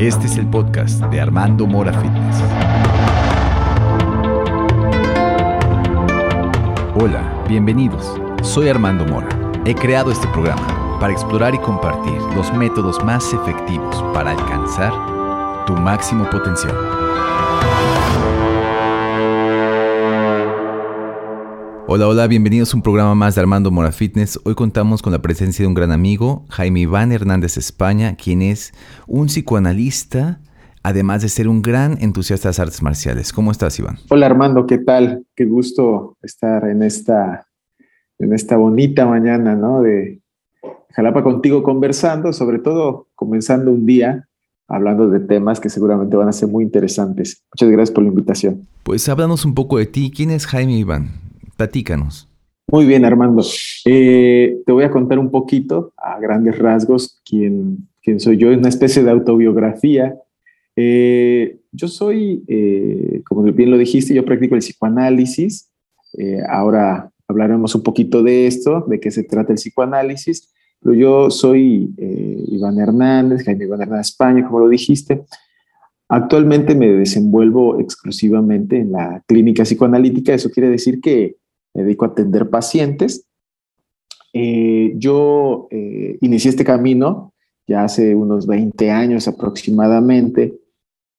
Este 0.00 0.28
es 0.28 0.38
el 0.38 0.46
podcast 0.46 0.98
de 1.08 1.20
Armando 1.20 1.66
Mora 1.66 1.92
Fitness. 1.92 2.36
Hola, 6.98 7.44
bienvenidos. 7.46 8.18
Soy 8.40 8.70
Armando 8.70 9.04
Mora. 9.04 9.28
He 9.66 9.74
creado 9.74 10.10
este 10.10 10.26
programa 10.28 10.98
para 10.98 11.12
explorar 11.12 11.54
y 11.54 11.58
compartir 11.58 12.18
los 12.34 12.50
métodos 12.54 13.04
más 13.04 13.30
efectivos 13.34 14.02
para 14.14 14.30
alcanzar 14.30 15.66
tu 15.66 15.74
máximo 15.74 16.30
potencial. 16.30 16.74
Hola, 21.92 22.06
hola, 22.06 22.28
bienvenidos 22.28 22.72
a 22.72 22.76
un 22.76 22.84
programa 22.84 23.16
más 23.16 23.34
de 23.34 23.40
Armando 23.40 23.72
Mora 23.72 23.90
Fitness. 23.90 24.38
Hoy 24.44 24.54
contamos 24.54 25.02
con 25.02 25.12
la 25.12 25.22
presencia 25.22 25.64
de 25.64 25.66
un 25.66 25.74
gran 25.74 25.90
amigo, 25.90 26.44
Jaime 26.48 26.82
Iván 26.82 27.10
Hernández 27.10 27.56
España, 27.56 28.14
quien 28.14 28.42
es 28.42 28.72
un 29.08 29.26
psicoanalista, 29.26 30.38
además 30.84 31.22
de 31.22 31.28
ser 31.28 31.48
un 31.48 31.62
gran 31.62 32.00
entusiasta 32.00 32.46
de 32.46 32.50
las 32.50 32.60
artes 32.60 32.80
marciales. 32.80 33.32
¿Cómo 33.32 33.50
estás, 33.50 33.76
Iván? 33.80 33.96
Hola, 34.08 34.26
Armando, 34.26 34.68
¿qué 34.68 34.78
tal? 34.78 35.26
Qué 35.34 35.46
gusto 35.46 36.16
estar 36.22 36.68
en 36.68 36.84
esta, 36.84 37.44
en 38.20 38.34
esta 38.34 38.56
bonita 38.56 39.04
mañana, 39.04 39.56
¿no? 39.56 39.82
De 39.82 40.20
Jalapa 40.90 41.24
contigo 41.24 41.64
conversando, 41.64 42.32
sobre 42.32 42.60
todo 42.60 43.08
comenzando 43.16 43.72
un 43.72 43.84
día 43.84 44.28
hablando 44.68 45.08
de 45.08 45.18
temas 45.18 45.58
que 45.58 45.68
seguramente 45.68 46.14
van 46.14 46.28
a 46.28 46.32
ser 46.32 46.48
muy 46.48 46.62
interesantes. 46.62 47.42
Muchas 47.52 47.68
gracias 47.68 47.90
por 47.90 48.04
la 48.04 48.10
invitación. 48.10 48.68
Pues 48.84 49.08
háblanos 49.08 49.44
un 49.44 49.54
poco 49.56 49.78
de 49.78 49.86
ti. 49.86 50.12
¿Quién 50.14 50.30
es 50.30 50.46
Jaime 50.46 50.78
Iván? 50.78 51.29
Platícanos. 51.60 52.26
Muy 52.72 52.86
bien, 52.86 53.04
Armando. 53.04 53.42
Eh, 53.84 54.62
te 54.64 54.72
voy 54.72 54.82
a 54.82 54.90
contar 54.90 55.18
un 55.18 55.30
poquito, 55.30 55.92
a 55.98 56.18
grandes 56.18 56.58
rasgos, 56.58 57.20
quién, 57.22 57.86
quién 58.02 58.18
soy 58.18 58.38
yo. 58.38 58.50
Es 58.50 58.56
una 58.56 58.70
especie 58.70 59.02
de 59.04 59.10
autobiografía. 59.10 60.14
Eh, 60.74 61.58
yo 61.70 61.86
soy, 61.86 62.42
eh, 62.48 63.20
como 63.26 63.42
bien 63.42 63.70
lo 63.70 63.76
dijiste, 63.76 64.14
yo 64.14 64.24
practico 64.24 64.54
el 64.54 64.62
psicoanálisis. 64.62 65.70
ahora 66.48 67.12
hablaremos 67.28 67.74
un 67.74 67.82
poquito 67.82 68.22
de 68.22 68.46
esto, 68.46 68.86
de 68.88 68.98
qué 68.98 69.10
se 69.10 69.24
trata 69.24 69.52
el 69.52 69.58
psicoanálisis. 69.58 70.54
Pero 70.80 70.94
yo 70.94 71.30
soy 71.30 71.94
Iván 72.48 72.78
Hernández, 72.78 73.44
Jaime 73.44 73.66
Iván 73.66 73.82
Hernández 73.82 74.08
España, 74.08 74.46
como 74.46 74.60
lo 74.60 74.68
dijiste. 74.70 75.24
Actualmente 76.08 76.74
me 76.74 76.90
desenvuelvo 76.90 77.78
exclusivamente 77.80 78.78
en 78.78 78.92
la 78.92 79.22
clínica 79.26 79.64
psicoanalítica. 79.64 80.32
Eso 80.32 80.50
quiere 80.50 80.70
decir 80.70 81.02
que 81.02 81.39
me 81.74 81.82
dedico 81.82 82.04
a 82.04 82.08
atender 82.08 82.50
pacientes. 82.50 83.26
Eh, 84.32 84.92
yo 84.96 85.68
eh, 85.70 86.18
inicié 86.20 86.50
este 86.50 86.64
camino 86.64 87.32
ya 87.66 87.84
hace 87.84 88.14
unos 88.14 88.46
20 88.46 88.90
años 88.90 89.28
aproximadamente, 89.28 90.58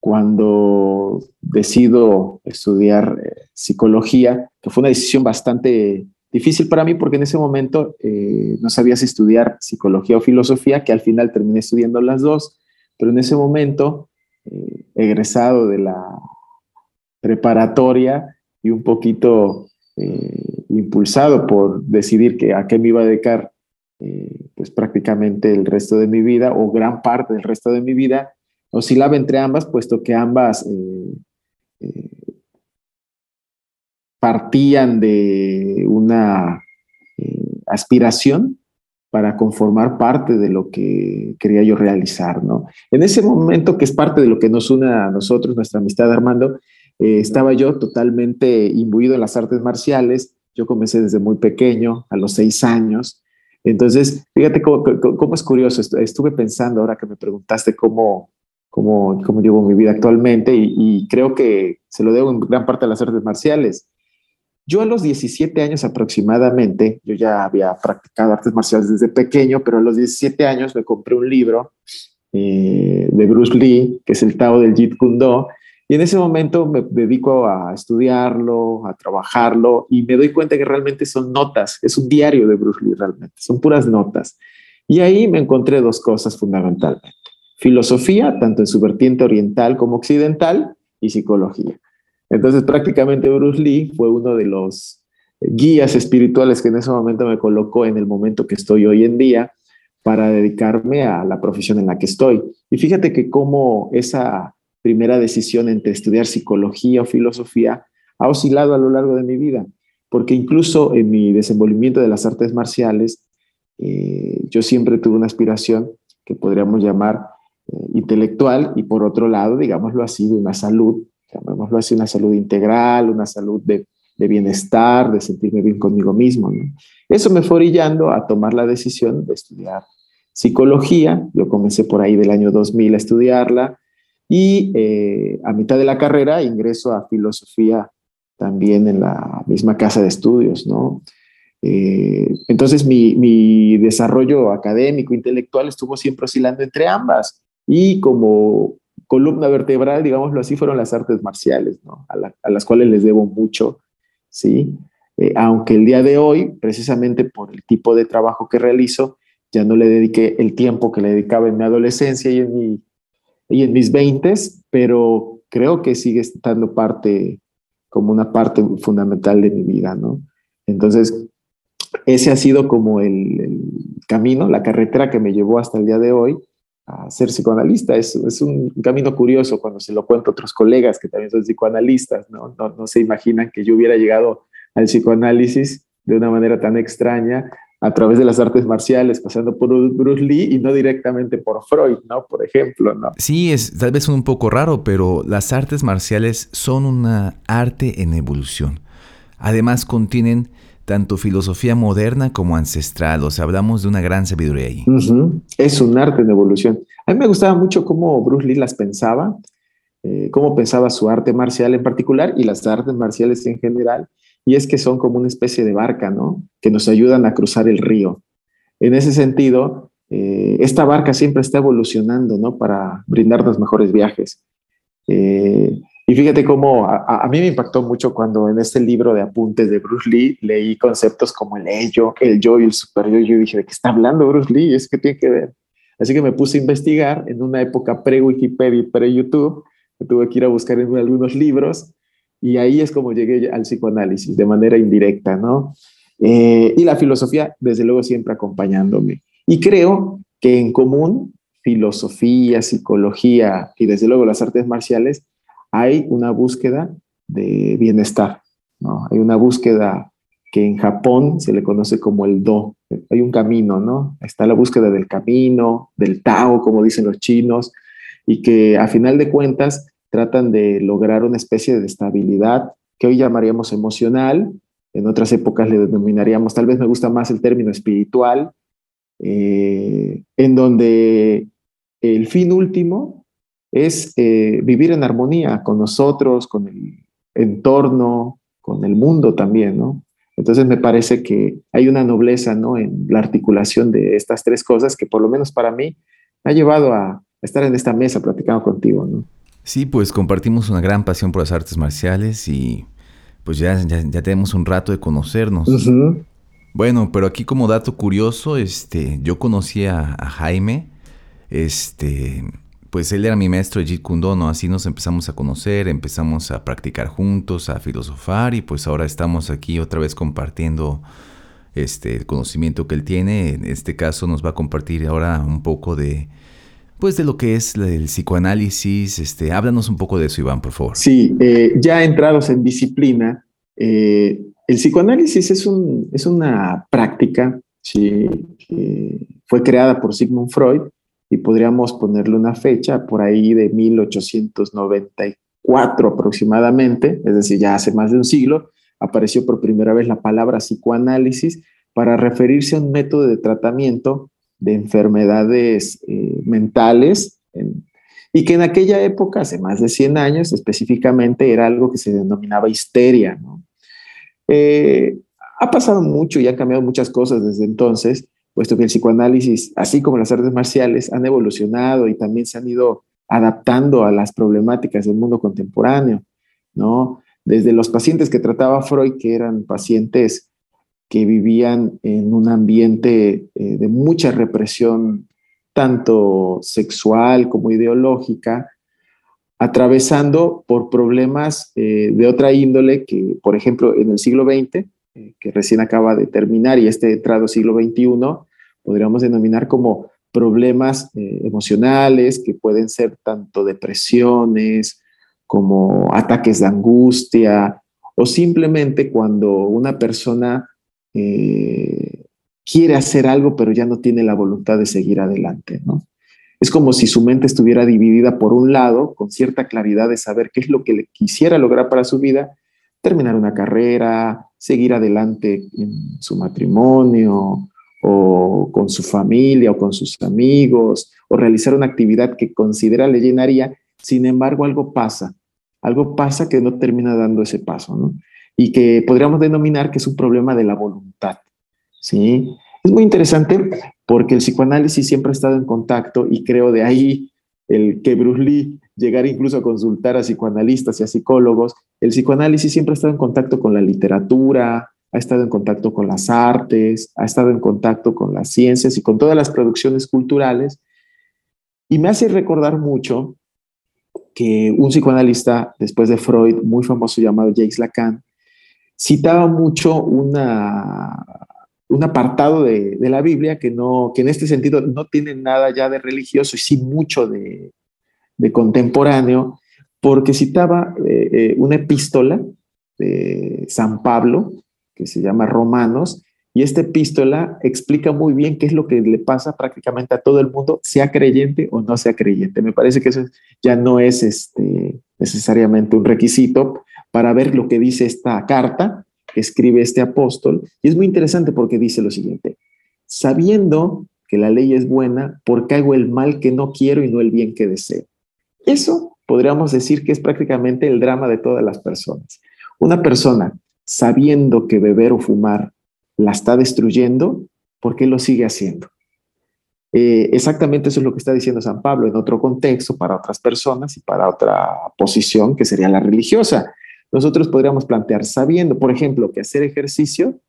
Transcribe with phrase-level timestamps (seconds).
[0.00, 7.22] cuando decido estudiar eh, psicología, que fue una decisión bastante difícil para mí porque en
[7.22, 12.22] ese momento no sabía si estudiar psicología o filosofía, que al final terminé estudiando las
[12.22, 12.58] dos,
[12.98, 14.08] pero en ese momento,
[14.94, 16.02] egresado de la
[17.20, 23.52] preparatoria y un poquito eh, impulsado por decidir que a qué me iba a dedicar
[24.00, 27.94] eh, pues prácticamente el resto de mi vida o gran parte del resto de mi
[27.94, 28.32] vida,
[28.70, 32.08] oscilaba entre ambas, puesto que ambas eh,
[34.18, 36.62] partían de una
[37.66, 38.58] aspiración
[39.10, 42.64] para conformar parte de lo que quería yo realizar, ¿no?
[42.90, 46.10] En ese momento, que es parte de lo que nos une a nosotros, nuestra amistad,
[46.10, 46.58] Armando,
[46.98, 50.34] eh, estaba yo totalmente imbuido en las artes marciales.
[50.54, 53.22] Yo comencé desde muy pequeño, a los seis años.
[53.64, 55.80] Entonces, fíjate cómo, es curioso.
[55.98, 58.30] Estuve pensando ahora que me preguntaste cómo,
[58.68, 62.66] cómo, cómo llevo mi vida actualmente y, y, creo que se lo debo en gran
[62.66, 63.88] parte a las artes marciales.
[64.66, 69.78] Yo a los 17 años aproximadamente, yo ya había practicado artes marciales desde pequeño, pero
[69.78, 71.72] a los 17 años me compré un libro
[72.32, 75.48] eh, de Bruce Lee, que es el Tao del Jeet Kune Do,
[75.88, 80.64] y en ese momento me dedico a estudiarlo, a trabajarlo y me doy cuenta que
[80.64, 84.38] realmente son notas, es un diario de Bruce Lee realmente, son puras notas.
[84.88, 87.12] Y ahí me encontré dos cosas fundamentalmente.
[87.58, 91.78] Filosofía, tanto en su vertiente oriental como occidental, y psicología.
[92.30, 95.02] Entonces prácticamente Bruce Lee fue uno de los
[95.40, 99.18] guías espirituales que en ese momento me colocó en el momento que estoy hoy en
[99.18, 99.52] día
[100.02, 102.42] para dedicarme a la profesión en la que estoy.
[102.70, 104.51] Y fíjate que como esa
[104.82, 107.86] primera decisión entre estudiar psicología o filosofía
[108.18, 109.66] ha oscilado a lo largo de mi vida,
[110.10, 113.24] porque incluso en mi desenvolvimiento de las artes marciales,
[113.78, 115.90] eh, yo siempre tuve una aspiración
[116.24, 117.20] que podríamos llamar
[117.68, 122.34] eh, intelectual y por otro lado, digámoslo así, de una salud, llamémoslo así, una salud
[122.34, 123.86] integral, una salud de,
[124.18, 126.52] bienestar, de sentirme bien conmigo mismo.
[127.08, 129.82] Eso me fue orillando a tomar la decisión de estudiar
[130.32, 131.28] psicología.
[131.34, 133.80] Yo comencé por ahí del año 2000 a estudiarla,
[134.28, 137.90] y eh, a mitad de la carrera ingreso a filosofía
[138.36, 141.02] también en la misma casa de estudios, ¿no?
[141.64, 149.46] Eh, entonces mi, mi, desarrollo académico, intelectual estuvo siempre oscilando entre ambas y como columna
[149.46, 152.06] vertebral, digámoslo así, fueron las artes marciales, ¿no?
[152.08, 153.78] a, las cuales les debo mucho,
[154.28, 154.74] ¿sí?
[155.18, 159.18] Eh, aunque el día de hoy, precisamente por el tipo de trabajo que realizo,
[159.52, 162.82] ya no le dediqué el tiempo que le dedicaba en mi adolescencia y en mi
[163.52, 164.32] y en mis 20,
[164.70, 167.40] pero creo que sigue estando parte,
[167.88, 170.20] como una parte fundamental de mi vida, ¿no?
[170.66, 171.26] Entonces,
[172.06, 173.60] ese ha sido como el,
[174.08, 176.38] camino, la carretera que me llevó hasta el día de hoy
[176.86, 177.96] a ser psicoanalista.
[177.96, 182.28] Es, un camino curioso cuando se lo cuento a otros colegas que también son psicoanalistas.
[182.30, 187.50] No, no se imaginan que yo hubiera llegado al psicoanálisis de una manera tan extraña
[187.82, 191.98] a través de las artes marciales, pasando por Bruce Lee y no directamente por Freud,
[192.08, 192.24] ¿no?
[192.26, 193.10] Por ejemplo, ¿no?
[193.18, 198.14] Sí, es tal vez un poco raro, pero las artes marciales son una arte en
[198.14, 198.78] evolución.
[199.36, 200.48] Además contienen
[200.84, 204.84] tanto filosofía moderna como ancestral, o sea, hablamos de una gran sabiduría ahí.
[205.58, 206.78] Es un arte en evolución.
[207.04, 209.36] A mí me gustaba mucho cómo Bruce Lee las pensaba,
[210.04, 214.08] eh, cómo pensaba su arte marcial en particular y las artes marciales en general,
[214.44, 216.42] y es que son como una especie de barca, ¿no?
[216.60, 218.22] Que nos ayudan a cruzar el río.
[218.80, 222.58] En ese sentido, eh, esta barca siempre está evolucionando, ¿no?
[222.58, 224.42] Para brindarnos mejores viajes.
[225.08, 229.70] Eh, y fíjate cómo a, mí me impactó mucho cuando en este libro de apuntes
[229.70, 233.20] de Bruce Lee leí conceptos como el ello, el yo y el super yo.
[233.20, 234.74] Yo dije, ¿de qué está hablando Bruce Lee?
[234.74, 235.52] ¿Es que tiene que ver?
[235.98, 239.64] Así que me puse a investigar en una época pre-Wikipedia y pre-YouTube.
[240.08, 241.94] Tuve que ir a buscar en algunos libros
[242.42, 245.74] y ahí es como llegué al psicoanálisis de manera indirecta, ¿no?
[246.18, 249.22] Eh, y la filosofía, desde luego, siempre acompañándome.
[249.46, 255.24] Y creo que en común, filosofía, psicología y desde luego las artes marciales,
[255.70, 256.94] hay una búsqueda
[257.28, 258.42] de bienestar,
[258.80, 259.06] ¿no?
[259.10, 260.12] Hay una búsqueda
[260.50, 262.74] que en Japón se le conoce como el do.
[263.08, 264.18] Hay un camino, ¿no?
[264.20, 267.72] Está la búsqueda del camino, del Tao, como dicen los chinos,
[268.26, 273.16] y que a final de cuentas tratan de lograr una especie de estabilidad que hoy
[273.16, 274.52] llamaríamos emocional,
[274.92, 278.52] en otras épocas le denominaríamos, tal vez me gusta más el término espiritual,
[279.18, 281.48] eh, en donde
[282.02, 283.24] el fin último
[283.72, 290.04] es eh, vivir en armonía con nosotros, con el entorno, con el mundo también, ¿no?
[290.36, 292.76] Entonces me parece que hay una nobleza, ¿no?
[292.76, 295.96] En la articulación de estas tres cosas que por lo menos para mí
[296.44, 299.24] me ha llevado a estar en esta mesa platicando contigo, ¿no?
[299.64, 302.86] Sí, pues compartimos una gran pasión por las artes marciales y
[303.44, 305.68] pues ya, ya, tenemos un rato de conocernos.
[306.74, 310.88] Bueno, pero aquí como dato curioso, este, yo conocí a, a Jaime,
[311.50, 312.44] este,
[312.92, 314.50] pues él era mi maestro de Jeet Kune ¿no?
[314.50, 319.48] Así nos empezamos a conocer, empezamos a practicar juntos, a filosofar y pues ahora estamos
[319.48, 321.02] aquí otra vez compartiendo
[321.74, 323.50] este el conocimiento que él tiene.
[323.50, 326.28] En este caso nos va a compartir ahora un poco de
[327.02, 329.18] pues de lo que es el psicoanálisis.
[329.18, 330.96] Este, háblanos un poco de eso, Iván, por favor.
[330.96, 333.44] Sí, eh, ya entrados en disciplina,
[333.74, 338.30] eh, el psicoanálisis es, un, es una práctica que
[339.46, 340.82] fue creada por Sigmund Freud
[341.28, 348.12] y podríamos ponerle una fecha por ahí de 1894 aproximadamente, es decir, ya hace más
[348.12, 348.70] de un siglo,
[349.00, 351.64] apareció por primera vez la palabra psicoanálisis
[351.94, 354.30] para referirse a un método de tratamiento
[354.62, 357.38] de enfermedades eh, mentales
[358.32, 362.12] y que en aquella época, hace más de 100 años específicamente, era algo que se
[362.12, 363.38] denominaba histeria.
[364.48, 365.18] Eh,
[365.60, 370.00] ha pasado mucho y han cambiado muchas cosas desde entonces, puesto que el psicoanálisis, así
[370.00, 375.06] como las artes marciales, han evolucionado y también se han ido adaptando a las problemáticas
[375.06, 376.22] del mundo contemporáneo,
[376.74, 377.20] ¿no?
[377.44, 380.51] Desde los pacientes que trataba Freud, que eran pacientes
[381.12, 385.28] que vivían en un ambiente eh, de mucha represión,
[385.74, 388.70] tanto sexual como ideológica,
[389.58, 395.34] atravesando por problemas eh, de otra índole que, por ejemplo, en el siglo XX, eh,
[395.38, 398.08] que recién acaba de terminar y este entrado siglo XXI,
[398.82, 404.98] podríamos denominar como problemas emocionales que pueden ser tanto depresiones
[405.46, 407.82] como ataques de angustia
[408.16, 410.70] o simplemente cuando una persona
[411.14, 412.26] eh,
[412.64, 416.06] quiere hacer algo pero ya no tiene la voluntad de seguir adelante, ¿no?
[416.60, 420.52] Es como si su mente estuviera dividida por un lado, con cierta claridad de saber
[420.54, 422.56] qué es lo que le quisiera lograr para su vida,
[423.00, 427.68] terminar una carrera, seguir adelante en su matrimonio
[428.04, 433.20] o con su familia o con sus amigos o realizar una actividad que considera le
[433.20, 435.34] llenaría, sin embargo algo pasa,
[435.80, 438.14] algo pasa que no termina dando ese paso, ¿no?
[438.56, 441.38] Y que podríamos denominar que es un problema de la voluntad,
[442.00, 442.54] ¿sí?
[442.84, 443.70] Es muy interesante
[444.06, 447.30] porque el psicoanálisis siempre ha estado en contacto y creo de ahí
[447.68, 452.72] el que Bruce Lee llegara incluso a consultar a psicoanalistas y a psicólogos, el psicoanálisis
[452.72, 457.12] siempre ha estado en contacto con la literatura, ha estado en contacto con las artes,
[457.16, 460.80] ha estado en contacto con las ciencias y con todas las producciones culturales.
[461.88, 463.36] Y me hace recordar mucho
[464.34, 468.22] que un psicoanalista, después de Freud, muy famoso llamado Jacques Lacan,
[469.02, 471.26] citaba mucho una,
[471.88, 475.88] un apartado de, la Biblia que, no, que en este sentido no tiene nada ya
[475.88, 477.72] de religioso y sí mucho de,
[478.52, 479.60] contemporáneo,
[480.00, 482.40] porque citaba eh, eh, una epístola
[482.98, 484.52] de San Pablo
[484.94, 489.18] que se llama Romanos, y esta epístola explica muy bien qué es lo que le
[489.18, 492.60] pasa prácticamente a todo el mundo, sea creyente o no sea creyente.
[492.62, 493.24] Me parece que eso
[493.62, 499.40] ya no es este, necesariamente un requisito para ver lo que dice esta carta, que
[499.40, 502.56] escribe este apóstol, y es muy interesante porque dice lo siguiente,
[503.06, 507.20] sabiendo que la ley es buena, porque hago el mal que no quiero y no
[507.20, 508.04] el bien que deseo.
[508.66, 512.40] Eso podríamos decir que es prácticamente el drama de todas las personas.
[512.78, 513.52] Una persona
[513.84, 515.72] sabiendo que beber o fumar
[516.16, 517.44] la está destruyendo,
[517.80, 518.88] ¿por qué lo sigue haciendo?
[519.92, 523.38] Eh, exactamente eso es lo que está diciendo San Pablo en otro contexto, para otras
[523.38, 526.72] personas y para otra posición que sería la religiosa.
[527.12, 530.40] Nosotros podríamos plantear, sabiendo, por ejemplo, que hacer ejercicio,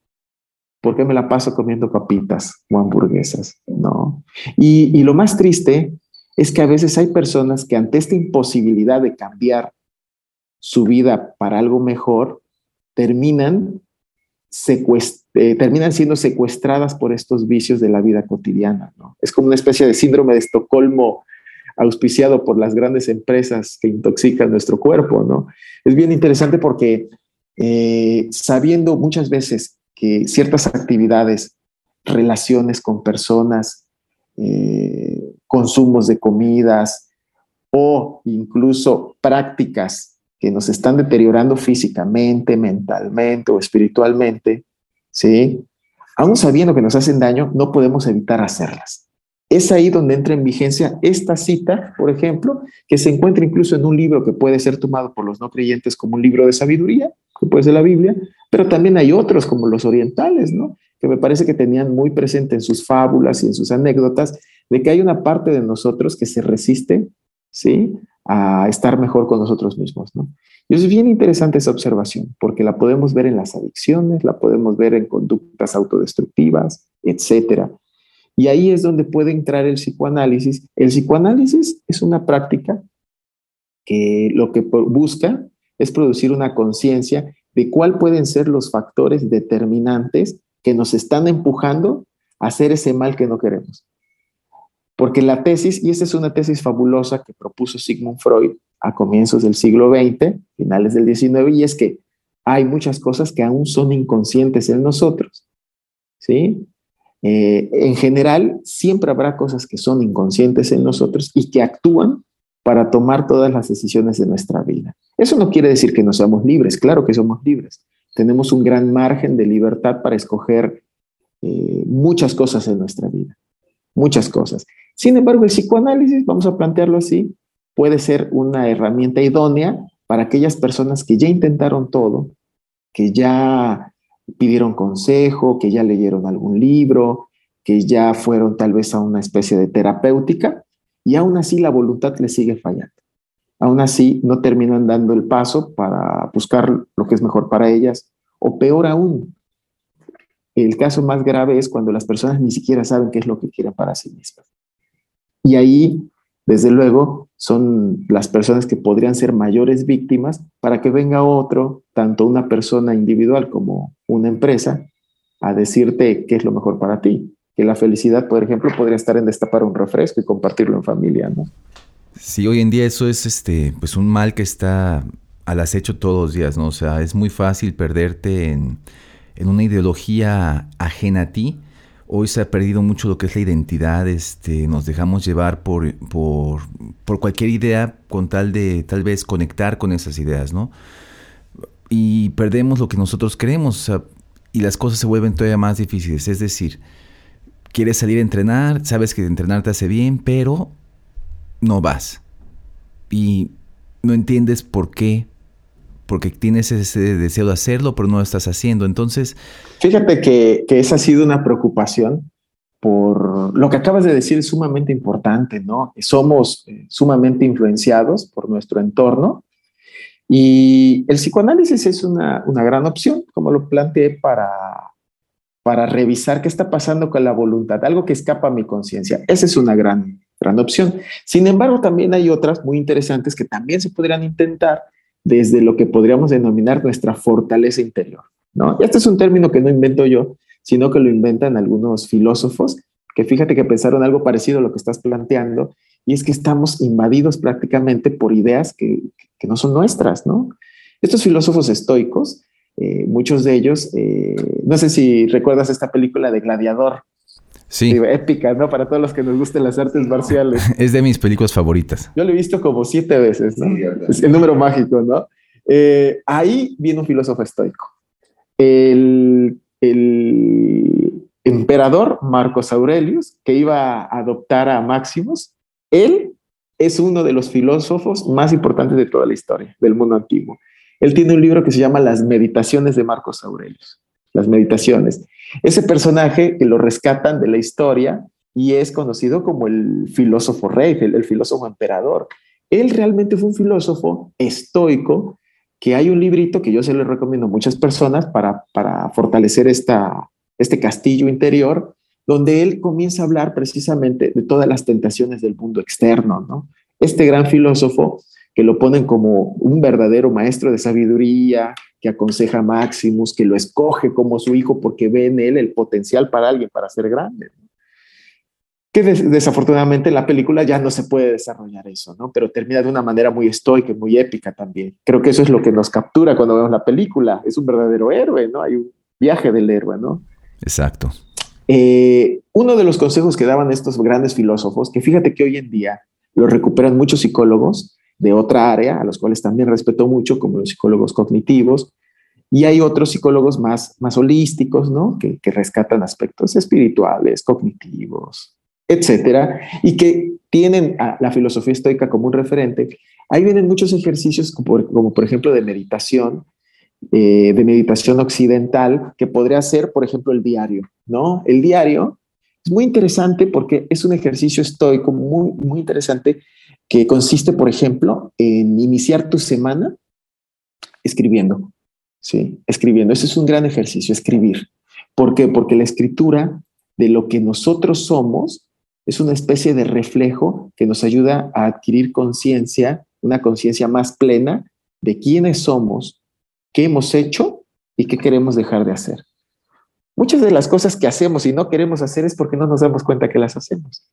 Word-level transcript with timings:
¿por 0.82 0.96
qué 0.96 1.06
me 1.06 1.14
la 1.14 1.30
paso 1.30 1.54
comiendo 1.54 1.92
papitas 1.92 2.64
o 2.72 2.80
hamburguesas? 2.80 3.62
No. 3.68 4.24
Y, 4.58 4.98
y 4.98 5.04
lo 5.04 5.14
más 5.14 5.38
triste 5.38 5.94
es 6.36 6.52
que 6.52 6.62
a 6.62 6.66
veces 6.66 6.98
hay 6.98 7.08
personas 7.08 7.66
que 7.66 7.76
ante 7.76 7.98
esta 7.98 8.16
imposibilidad 8.16 9.02
de 9.02 9.16
cambiar 9.16 9.74
su 10.60 10.86
vida 10.86 11.36
para 11.38 11.60
algo 11.60 11.80
mejor, 11.80 12.42
terminan 12.94 13.82
eh, 15.34 15.56
terminan 15.56 15.92
siendo 15.92 16.16
secuestradas 16.16 16.94
por 16.94 17.12
estos 17.12 17.48
vicios 17.48 17.80
de 17.80 17.90
la 17.90 18.02
vida 18.02 18.28
cotidiana. 18.28 18.94
¿no? 18.98 19.18
Es 19.20 19.32
como 19.32 19.48
una 19.48 19.56
especie 19.56 19.88
de 19.88 19.96
síndrome 19.96 20.34
de 20.34 20.40
Estocolmo 20.40 21.26
auspiciado 21.78 22.44
por 22.44 22.58
las 22.58 22.76
grandes 22.76 23.10
empresas 23.10 23.78
que 23.82 23.88
intoxican 23.88 24.52
nuestro 24.52 24.80
cuerpo. 24.80 25.24
¿no? 25.24 25.48
Es 25.84 25.96
bien 25.96 26.12
interesante 26.12 26.58
porque 26.58 27.10
eh, 27.58 28.28
sabiendo 28.32 28.98
muchas 28.98 29.30
veces 29.30 29.78
que 29.96 30.28
ciertas 30.28 30.68
actividades, 30.68 31.56
relaciones 32.04 32.82
con 32.82 33.04
personas, 33.04 33.86
eh, 34.36 35.36
consumos 35.48 36.08
de 36.08 36.20
comidas 36.20 37.10
o 37.70 38.22
incluso 38.26 39.16
prácticas 39.22 40.18
que 40.40 40.52
nos 40.52 40.68
están 40.68 40.98
deteriorando 40.98 41.56
físicamente, 41.56 42.58
mentalmente 42.58 43.52
o 43.52 43.60
espiritualmente, 43.60 44.66
¿sí? 45.10 45.64
Aún 46.18 46.36
sabiendo 46.36 46.76
que 46.76 46.82
nos 46.82 46.96
hacen 46.96 47.20
daño, 47.20 47.52
no 47.56 47.72
podemos 47.72 48.06
evitar 48.08 48.42
hacerlas. 48.42 49.08
Es 49.50 49.72
ahí 49.72 49.90
donde 49.90 50.16
entra 50.16 50.34
en 50.34 50.44
vigencia 50.44 50.98
esta 51.02 51.36
cita, 51.36 51.94
por 51.98 52.10
ejemplo, 52.10 52.62
que 52.88 52.98
se 52.98 53.10
encuentra 53.10 53.46
incluso 53.46 53.76
en 53.76 53.86
un 53.86 53.96
libro 53.96 54.24
que 54.24 54.34
puede 54.34 54.60
ser 54.60 54.78
tomado 54.78 55.14
por 55.14 55.26
los 55.26 55.40
no 55.40 55.50
creyentes 55.50 55.96
como 55.96 56.16
un 56.16 56.22
libro 56.22 56.46
de 56.46 56.54
sabiduría, 56.54 57.12
que 57.40 57.48
puede 57.48 57.64
ser 57.64 57.74
la 57.74 57.82
Biblia, 57.82 58.16
pero 58.50 58.68
también 58.68 58.98
hay 58.98 59.12
otros 59.12 59.46
como 59.46 59.68
los 59.68 59.86
orientales, 59.86 60.52
¿no? 60.52 60.78
Que 61.00 61.08
me 61.08 61.18
parece 61.18 61.46
que 61.46 61.54
tenían 61.54 61.94
muy 61.94 62.12
presente 62.12 62.56
en 62.56 62.62
sus 62.62 62.86
fábulas 62.86 63.44
y 63.44 63.48
en 63.48 63.54
sus 63.54 63.72
anécdotas 63.72 64.40
de 64.70 64.82
que 64.82 64.90
hay 64.90 65.02
una 65.02 65.22
parte 65.24 65.52
de 65.52 65.62
nosotros 65.62 66.16
que 66.16 66.26
se 66.26 66.42
resiste, 66.42 67.08
¿sí? 67.52 67.94
a 68.26 68.68
estar 68.70 68.98
mejor 68.98 69.28
con 69.28 69.40
nosotros 69.40 69.78
mismos, 69.78 70.16
¿no? 70.16 70.30
Y 70.70 70.76
es 70.76 70.88
bien 70.88 71.08
interesante 71.08 71.58
esa 71.58 71.72
observación, 71.72 72.36
porque 72.40 72.64
la 72.64 72.78
podemos 72.78 73.14
ver 73.14 73.26
en 73.26 73.36
las 73.36 73.54
adicciones, 73.54 74.24
la 74.24 74.40
podemos 74.40 74.78
ver 74.78 74.94
en 74.94 75.08
conductas 75.08 75.76
autodestructivas, 75.76 76.88
etcétera. 77.04 77.70
Y 78.36 78.48
ahí 78.48 78.72
es 78.72 78.82
donde 78.82 79.04
puede 79.04 79.32
entrar 79.32 79.66
el 79.66 79.76
psicoanálisis. 79.76 80.68
El 80.76 80.88
psicoanálisis 80.88 81.82
es 81.88 82.02
una 82.02 82.26
práctica 82.26 82.82
que 83.86 84.30
lo 84.34 84.52
que 84.52 84.62
busca 84.62 85.48
es 85.78 85.92
producir 85.92 86.32
una 86.32 86.56
conciencia 86.56 87.36
de 87.54 87.70
cuál 87.70 88.00
pueden 88.00 88.26
ser 88.26 88.48
los 88.48 88.72
factores 88.72 89.30
determinantes 89.30 90.40
que 90.64 90.74
nos 90.74 90.94
están 90.94 91.28
empujando 91.28 92.06
a 92.40 92.48
hacer 92.48 92.72
ese 92.72 92.94
mal 92.94 93.16
que 93.16 93.28
no 93.28 93.38
queremos. 93.38 93.86
Porque 94.96 95.22
la 95.22 95.44
tesis, 95.44 95.84
y 95.84 95.90
esta 95.90 96.04
es 96.04 96.14
una 96.14 96.34
tesis 96.34 96.62
fabulosa 96.62 97.24
que 97.24 97.34
propuso 97.34 97.78
Sigmund 97.78 98.20
Freud 98.20 98.52
a 98.80 98.94
comienzos 98.94 99.44
del 99.44 99.56
siglo 99.56 99.92
XX, 99.92 100.40
finales 100.56 100.94
del 100.94 101.14
XIX, 101.14 101.50
y 101.54 101.64
es 101.64 101.76
que 101.76 102.00
hay 102.46 102.66
muchas 102.66 103.00
cosas 103.00 103.32
que 103.32 103.44
aún 103.44 103.66
son 103.66 103.92
inconscientes 103.92 104.70
en 104.70 104.84
nosotros. 104.84 105.48
¿Sí? 106.20 106.68
Eh, 107.24 107.70
en 107.72 107.96
general, 107.96 108.60
siempre 108.66 109.10
habrá 109.10 109.38
cosas 109.38 109.66
que 109.66 109.78
son 109.78 110.04
inconscientes 110.04 110.74
en 110.74 110.84
nosotros 110.84 111.32
y 111.34 111.50
que 111.50 111.62
actúan 111.62 112.24
para 112.64 112.92
tomar 112.92 113.28
todas 113.28 113.52
las 113.52 113.70
decisiones 113.70 114.20
de 114.20 114.26
nuestra 114.26 114.62
vida. 114.62 114.96
Eso 115.18 115.38
no 115.38 115.50
quiere 115.50 115.70
decir 115.70 115.94
que 115.94 116.04
no 116.04 116.12
seamos 116.12 116.44
libres, 116.44 116.78
claro 116.78 117.06
que 117.06 117.14
somos 117.14 117.40
libres. 117.46 117.82
Tenemos 118.14 118.52
un 118.52 118.64
gran 118.64 118.92
margen 118.92 119.38
de 119.38 119.46
libertad 119.46 120.02
para 120.02 120.18
escoger 120.18 120.84
eh, 121.42 121.84
muchas 121.86 122.36
cosas 122.36 122.68
en 122.68 122.80
nuestra 122.80 123.08
vida, 123.08 123.38
muchas 123.96 124.28
cosas. 124.30 124.66
Sin 124.96 125.16
embargo, 125.16 125.44
el 125.44 125.50
psicoanálisis, 125.50 126.26
vamos 126.26 126.46
a 126.46 126.58
plantearlo 126.58 126.98
así, 126.98 127.36
puede 127.74 128.00
ser 128.00 128.28
una 128.32 128.70
herramienta 128.70 129.22
idónea 129.22 129.80
para 130.08 130.24
aquellas 130.24 130.58
personas 130.58 131.04
que 131.04 131.18
ya 131.18 131.28
intentaron 131.28 131.90
todo, 131.90 132.32
que 132.94 133.12
ya 133.12 133.93
pidieron 134.38 134.74
consejo, 134.74 135.60
que 135.60 135.72
ya 135.72 135.84
leyeron 135.84 136.26
algún 136.26 136.60
libro, 136.60 137.30
que 137.64 137.82
ya 137.82 138.14
fueron 138.14 138.58
tal 138.58 138.74
vez 138.74 138.94
a 138.94 139.00
una 139.00 139.20
especie 139.20 139.58
de 139.58 139.68
terapéutica 139.68 140.64
y 141.04 141.16
aún 141.16 141.38
así 141.38 141.60
la 141.60 141.70
voluntad 141.70 142.18
les 142.20 142.34
sigue 142.34 142.56
fallando. 142.56 142.94
Aún 143.60 143.80
así 143.80 144.20
no 144.24 144.42
terminan 144.42 144.88
dando 144.88 145.14
el 145.14 145.26
paso 145.26 145.74
para 145.74 146.30
buscar 146.34 146.86
lo 146.96 147.08
que 147.08 147.16
es 147.16 147.22
mejor 147.22 147.50
para 147.50 147.70
ellas 147.70 148.12
o 148.40 148.58
peor 148.60 148.88
aún. 148.88 149.36
El 150.56 150.78
caso 150.78 151.02
más 151.02 151.24
grave 151.24 151.58
es 151.58 151.70
cuando 151.70 151.92
las 151.92 152.06
personas 152.06 152.40
ni 152.40 152.52
siquiera 152.52 152.84
saben 152.84 153.10
qué 153.10 153.20
es 153.20 153.28
lo 153.28 153.40
que 153.40 153.50
quieren 153.50 153.74
para 153.74 153.96
sí 153.96 154.10
mismas. 154.10 154.46
Y 155.44 155.56
ahí, 155.56 156.10
desde 156.46 156.72
luego, 156.72 157.30
son 157.38 158.06
las 158.08 158.28
personas 158.28 158.66
que 158.66 158.76
podrían 158.76 159.16
ser 159.16 159.34
mayores 159.34 159.86
víctimas 159.86 160.44
para 160.60 160.82
que 160.82 160.90
venga 160.90 161.24
otro, 161.24 161.83
tanto 161.94 162.26
una 162.26 162.48
persona 162.48 162.94
individual 162.94 163.50
como 163.50 163.96
una 164.08 164.28
empresa, 164.28 164.86
a 165.42 165.54
decirte 165.54 166.26
qué 166.26 166.36
es 166.36 166.44
lo 166.44 166.52
mejor 166.52 166.80
para 166.80 167.02
ti. 167.02 167.36
Que 167.56 167.64
la 167.64 167.76
felicidad, 167.76 168.28
por 168.28 168.44
ejemplo, 168.44 168.72
podría 168.76 168.96
estar 168.96 169.18
en 169.18 169.26
destapar 169.26 169.64
un 169.64 169.76
refresco 169.76 170.22
y 170.22 170.26
compartirlo 170.26 170.76
en 170.76 170.84
familia, 170.84 171.30
¿no? 171.30 171.46
Sí, 172.16 172.48
hoy 172.48 172.62
en 172.62 172.70
día 172.70 172.86
eso 172.86 173.08
es 173.08 173.26
este, 173.26 173.74
pues 173.80 173.98
un 173.98 174.08
mal 174.08 174.34
que 174.34 174.44
está 174.44 175.04
al 175.46 175.60
acecho 175.60 175.98
todos 175.98 176.22
los 176.22 176.34
días, 176.34 176.58
¿no? 176.58 176.68
O 176.68 176.72
sea, 176.72 177.02
es 177.02 177.14
muy 177.14 177.30
fácil 177.30 177.74
perderte 177.74 178.52
en, 178.52 178.78
en 179.36 179.48
una 179.48 179.64
ideología 179.64 180.70
ajena 180.78 181.22
a 181.22 181.32
ti 181.32 181.60
Hoy 182.16 182.28
se 182.28 182.42
ha 182.42 182.52
perdido 182.52 182.84
mucho 182.84 183.08
lo 183.08 183.18
que 183.18 183.26
es 183.26 183.36
la 183.36 183.42
identidad, 183.42 184.08
este, 184.08 184.68
nos 184.68 184.86
dejamos 184.86 185.26
llevar 185.26 185.64
por, 185.64 185.96
por, 185.96 186.62
cualquier 187.20 187.50
idea 187.50 187.96
con 188.08 188.28
tal 188.28 188.52
de 188.52 188.84
tal 188.84 189.02
vez 189.02 189.24
conectar 189.24 189.80
con 189.80 189.92
esas 189.94 190.20
ideas, 190.20 190.54
¿no? 190.54 190.70
Y 191.96 192.30
perdemos 192.32 192.80
lo 192.80 192.88
que 192.88 192.98
nosotros 192.98 193.38
queremos 193.38 193.92
y 194.52 194.62
las 194.62 194.78
cosas 194.78 194.98
se 194.98 195.06
vuelven 195.06 195.36
todavía 195.36 195.58
más 195.58 195.78
difíciles. 195.78 196.28
Es 196.28 196.40
decir, 196.40 196.80
quieres 197.72 197.98
salir 197.98 198.18
a 198.18 198.22
entrenar, 198.22 198.84
sabes 198.84 199.14
que 199.14 199.24
entrenar 199.24 199.62
te 199.62 199.70
hace 199.70 199.88
bien, 199.88 200.18
pero 200.18 200.72
no 201.62 201.82
vas. 201.82 202.24
Y 203.12 203.52
no 204.02 204.14
entiendes 204.14 204.64
por 204.64 204.90
qué 204.90 205.28
porque 206.08 206.32
tienes 206.32 206.72
ese 206.72 207.16
deseo 207.16 207.46
de 207.46 207.54
hacerlo, 207.54 207.94
pero 207.94 208.08
no 208.08 208.18
lo 208.18 208.24
estás 208.24 208.48
haciendo. 208.48 208.86
Entonces... 208.86 209.38
Fíjate 209.80 210.20
que, 210.20 210.66
esa 210.70 210.96
ha 210.96 210.98
sido 210.98 211.24
una 211.24 211.44
preocupación 211.44 212.32
por 212.80 213.56
lo 213.56 213.70
que 213.70 213.78
acabas 213.78 214.04
de 214.04 214.16
decir 214.16 214.40
es 214.40 214.48
sumamente 214.48 214.92
importante, 214.92 215.60
¿no? 215.60 215.94
Somos 216.00 216.64
eh, 216.66 216.88
sumamente 216.90 217.46
influenciados 217.46 218.26
por 218.26 218.50
nuestro 218.50 218.80
entorno 218.80 219.44
y 220.36 221.06
el 221.08 221.18
psicoanálisis 221.18 221.86
es 221.86 222.04
una, 222.04 222.44
una 222.48 222.64
gran 222.64 222.88
opción, 222.88 223.24
como 223.36 223.52
lo 223.52 223.70
planteé, 223.70 224.18
para, 224.20 224.50
para 225.62 225.86
revisar 225.86 226.42
qué 226.42 226.48
está 226.48 226.72
pasando 226.72 227.12
con 227.12 227.24
la 227.24 227.34
voluntad, 227.34 227.86
algo 227.86 228.04
que 228.04 228.14
escapa 228.14 228.48
a 228.48 228.50
mi 228.50 228.64
conciencia. 228.64 229.20
Esa 229.28 229.46
es 229.46 229.56
una 229.58 229.76
gran, 229.76 230.22
gran 230.42 230.58
opción. 230.58 230.96
Sin 231.24 231.46
embargo, 231.46 231.82
también 231.82 232.16
hay 232.16 232.32
otras 232.32 232.66
muy 232.66 232.80
interesantes 232.80 233.36
que 233.36 233.46
también 233.46 233.80
se 233.80 233.92
podrían 233.92 234.24
intentar 234.24 234.82
desde 235.24 235.62
lo 235.62 235.78
que 235.78 235.86
podríamos 235.86 236.32
denominar 236.32 236.84
nuestra 236.84 237.14
fortaleza 237.14 237.82
interior. 237.82 238.24
¿no? 238.56 238.80
Este 238.80 238.98
es 238.98 239.06
un 239.06 239.20
término 239.20 239.52
que 239.52 239.62
no 239.62 239.70
invento 239.70 240.08
yo, 240.08 240.38
sino 240.64 240.90
que 240.90 241.00
lo 241.00 241.12
inventan 241.12 241.58
algunos 241.58 242.08
filósofos 242.08 242.78
que 243.14 243.24
fíjate 243.24 243.54
que 243.54 243.66
pensaron 243.66 244.04
algo 244.04 244.24
parecido 244.24 244.58
a 244.58 244.62
lo 244.64 244.72
que 244.72 244.78
estás 244.78 244.98
planteando, 244.98 245.76
y 246.06 246.14
es 246.14 246.24
que 246.24 246.32
estamos 246.32 246.82
invadidos 246.82 247.38
prácticamente 247.38 248.12
por 248.12 248.34
ideas 248.34 248.74
que, 248.74 249.00
que 249.40 249.48
no 249.48 249.56
son 249.56 249.74
nuestras, 249.74 250.26
¿no? 250.26 250.50
Estos 251.02 251.24
filósofos 251.24 251.70
estoicos, 251.70 252.44
eh, 252.78 253.06
muchos 253.08 253.44
de 253.44 253.54
ellos, 253.54 253.94
eh, 253.96 254.36
no 254.66 254.78
sé 254.78 254.90
si 254.90 255.28
recuerdas 255.28 255.70
esta 255.70 255.92
película 255.92 256.32
de 256.32 256.40
Gladiador, 256.40 257.04
Sí. 257.70 258.00
Épica, 258.06 258.54
¿no? 258.54 258.70
Para 258.70 258.88
todos 258.88 259.02
los 259.02 259.14
que 259.16 259.24
nos 259.24 259.36
gusten 259.36 259.64
las 259.64 259.80
artes 259.80 260.06
marciales. 260.08 260.62
Es 260.78 260.92
de 260.92 261.02
mis 261.02 261.18
películas 261.18 261.52
favoritas. 261.52 262.12
Yo 262.16 262.24
lo 262.24 262.30
he 262.30 262.36
visto 262.36 262.62
como 262.62 262.86
siete 262.86 263.18
veces, 263.18 263.58
¿no? 263.58 263.76
es 264.08 264.22
el 264.22 264.32
número 264.32 264.54
mágico, 264.54 265.02
¿no? 265.02 265.28
Eh, 265.68 266.22
ahí 266.28 266.76
viene 266.78 267.00
un 267.00 267.08
filósofo 267.08 267.42
estoico. 267.42 267.90
el, 268.60 269.60
el 269.82 271.24
emperador 271.44 272.20
Marcos 272.22 272.72
Aurelius, 272.72 273.38
que 273.44 273.54
iba 273.54 274.04
a 274.04 274.20
adoptar 274.20 274.70
a 274.70 274.80
Máximos, 274.82 275.56
él 275.94 276.34
es 276.80 277.00
uno 277.00 277.24
de 277.24 277.34
los 277.34 277.52
filósofos 277.52 278.28
más 278.28 278.52
importantes 278.52 278.98
de 278.98 279.06
toda 279.06 279.28
la 279.28 279.34
historia 279.34 279.78
del 279.80 279.94
mundo 279.94 280.16
antiguo. 280.16 280.58
Él 281.00 281.14
tiene 281.14 281.36
un 281.36 281.42
libro 281.42 281.64
que 281.64 281.72
se 281.72 281.80
llama 281.80 282.00
Las 282.00 282.24
Meditaciones 282.24 282.96
de 282.96 283.04
Marcos 283.04 283.44
Aurelius. 283.44 284.02
Las 284.34 284.48
Meditaciones. 284.48 285.24
Ese 285.62 285.84
personaje 285.84 286.58
que 286.58 286.66
lo 286.66 286.80
rescatan 286.80 287.40
de 287.40 287.48
la 287.48 287.58
historia 287.58 288.26
y 288.56 288.74
es 288.74 288.92
conocido 288.92 289.44
como 289.44 289.68
el 289.68 290.10
filósofo 290.12 290.68
rey, 290.68 290.98
el, 291.00 291.24
filósofo 291.24 291.68
emperador. 291.68 292.28
Él 292.72 292.90
realmente 292.90 293.38
fue 293.38 293.50
un 293.50 293.56
filósofo 293.56 294.34
estoico, 294.40 295.40
que 295.80 295.94
hay 295.94 296.10
un 296.10 296.20
librito 296.20 296.62
que 296.62 296.72
yo 296.72 296.82
se 296.82 296.94
lo 296.94 297.04
recomiendo 297.04 297.46
a 297.46 297.50
muchas 297.50 297.76
personas 297.76 298.26
para, 298.26 298.64
para 298.74 299.10
fortalecer 299.10 299.68
esta, 299.68 300.30
este 300.58 300.80
castillo 300.80 301.28
interior, 301.28 301.96
donde 302.26 302.62
él 302.62 302.80
comienza 302.80 303.22
a 303.22 303.26
hablar 303.26 303.54
precisamente 303.54 304.32
de 304.34 304.42
todas 304.44 304.68
las 304.68 304.86
tentaciones 304.86 305.42
del 305.42 305.56
mundo 305.56 305.82
externo, 305.82 306.46
¿no? 306.48 306.70
Este 307.00 307.26
gran 307.26 307.48
filósofo 307.48 308.24
que 308.56 308.64
lo 308.64 308.78
ponen 308.78 309.06
como 309.06 309.54
un 309.60 309.82
verdadero 309.82 310.30
maestro 310.30 310.72
de 310.72 310.78
sabiduría, 310.78 311.74
que 312.00 312.10
aconseja 312.10 312.60
a 312.60 312.62
Maximus, 312.62 313.34
que 313.34 313.46
lo 313.46 313.56
escoge 313.56 314.14
como 314.14 314.38
su 314.38 314.54
hijo 314.56 314.80
porque 314.80 315.08
ve 315.08 315.28
en 315.28 315.40
él 315.40 315.58
el 315.58 315.74
potencial 315.74 316.30
para 316.30 316.50
alguien 316.50 316.70
para 316.72 316.90
ser 316.90 317.10
grande. 317.10 317.50
Que 318.92 319.02
desafortunadamente 319.02 320.10
en 320.10 320.16
la 320.16 320.28
película 320.28 320.62
ya 320.64 320.78
no 320.78 320.92
se 320.92 321.06
puede 321.06 321.32
desarrollar 321.32 321.88
eso, 321.88 322.16
¿no? 322.20 322.32
Pero 322.32 322.52
termina 322.52 322.84
de 322.84 322.90
una 322.90 323.02
manera 323.02 323.32
muy 323.32 323.48
estoica 323.48 323.94
muy 323.94 324.20
épica 324.20 324.52
también. 324.52 324.98
Creo 325.04 325.22
que 325.22 325.32
eso 325.32 325.42
es 325.42 325.50
lo 325.50 325.62
que 325.62 325.72
nos 325.72 325.90
captura 325.90 326.36
cuando 326.36 326.56
vemos 326.56 326.70
la 326.70 326.84
película. 326.86 327.42
Es 327.44 327.58
un 327.58 327.66
verdadero 327.66 328.12
héroe, 328.12 328.48
¿no? 328.50 328.62
Hay 328.62 328.76
un 328.76 328.92
viaje 329.20 329.52
del 329.52 329.70
héroe, 329.70 329.98
¿no? 329.98 330.22
Exacto. 330.62 331.10
Eh, 331.68 332.42
uno 332.54 332.76
de 332.76 332.84
los 332.84 332.98
consejos 332.98 333.38
que 333.38 333.46
daban 333.46 333.72
estos 333.72 333.98
grandes 334.02 334.36
filósofos, 334.36 334.92
que 334.92 335.02
fíjate 335.02 335.34
que 335.34 335.44
hoy 335.44 335.58
en 335.58 335.70
día 335.70 336.02
lo 336.36 336.48
recuperan 336.48 336.98
muchos 336.98 337.22
psicólogos 337.22 337.98
de 338.18 338.34
otra 338.34 338.72
área, 338.72 339.00
a 339.00 339.04
los 339.04 339.18
cuales 339.18 339.42
también 339.42 339.70
respeto 339.70 340.08
mucho, 340.08 340.40
como 340.40 340.60
los 340.60 340.70
psicólogos 340.70 341.14
cognitivos, 341.14 341.94
y 342.52 342.66
hay 342.66 342.82
otros 342.82 343.12
psicólogos 343.12 343.60
más, 343.60 343.96
más 344.00 344.18
holísticos, 344.18 344.92
¿no? 344.92 345.18
Que, 345.20 345.40
rescatan 345.52 346.04
aspectos 346.04 346.56
espirituales, 346.56 347.44
cognitivos, 347.44 348.56
etcétera, 348.88 349.60
y 349.82 349.98
que 349.98 350.34
tienen 350.52 350.96
a 351.00 351.18
la 351.20 351.32
filosofía 351.32 351.74
estoica 351.74 352.10
como 352.10 352.28
un 352.28 352.34
referente. 352.34 353.00
Ahí 353.30 353.44
vienen 353.44 353.68
muchos 353.68 353.92
ejercicios, 353.94 354.52
como 354.52 355.14
por 355.14 355.24
ejemplo 355.24 355.52
de 355.52 355.62
meditación, 355.62 356.46
eh, 357.12 357.54
de 357.54 357.66
meditación 357.66 358.20
occidental, 358.20 359.14
que 359.18 359.28
podría 359.28 359.62
ser, 359.62 359.92
por 359.92 360.04
ejemplo, 360.04 360.34
el 360.34 360.44
diario, 360.44 360.90
¿no? 361.06 361.44
El 361.46 361.62
diario 361.62 362.20
es 362.66 362.72
muy 362.72 362.84
interesante 362.84 363.48
porque 363.48 363.88
es 363.90 364.06
un 364.06 364.14
ejercicio 364.14 364.62
estoico 364.62 365.12
muy, 365.12 365.52
muy 365.54 365.80
interesante 365.80 366.42
que 366.88 367.06
consiste, 367.08 367.54
por 367.54 367.70
ejemplo, 367.70 368.34
en 368.38 368.80
iniciar 368.80 369.30
tu 369.30 369.40
semana 369.40 369.96
escribiendo, 371.04 371.72
¿sí? 372.20 372.60
Escribiendo. 372.68 373.14
Ese 373.14 373.26
es 373.26 373.36
un 373.36 373.46
gran 373.46 373.66
ejercicio, 373.66 374.14
escribir. 374.14 374.70
¿Por 375.16 375.36
qué? 375.36 375.48
Porque 375.48 375.76
la 375.76 375.84
escritura 375.84 376.62
de 376.98 377.10
lo 377.10 377.28
que 377.28 377.40
nosotros 377.40 378.06
somos 378.06 378.68
es 379.06 379.20
una 379.20 379.34
especie 379.34 379.74
de 379.74 379.84
reflejo 379.84 380.72
que 380.76 380.86
nos 380.86 381.04
ayuda 381.04 381.52
a 381.54 381.66
adquirir 381.66 382.12
conciencia, 382.12 383.06
una 383.22 383.42
conciencia 383.42 383.88
más 383.88 384.16
plena 384.16 384.72
de 385.02 385.20
quiénes 385.20 385.60
somos, 385.60 386.22
qué 386.74 386.86
hemos 386.86 387.14
hecho 387.16 387.64
y 387.96 388.06
qué 388.06 388.18
queremos 388.18 388.56
dejar 388.56 388.84
de 388.84 388.92
hacer. 388.92 389.24
Muchas 390.16 390.42
de 390.42 390.52
las 390.52 390.68
cosas 390.68 390.96
que 390.96 391.08
hacemos 391.08 391.46
y 391.46 391.54
no 391.54 391.70
queremos 391.70 392.02
hacer 392.02 392.26
es 392.26 392.36
porque 392.36 392.58
no 392.58 392.68
nos 392.68 392.82
damos 392.82 393.04
cuenta 393.04 393.30
que 393.30 393.40
las 393.40 393.56
hacemos. 393.56 394.04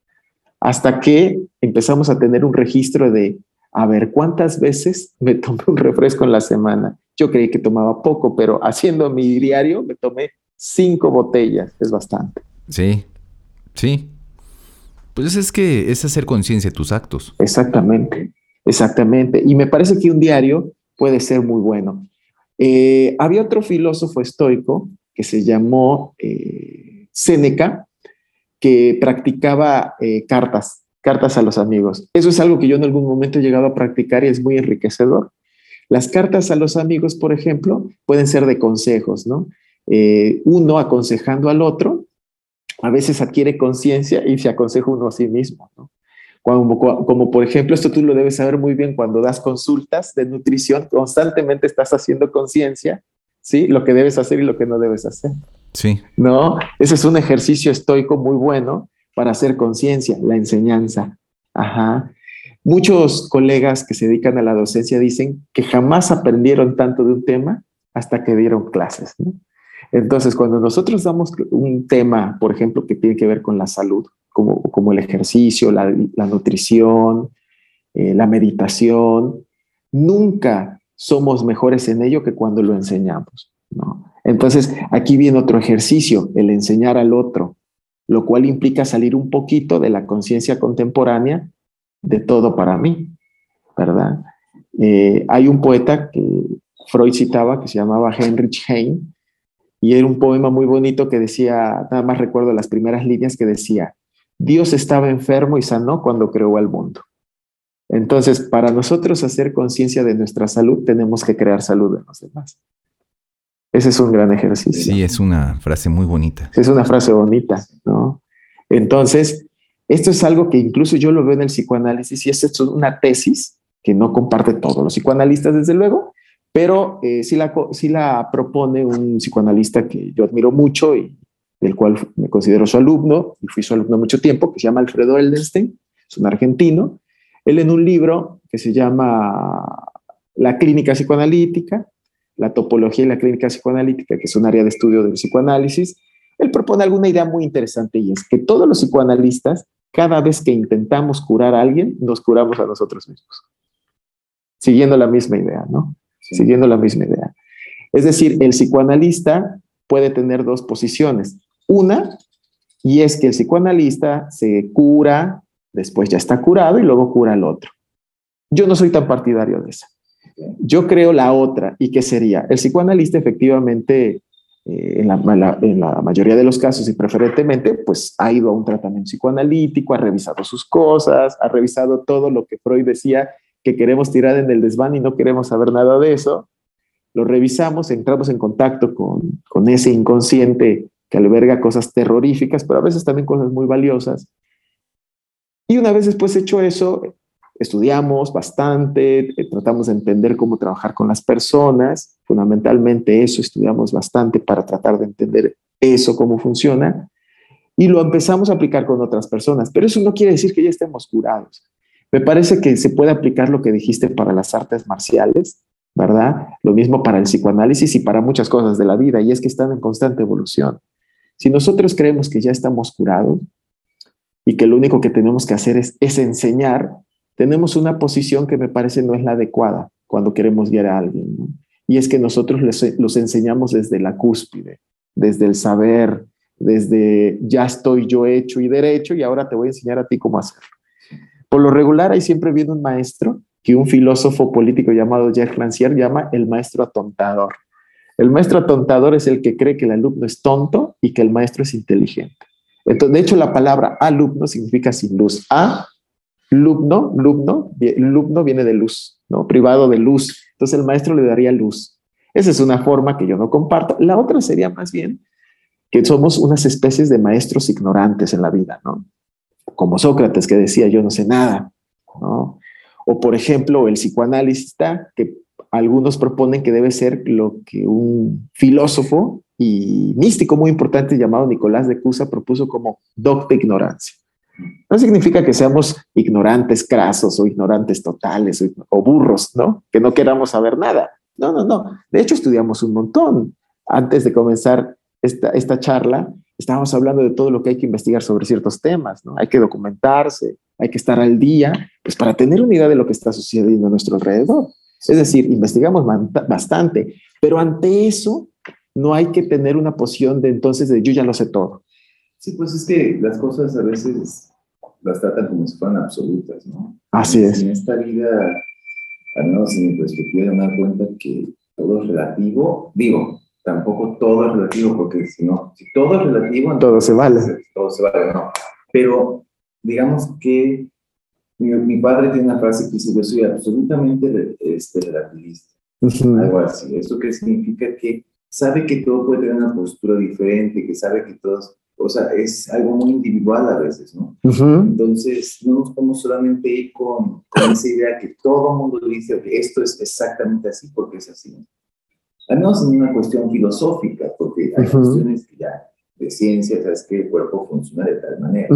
Hasta 0.61 1.01
que 1.01 1.41
empezamos 1.61 2.09
a 2.09 2.19
tener 2.19 2.45
un 2.45 2.55
registro 2.55 3.11
de, 3.11 3.39
a 3.73 3.87
ver, 3.87 4.11
¿cuántas 4.13 4.61
veces 4.61 5.15
me 5.19 5.35
tomé 5.35 5.63
un 5.67 5.77
refresco 5.77 6.25
en 6.25 6.33
la 6.33 6.41
semana? 6.41 6.99
Yo 7.17 7.31
creí 7.31 7.51
que 7.51 7.59
tomaba 7.59 8.03
poco, 8.03 8.37
pero 8.37 8.61
haciendo 8.63 9.11
mi 9.11 9.39
diario 9.39 9.83
me 9.83 9.95
tomé 9.95 10.31
cinco 10.57 11.11
botellas, 11.11 11.73
es 11.81 11.91
bastante. 11.91 12.43
Sí, 12.69 13.05
sí. 13.75 14.09
Pues 15.15 15.37
es 15.37 15.53
que 15.53 15.91
es 15.91 16.05
hacer 16.05 16.25
conciencia 16.25 16.71
de 16.71 16.75
tus 16.75 16.93
actos. 16.93 17.35
Exactamente, 17.39 18.33
exactamente. 18.65 19.43
Y 19.45 19.55
me 19.55 19.67
parece 19.67 19.99
que 19.99 20.11
un 20.11 20.21
diario 20.21 20.73
puede 20.97 21.21
ser 21.21 21.43
muy 21.43 21.61
bueno. 21.61 22.07
Eh, 22.63 23.17
había 23.19 23.41
otro 23.41 23.63
filósofo 23.63 24.21
estoico 24.21 24.91
que 25.15 25.23
se 25.23 25.43
llamó 25.43 26.15
eh, 26.19 27.09
Séneca, 27.11 27.89
que 28.61 28.99
practicaba 29.01 29.95
eh, 29.99 30.27
cartas, 30.27 30.83
cartas 31.01 31.39
a 31.39 31.43
los 31.43 31.57
amigos. 31.57 32.11
Eso 32.13 32.29
es 32.29 32.39
algo 32.39 32.59
que 32.59 32.69
yo 32.69 32.77
en 32.77 32.85
algún 32.85 33.05
momento 33.05 33.39
he 33.39 33.43
llegado 33.43 33.65
a 33.65 33.75
practicar 33.75 34.25
y 34.25 34.29
es 34.29 34.43
muy 34.43 34.59
enriquecedor. 34.59 35.33
Las 35.89 36.09
cartas 36.09 36.51
a 36.51 36.57
los 36.57 36.77
amigos, 36.77 37.15
por 37.15 37.33
ejemplo, 37.33 37.89
pueden 38.05 38.27
ser 38.27 38.45
de 38.45 38.59
consejos, 38.59 39.27
¿no? 39.27 39.49
uno 40.45 40.79
aconsejando 40.79 41.49
al 41.49 41.63
otro, 41.63 42.05
a 42.81 42.91
veces 42.91 43.21
adquiere 43.21 43.59
conciencia 43.59 44.25
y 44.25 44.39
se 44.39 44.49
aconseja 44.49 44.89
uno 44.89 45.09
a 45.09 45.11
sí 45.11 45.27
mismo, 45.27 45.69
¿no? 45.77 45.91
Como, 46.43 47.31
por 47.31 47.45
ejemplo, 47.45 47.75
esto 47.75 47.91
tú 47.91 48.03
lo 48.03 48.15
debes 48.15 48.37
saber 48.37 48.57
muy 48.57 48.75
bien 48.75 48.97
cuando 48.97 49.21
das 49.21 49.41
consultas 49.41 50.15
de 50.15 50.25
nutrición, 50.25 50.89
constantemente 50.91 51.67
estás 51.67 51.93
haciendo 51.93 52.33
conciencia, 52.33 53.03
¿sí? 53.43 53.67
Lo 53.67 53.85
que 53.85 53.93
debes 53.93 54.17
hacer 54.17 54.41
y 54.41 54.45
lo 54.45 54.57
que 54.57 54.67
no 54.67 54.79
debes 54.79 55.05
hacer. 55.05 55.33
Sí. 55.75 56.01
¿No? 56.17 56.59
Ese 56.79 56.95
es 56.95 57.05
un 57.05 57.17
ejercicio 57.17 57.71
estoico 57.71 58.17
muy 58.17 58.37
bueno 58.37 58.89
para 59.15 59.33
hacer 59.33 59.57
conciencia, 59.57 60.17
la 60.23 60.35
enseñanza. 60.35 61.19
Ajá. 61.53 62.13
Muchos 62.65 63.29
colegas 63.29 63.87
que 63.87 63.95
se 63.95 64.07
dedican 64.07 64.39
a 64.39 64.43
la 64.43 64.55
docencia 64.55 64.99
dicen 64.99 65.47
que 65.53 65.63
jamás 65.63 66.11
aprendieron 66.11 66.77
tanto 66.77 67.05
de 67.05 67.13
un 67.13 67.25
tema 67.25 67.65
hasta 67.95 68.25
que 68.25 68.37
dieron 68.37 68.71
clases. 68.71 69.15
¿no? 69.19 69.35
Entonces, 69.93 70.35
cuando 70.35 70.61
nosotros 70.61 71.03
damos 71.03 71.33
un 71.51 71.87
tema, 71.89 72.37
por 72.39 72.53
ejemplo, 72.53 72.87
que 72.87 72.95
tiene 72.95 73.17
que 73.17 73.27
ver 73.27 73.43
con 73.43 73.59
la 73.59 73.67
salud, 73.67 74.07
como, 74.33 74.93
el 74.93 74.99
ejercicio, 74.99 75.71
la, 75.73 75.91
nutrición, 76.27 77.31
eh, 77.95 78.15
la 78.15 78.27
meditación. 78.27 79.45
Nunca 79.93 80.81
somos 80.95 81.45
mejores 81.45 81.89
en 81.89 82.03
ello 82.03 82.23
que 82.23 82.35
cuando 82.35 82.63
lo 82.63 82.75
enseñamos. 82.75 83.53
Entonces, 84.25 84.75
aquí 84.91 85.17
viene 85.17 85.39
otro 85.39 85.59
ejercicio, 85.59 86.31
el 86.35 86.51
enseñar 86.51 86.97
al 86.97 87.13
otro, 87.13 87.57
lo 88.07 88.27
cual 88.27 88.47
implica 88.47 88.85
salir 88.85 89.15
un 89.15 89.31
poquito 89.31 89.81
de 89.81 89.91
la 89.91 90.07
conciencia 90.07 90.59
contemporánea 90.59 91.49
de 92.03 92.21
todo 92.21 92.57
para 92.57 92.77
mí, 92.77 93.09
¿verdad? 93.77 94.21
Eh, 94.79 95.25
hay 95.29 95.49
un 95.49 95.61
poeta 95.61 96.11
que 96.11 96.23
Freud 96.89 97.13
citaba 97.13 97.61
que 97.61 97.69
se 97.69 97.79
llamaba 97.79 98.15
Heinrich 98.15 98.65
Heine, 98.69 99.01
y 99.81 99.95
era 99.95 100.07
un 100.07 100.19
poema 100.19 100.51
muy 100.51 100.67
bonito 100.67 101.09
que 101.09 101.19
decía, 101.19 101.89
nada 101.91 102.03
más 102.03 102.19
recuerdo 102.19 102.53
las 102.53 102.69
primeras 102.69 103.07
líneas 103.07 103.37
que 103.37 103.47
decía, 103.47 103.95
Dios 104.41 104.73
estaba 104.73 105.11
enfermo 105.11 105.59
y 105.59 105.63
sanó 105.63 106.01
cuando 106.01 106.31
creó 106.31 106.57
al 106.57 106.67
mundo. 106.67 107.03
Entonces, 107.91 108.41
para 108.41 108.71
nosotros 108.71 109.23
hacer 109.23 109.53
conciencia 109.53 110.03
de 110.03 110.15
nuestra 110.15 110.49
salud, 110.49 110.83
tenemos 110.85 111.25
que 111.25 111.37
crear 111.37 111.61
salud 111.61 111.99
en 111.99 112.05
los 112.07 112.21
demás. 112.21 112.59
Ese 113.71 113.91
es 113.91 114.01
un 114.01 114.13
gran 114.13 114.33
ejercicio. 114.33 114.95
Sí, 114.95 115.03
es 115.03 115.21
una 115.21 115.61
frase 115.61 115.91
muy 115.91 116.07
bonita. 116.07 116.51
Es 116.55 116.69
una 116.69 116.87
frase 116.87 117.13
bonita, 117.13 117.67
¿no? 117.85 118.23
Entonces, 118.71 119.47
esto 119.89 120.11
es 120.11 120.25
algo 120.25 120.49
que 120.49 120.57
incluso 120.57 120.97
yo 120.97 121.13
lo 121.13 121.23
veo 121.23 121.35
en 121.35 121.43
el 121.43 121.49
psicoanálisis 121.49 122.27
y 122.27 122.31
es 122.31 122.61
una 122.61 122.99
tesis 122.99 123.59
que 123.83 123.93
no 123.93 124.15
comparte 124.15 124.55
todos 124.55 124.83
los 124.83 124.95
psicoanalistas, 124.95 125.55
desde 125.55 125.75
luego, 125.75 126.15
pero 126.51 126.99
eh, 127.03 127.25
sí, 127.25 127.37
la, 127.37 127.53
sí 127.73 127.91
la 127.91 128.31
propone 128.33 128.87
un 128.87 129.19
psicoanalista 129.19 129.87
que 129.87 130.13
yo 130.15 130.25
admiro 130.25 130.51
mucho 130.51 130.97
y 130.97 131.15
del 131.61 131.77
cual 131.77 131.97
me 132.17 132.29
considero 132.29 132.67
su 132.67 132.77
alumno 132.77 133.37
y 133.41 133.47
fui 133.49 133.63
su 133.63 133.75
alumno 133.75 133.99
mucho 133.99 134.21
tiempo, 134.21 134.53
que 134.53 134.61
se 134.61 134.69
llama 134.69 134.81
Alfredo 134.81 135.19
Eldenstein, 135.19 135.79
es 136.09 136.19
un 136.19 136.27
argentino. 136.27 137.01
Él 137.45 137.59
en 137.59 137.71
un 137.71 137.85
libro 137.85 138.41
que 138.49 138.59
se 138.59 138.73
llama 138.73 139.65
La 140.35 140.59
clínica 140.59 140.93
psicoanalítica, 140.93 141.87
la 142.37 142.55
topología 142.55 143.05
y 143.05 143.09
la 143.09 143.19
clínica 143.19 143.49
psicoanalítica, 143.49 144.17
que 144.17 144.25
es 144.25 144.35
un 144.35 144.47
área 144.47 144.63
de 144.63 144.71
estudio 144.71 145.03
del 145.03 145.13
psicoanálisis, 145.13 145.97
él 146.39 146.51
propone 146.51 146.85
alguna 146.85 147.09
idea 147.09 147.27
muy 147.27 147.45
interesante 147.45 147.99
y 147.99 148.13
es 148.13 148.27
que 148.27 148.39
todos 148.39 148.67
los 148.67 148.81
psicoanalistas, 148.81 149.67
cada 149.93 150.23
vez 150.23 150.43
que 150.43 150.51
intentamos 150.51 151.21
curar 151.21 151.55
a 151.55 151.61
alguien, 151.61 151.97
nos 152.01 152.23
curamos 152.23 152.59
a 152.59 152.67
nosotros 152.67 153.07
mismos. 153.07 153.43
Siguiendo 154.59 154.97
la 154.97 155.07
misma 155.07 155.37
idea, 155.37 155.67
¿no? 155.69 155.95
Siguiendo 156.19 156.67
la 156.67 156.79
misma 156.79 157.05
idea. 157.05 157.35
Es 157.93 158.05
decir, 158.05 158.39
el 158.41 158.51
psicoanalista 158.51 159.61
puede 159.87 160.09
tener 160.09 160.45
dos 160.45 160.63
posiciones. 160.63 161.37
Una, 161.71 162.19
y 162.83 163.03
es 163.03 163.17
que 163.21 163.29
el 163.29 163.33
psicoanalista 163.33 164.29
se 164.29 164.73
cura, 164.73 165.41
después 165.73 166.09
ya 166.09 166.17
está 166.17 166.43
curado 166.43 166.81
y 166.81 166.83
luego 166.83 167.13
cura 167.13 167.35
al 167.35 167.45
otro. 167.45 167.71
Yo 168.51 168.67
no 168.67 168.75
soy 168.75 168.91
tan 168.91 169.07
partidario 169.07 169.61
de 169.61 169.71
eso. 169.71 169.87
Yo 170.59 170.89
creo 170.89 171.13
la 171.13 171.33
otra, 171.33 171.77
y 171.79 171.93
que 171.93 172.03
sería, 172.03 172.45
el 172.51 172.57
psicoanalista 172.57 173.19
efectivamente 173.19 174.23
eh, 174.65 174.95
en, 174.97 175.07
la, 175.07 175.59
en, 175.63 175.79
la, 175.79 176.03
mayoría 176.03 176.35
de 176.35 176.43
los 176.43 176.59
casos 176.59 176.89
y 176.89 176.95
preferentemente, 176.95 177.75
pues 177.75 178.17
ha 178.19 178.33
ido 178.33 178.49
a 178.49 178.53
un 178.53 178.65
tratamiento 178.65 179.07
psicoanalítico, 179.09 179.95
ha 179.95 179.99
revisado 179.99 180.43
sus 180.43 180.65
cosas, 180.65 181.39
ha 181.41 181.47
revisado 181.47 182.01
todo 182.01 182.31
lo 182.31 182.47
que 182.47 182.59
Freud 182.59 182.85
decía 182.85 183.31
que 183.63 183.77
queremos 183.77 184.11
tirar 184.11 184.37
en 184.39 184.51
el 184.51 184.61
desván 184.61 184.97
y 184.97 185.01
no 185.01 185.15
queremos 185.15 185.47
saber 185.47 185.71
nada 185.71 186.01
de 186.01 186.15
eso. 186.15 186.49
Lo 187.15 187.23
revisamos, 187.23 187.93
entramos 187.93 188.29
en 188.29 188.39
contacto 188.39 188.93
con, 188.93 189.41
con 189.49 189.69
ese 189.69 189.93
inconsciente 189.93 190.91
que 191.11 191.19
alberga 191.19 191.61
cosas 191.61 191.93
terroríficas, 191.93 192.65
pero 192.65 192.79
a 192.79 192.83
veces 192.83 193.05
también 193.05 193.27
cosas 193.27 193.51
muy 193.53 193.67
valiosas. 193.67 194.29
Y 195.69 195.77
una 195.77 195.93
vez 195.93 196.07
después 196.07 196.35
hecho 196.37 196.61
eso, 196.61 197.03
estudiamos 197.59 198.33
bastante, 198.33 199.19
eh, 199.41 199.51
tratamos 199.51 199.89
de 199.89 199.93
entender 199.93 200.37
cómo 200.37 200.57
trabajar 200.57 200.95
con 200.95 201.09
las 201.09 201.23
personas, 201.23 202.19
fundamentalmente 202.25 203.23
eso 203.23 203.41
estudiamos 203.41 203.93
bastante 203.93 204.41
para 204.41 204.65
tratar 204.65 204.99
de 204.99 205.05
entender 205.05 205.57
eso, 205.79 206.17
cómo 206.17 206.39
funciona, 206.39 207.09
y 207.77 207.89
lo 207.89 208.01
empezamos 208.01 208.51
a 208.51 208.55
aplicar 208.55 208.87
con 208.87 209.01
otras 209.01 209.27
personas, 209.29 209.71
pero 209.71 209.87
eso 209.87 210.01
no 210.01 210.15
quiere 210.15 210.33
decir 210.33 210.55
que 210.55 210.63
ya 210.63 210.71
estemos 210.71 211.07
curados. 211.07 211.63
Me 212.13 212.21
parece 212.21 212.61
que 212.61 212.77
se 212.77 212.91
puede 212.91 213.11
aplicar 213.11 213.49
lo 213.49 213.63
que 213.63 213.73
dijiste 213.73 214.09
para 214.09 214.33
las 214.33 214.55
artes 214.55 214.87
marciales, 214.87 215.63
¿verdad? 215.95 216.49
Lo 216.63 216.73
mismo 216.73 217.03
para 217.03 217.19
el 217.19 217.25
psicoanálisis 217.25 217.95
y 217.95 218.01
para 218.01 218.21
muchas 218.21 218.49
cosas 218.49 218.79
de 218.79 218.85
la 218.85 218.97
vida, 218.97 219.21
y 219.21 219.33
es 219.33 219.41
que 219.41 219.49
están 219.49 219.71
en 219.73 219.81
constante 219.81 220.23
evolución. 220.23 220.79
Si 221.41 221.49
nosotros 221.49 221.95
creemos 221.95 222.29
que 222.29 222.43
ya 222.43 222.51
estamos 222.51 222.93
curados 222.95 223.41
y 224.45 224.59
que 224.59 224.67
lo 224.67 224.77
único 224.77 225.01
que 225.01 225.09
tenemos 225.09 225.47
que 225.47 225.55
hacer 225.55 225.79
es, 225.79 226.19
enseñar, 226.19 226.91
tenemos 227.35 227.77
una 227.77 227.99
posición 227.99 228.47
que 228.47 228.59
me 228.59 228.69
parece 228.69 229.03
no 229.03 229.15
es 229.15 229.25
la 229.25 229.33
adecuada 229.33 229.89
cuando 230.07 230.35
queremos 230.35 230.71
guiar 230.71 230.85
a 230.85 230.99
alguien. 230.99 231.35
Y 231.87 231.97
es 231.97 232.11
que 232.11 232.19
nosotros 232.19 232.61
les, 232.61 232.99
los 232.99 233.17
enseñamos 233.17 233.73
desde 233.73 233.99
la 233.99 234.19
cúspide, 234.19 234.81
desde 235.15 235.47
el 235.47 235.55
saber, 235.55 236.27
desde 236.59 237.39
ya 237.41 237.65
estoy 237.65 238.07
yo 238.07 238.27
hecho 238.27 238.61
y 238.61 238.69
derecho 238.69 239.15
y 239.15 239.23
ahora 239.23 239.49
te 239.49 239.57
voy 239.57 239.69
a 239.69 239.71
enseñar 239.71 239.99
a 239.99 240.07
ti 240.07 240.19
cómo 240.19 240.39
hacerlo. 240.39 240.69
Por 241.49 241.63
lo 241.63 241.71
regular, 241.71 242.13
ahí 242.13 242.21
siempre 242.21 242.53
viene 242.53 242.73
un 242.73 242.83
maestro 242.83 243.41
que 243.63 243.75
un 243.75 243.87
filósofo 243.87 244.53
político 244.53 244.93
llamado 244.93 245.33
Jacques 245.33 245.57
Rancière 245.57 245.97
llama 245.97 246.29
el 246.33 246.47
maestro 246.47 246.83
atontador. 246.83 247.55
El 248.21 248.31
maestro 248.31 248.59
atontador 248.59 249.15
es 249.15 249.27
el 249.27 249.41
que 249.41 249.57
cree 249.57 249.79
que 249.79 249.87
el 249.87 249.93
alumno 249.93 250.27
es 250.27 250.43
tonto 250.43 250.95
y 251.01 251.15
que 251.15 251.23
el 251.23 251.31
maestro 251.31 251.63
es 251.63 251.73
inteligente. 251.73 252.37
Entonces, 252.85 253.15
de 253.15 253.21
hecho, 253.21 253.35
la 253.35 253.51
palabra 253.51 253.97
alumno 253.99 254.47
significa 254.47 254.93
sin 254.93 255.17
luz. 255.17 255.47
A 255.49 255.87
Lumno, 256.51 257.15
lumno, 257.17 257.71
lumno 257.79 258.45
viene 258.45 258.63
de 258.63 258.75
luz, 258.75 259.19
¿no? 259.31 259.47
Privado 259.47 259.89
de 259.89 259.97
luz. 259.97 260.43
Entonces 260.53 260.79
el 260.79 260.85
maestro 260.85 261.15
le 261.15 261.25
daría 261.25 261.51
luz. 261.51 261.99
Esa 262.35 262.51
es 262.51 262.61
una 262.61 262.83
forma 262.83 263.17
que 263.17 263.27
yo 263.27 263.39
no 263.39 263.49
comparto. 263.49 263.97
La 264.01 264.19
otra 264.19 264.43
sería 264.43 264.69
más 264.69 264.93
bien 264.93 265.25
que 265.91 266.05
somos 266.05 266.37
unas 266.37 266.67
especies 266.67 267.09
de 267.09 267.17
maestros 267.17 267.71
ignorantes 267.71 268.35
en 268.35 268.43
la 268.43 268.51
vida, 268.51 268.83
¿no? 268.85 269.07
Como 269.77 269.97
Sócrates 269.99 270.47
que 270.47 270.57
decía 270.57 270.89
yo 270.89 271.03
no 271.03 271.11
sé 271.11 271.25
nada, 271.25 271.73
¿no? 272.21 272.59
O 273.07 273.19
por 273.19 273.35
ejemplo 273.35 273.89
el 273.89 273.95
psicoanálisis 273.95 274.77
que 275.17 275.33
algunos 275.71 276.19
proponen 276.19 276.63
que 276.63 276.73
debe 276.73 276.91
ser 276.91 277.23
lo 277.27 277.57
que 277.65 277.87
un 277.87 278.51
filósofo 278.53 279.43
y 279.57 280.15
místico 280.17 280.57
muy 280.57 280.71
importante 280.71 281.19
llamado 281.19 281.47
Nicolás 281.47 281.87
de 281.87 282.01
Cusa 282.01 282.29
propuso 282.29 282.67
como 282.67 282.99
docta 283.15 283.55
ignorancia. 283.55 284.17
No 284.89 284.99
significa 284.99 285.45
que 285.45 285.53
seamos 285.53 285.97
ignorantes 286.15 286.87
crasos 286.87 287.39
o 287.39 287.47
ignorantes 287.47 288.03
totales 288.03 288.65
o, 288.89 289.03
burros, 289.03 289.55
¿no? 289.55 289.85
Que 289.91 290.01
no 290.01 290.13
queramos 290.13 290.51
saber 290.51 290.77
nada. 290.77 291.11
No, 291.37 291.53
no, 291.53 291.65
no. 291.65 291.99
De 292.11 292.21
hecho, 292.21 292.35
estudiamos 292.35 292.83
un 292.83 292.93
montón. 292.93 293.57
Antes 293.87 294.25
de 294.25 294.33
comenzar 294.33 294.97
esta, 295.23 295.51
esta 295.51 295.79
charla, 295.79 296.33
estábamos 296.59 296.93
hablando 296.95 297.23
de 297.23 297.31
todo 297.31 297.51
lo 297.51 297.63
que 297.63 297.71
hay 297.71 297.77
que 297.77 297.87
investigar 297.87 298.23
sobre 298.23 298.45
ciertos 298.45 298.81
temas, 298.81 299.25
¿no? 299.25 299.35
Hay 299.39 299.47
que 299.47 299.59
documentarse, 299.59 300.57
hay 300.79 300.91
que 300.91 300.99
estar 300.99 301.21
al 301.21 301.39
día, 301.39 301.91
pues 302.03 302.17
para 302.17 302.35
tener 302.35 302.61
una 302.61 302.75
idea 302.75 302.89
de 302.89 302.97
lo 302.97 303.07
que 303.07 303.13
está 303.13 303.33
sucediendo 303.33 303.87
a 303.87 303.91
nuestro 303.91 304.17
alrededor. 304.17 304.69
Es 305.09 305.17
decir, 305.17 305.47
investigamos 305.47 306.05
bastante, 306.49 307.15
pero 307.41 307.59
ante 307.59 308.07
eso 308.07 308.49
no 308.95 309.15
hay 309.15 309.27
que 309.27 309.43
tener 309.43 309.77
una 309.77 309.97
posición 309.97 310.43
de 310.43 310.51
entonces 310.51 310.89
de 310.89 311.03
yo 311.03 311.13
ya 311.13 311.25
lo 311.25 311.33
sé 311.33 311.47
todo. 311.47 311.85
Sí, 312.39 312.53
pues 312.53 312.75
es 312.75 312.87
que 312.87 313.19
las 313.21 313.39
cosas 313.39 313.77
a 313.77 313.83
veces 313.83 314.51
las 315.03 315.21
tratan 315.21 315.49
como 315.49 315.67
si 315.67 315.79
fueran 315.79 315.99
absolutas, 315.99 316.67
¿no? 316.67 316.99
Así 317.13 317.43
es. 317.43 317.63
En 317.63 317.71
esta 317.71 317.97
vida, 317.97 318.29
al 319.37 319.47
menos 319.47 319.75
en 319.75 319.93
mi 319.93 319.99
perspectiva, 319.99 320.53
me 320.53 320.67
doy 320.67 320.79
cuenta 320.79 321.05
que 321.19 321.55
todo 321.77 322.03
es 322.03 322.09
relativo. 322.09 322.93
Digo, 322.95 323.41
tampoco 323.65 324.17
todo 324.19 324.47
es 324.47 324.53
relativo, 324.53 324.97
porque 324.97 325.27
si 325.27 325.45
no, 325.45 325.73
si 325.77 325.85
todo 325.95 326.21
es 326.21 326.33
relativo, 326.33 326.79
todo 326.79 327.01
se 327.01 327.13
vale. 327.13 327.41
Todo 327.75 327.91
se 327.91 328.03
vale, 328.03 328.33
¿no? 328.33 328.51
Pero 328.93 329.47
digamos 329.83 330.29
que 330.41 330.89
mi, 331.61 332.01
padre 332.01 332.31
tiene 332.31 332.47
una 332.47 332.59
frase 332.59 332.87
que 332.87 332.93
dice, 332.93 333.15
yo 333.15 333.23
soy 333.23 333.45
absolutamente 333.45 334.57
este, 334.61 335.01
relativista. 335.01 335.75
Algo 336.01 336.61
así. 336.61 336.97
¿Eso 336.97 337.19
qué 337.19 337.33
significa? 337.33 337.95
Que 337.97 338.25
sabe 338.49 338.87
que 338.87 339.03
todo 339.03 339.27
puede 339.27 339.43
tener 339.43 339.57
una 339.57 339.75
postura 339.75 340.19
diferente, 340.19 340.87
que 340.87 340.95
sabe 340.95 341.25
que 341.25 341.35
todos 341.35 341.77
o 342.03 342.09
sea, 342.09 342.33
es 342.33 342.69
algo 342.71 342.97
muy 342.97 343.11
individual 343.11 343.69
a 343.69 343.79
veces, 343.79 344.15
¿no? 344.15 344.35
Entonces, 344.43 345.59
no 345.67 345.81
nos 345.81 345.93
podemos 345.93 346.23
solamente 346.23 346.67
ir 346.67 346.93
con, 346.95 347.45
con, 347.47 347.73
esa 347.73 347.89
idea 347.89 348.19
que 348.19 348.37
todo 348.43 348.73
el 348.73 348.79
mundo 348.79 349.07
dice 349.07 349.41
que 349.43 349.59
esto 349.59 349.83
es 349.83 350.01
exactamente 350.01 350.71
así 350.71 350.89
porque 350.95 351.19
es 351.19 351.29
así. 351.29 351.55
Al 352.49 352.57
menos 352.57 352.83
en 352.83 353.03
una 353.03 353.13
cuestión 353.13 353.51
filosófica, 353.51 354.33
porque 354.39 354.73
hay 354.77 354.89
cuestiones 354.89 355.47
que 355.47 355.57
ya 355.59 355.90
de 356.21 356.31
ciencia, 356.31 356.83
sabes 356.83 357.07
que 357.09 357.23
el 357.23 357.31
cuerpo 357.31 357.67
funciona 357.69 358.05
de 358.05 358.17
tal 358.17 358.39
manera. 358.39 358.69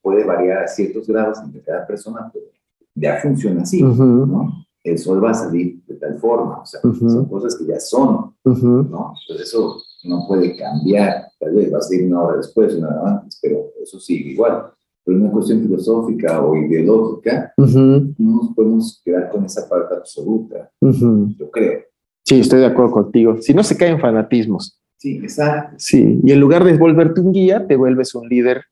Puede 0.00 0.24
variar 0.24 0.62
a 0.62 0.68
ciertos 0.68 1.08
grados 1.08 1.38
entre 1.42 1.62
cada 1.62 1.86
persona, 1.86 2.30
pero 2.32 2.46
ya 2.94 3.18
funciona 3.20 3.62
así, 3.62 3.82
¿no? 3.82 4.66
El 4.84 4.98
sol 4.98 5.24
va 5.24 5.30
a 5.30 5.34
salir 5.34 5.82
de 5.86 5.94
tal 5.94 6.18
forma, 6.18 6.60
o 6.60 6.66
sea, 6.66 6.80
son 6.80 7.26
cosas 7.26 7.56
que 7.56 7.64
ya 7.66 7.80
son, 7.80 8.34
¿no? 8.44 9.14
Entonces 9.22 9.48
eso 9.48 9.80
no 10.04 10.26
puede 10.26 10.56
cambiar, 10.56 11.28
tal 11.38 11.54
vez 11.54 11.72
va 11.72 11.78
a 11.78 11.82
ser 11.82 12.04
una 12.04 12.22
hora 12.22 12.36
después, 12.36 12.74
una 12.74 12.88
hora 12.88 13.20
antes, 13.20 13.38
pero 13.40 13.70
eso 13.82 13.98
sigue 13.98 14.32
igual. 14.32 14.66
Pero 15.04 15.18
una 15.18 15.30
cuestión 15.30 15.62
filosófica 15.62 16.44
o 16.44 16.54
ideológica, 16.54 17.52
no 17.56 18.12
nos 18.18 18.54
podemos 18.54 19.00
quedar 19.04 19.30
con 19.30 19.44
esa 19.44 19.68
parte 19.68 19.94
absoluta, 19.94 20.70
yo 20.80 21.50
creo. 21.50 21.80
Sí, 22.24 22.38
estoy 22.38 22.60
de 22.60 22.66
acuerdo 22.66 22.92
contigo. 22.92 23.36
Si 23.40 23.54
no 23.54 23.64
se 23.64 23.76
caen 23.76 23.98
fanatismos. 23.98 24.78
Sí, 25.02 25.16
exacto. 25.16 25.74
Sí, 25.78 26.20
y 26.22 26.30
en 26.30 26.38
lugar 26.38 26.62
de 26.62 26.76
volverte 26.76 27.20
un 27.20 27.32
guía, 27.32 27.66
te 27.66 27.74
vuelves 27.74 28.14
un 28.14 28.28
líder 28.28 28.66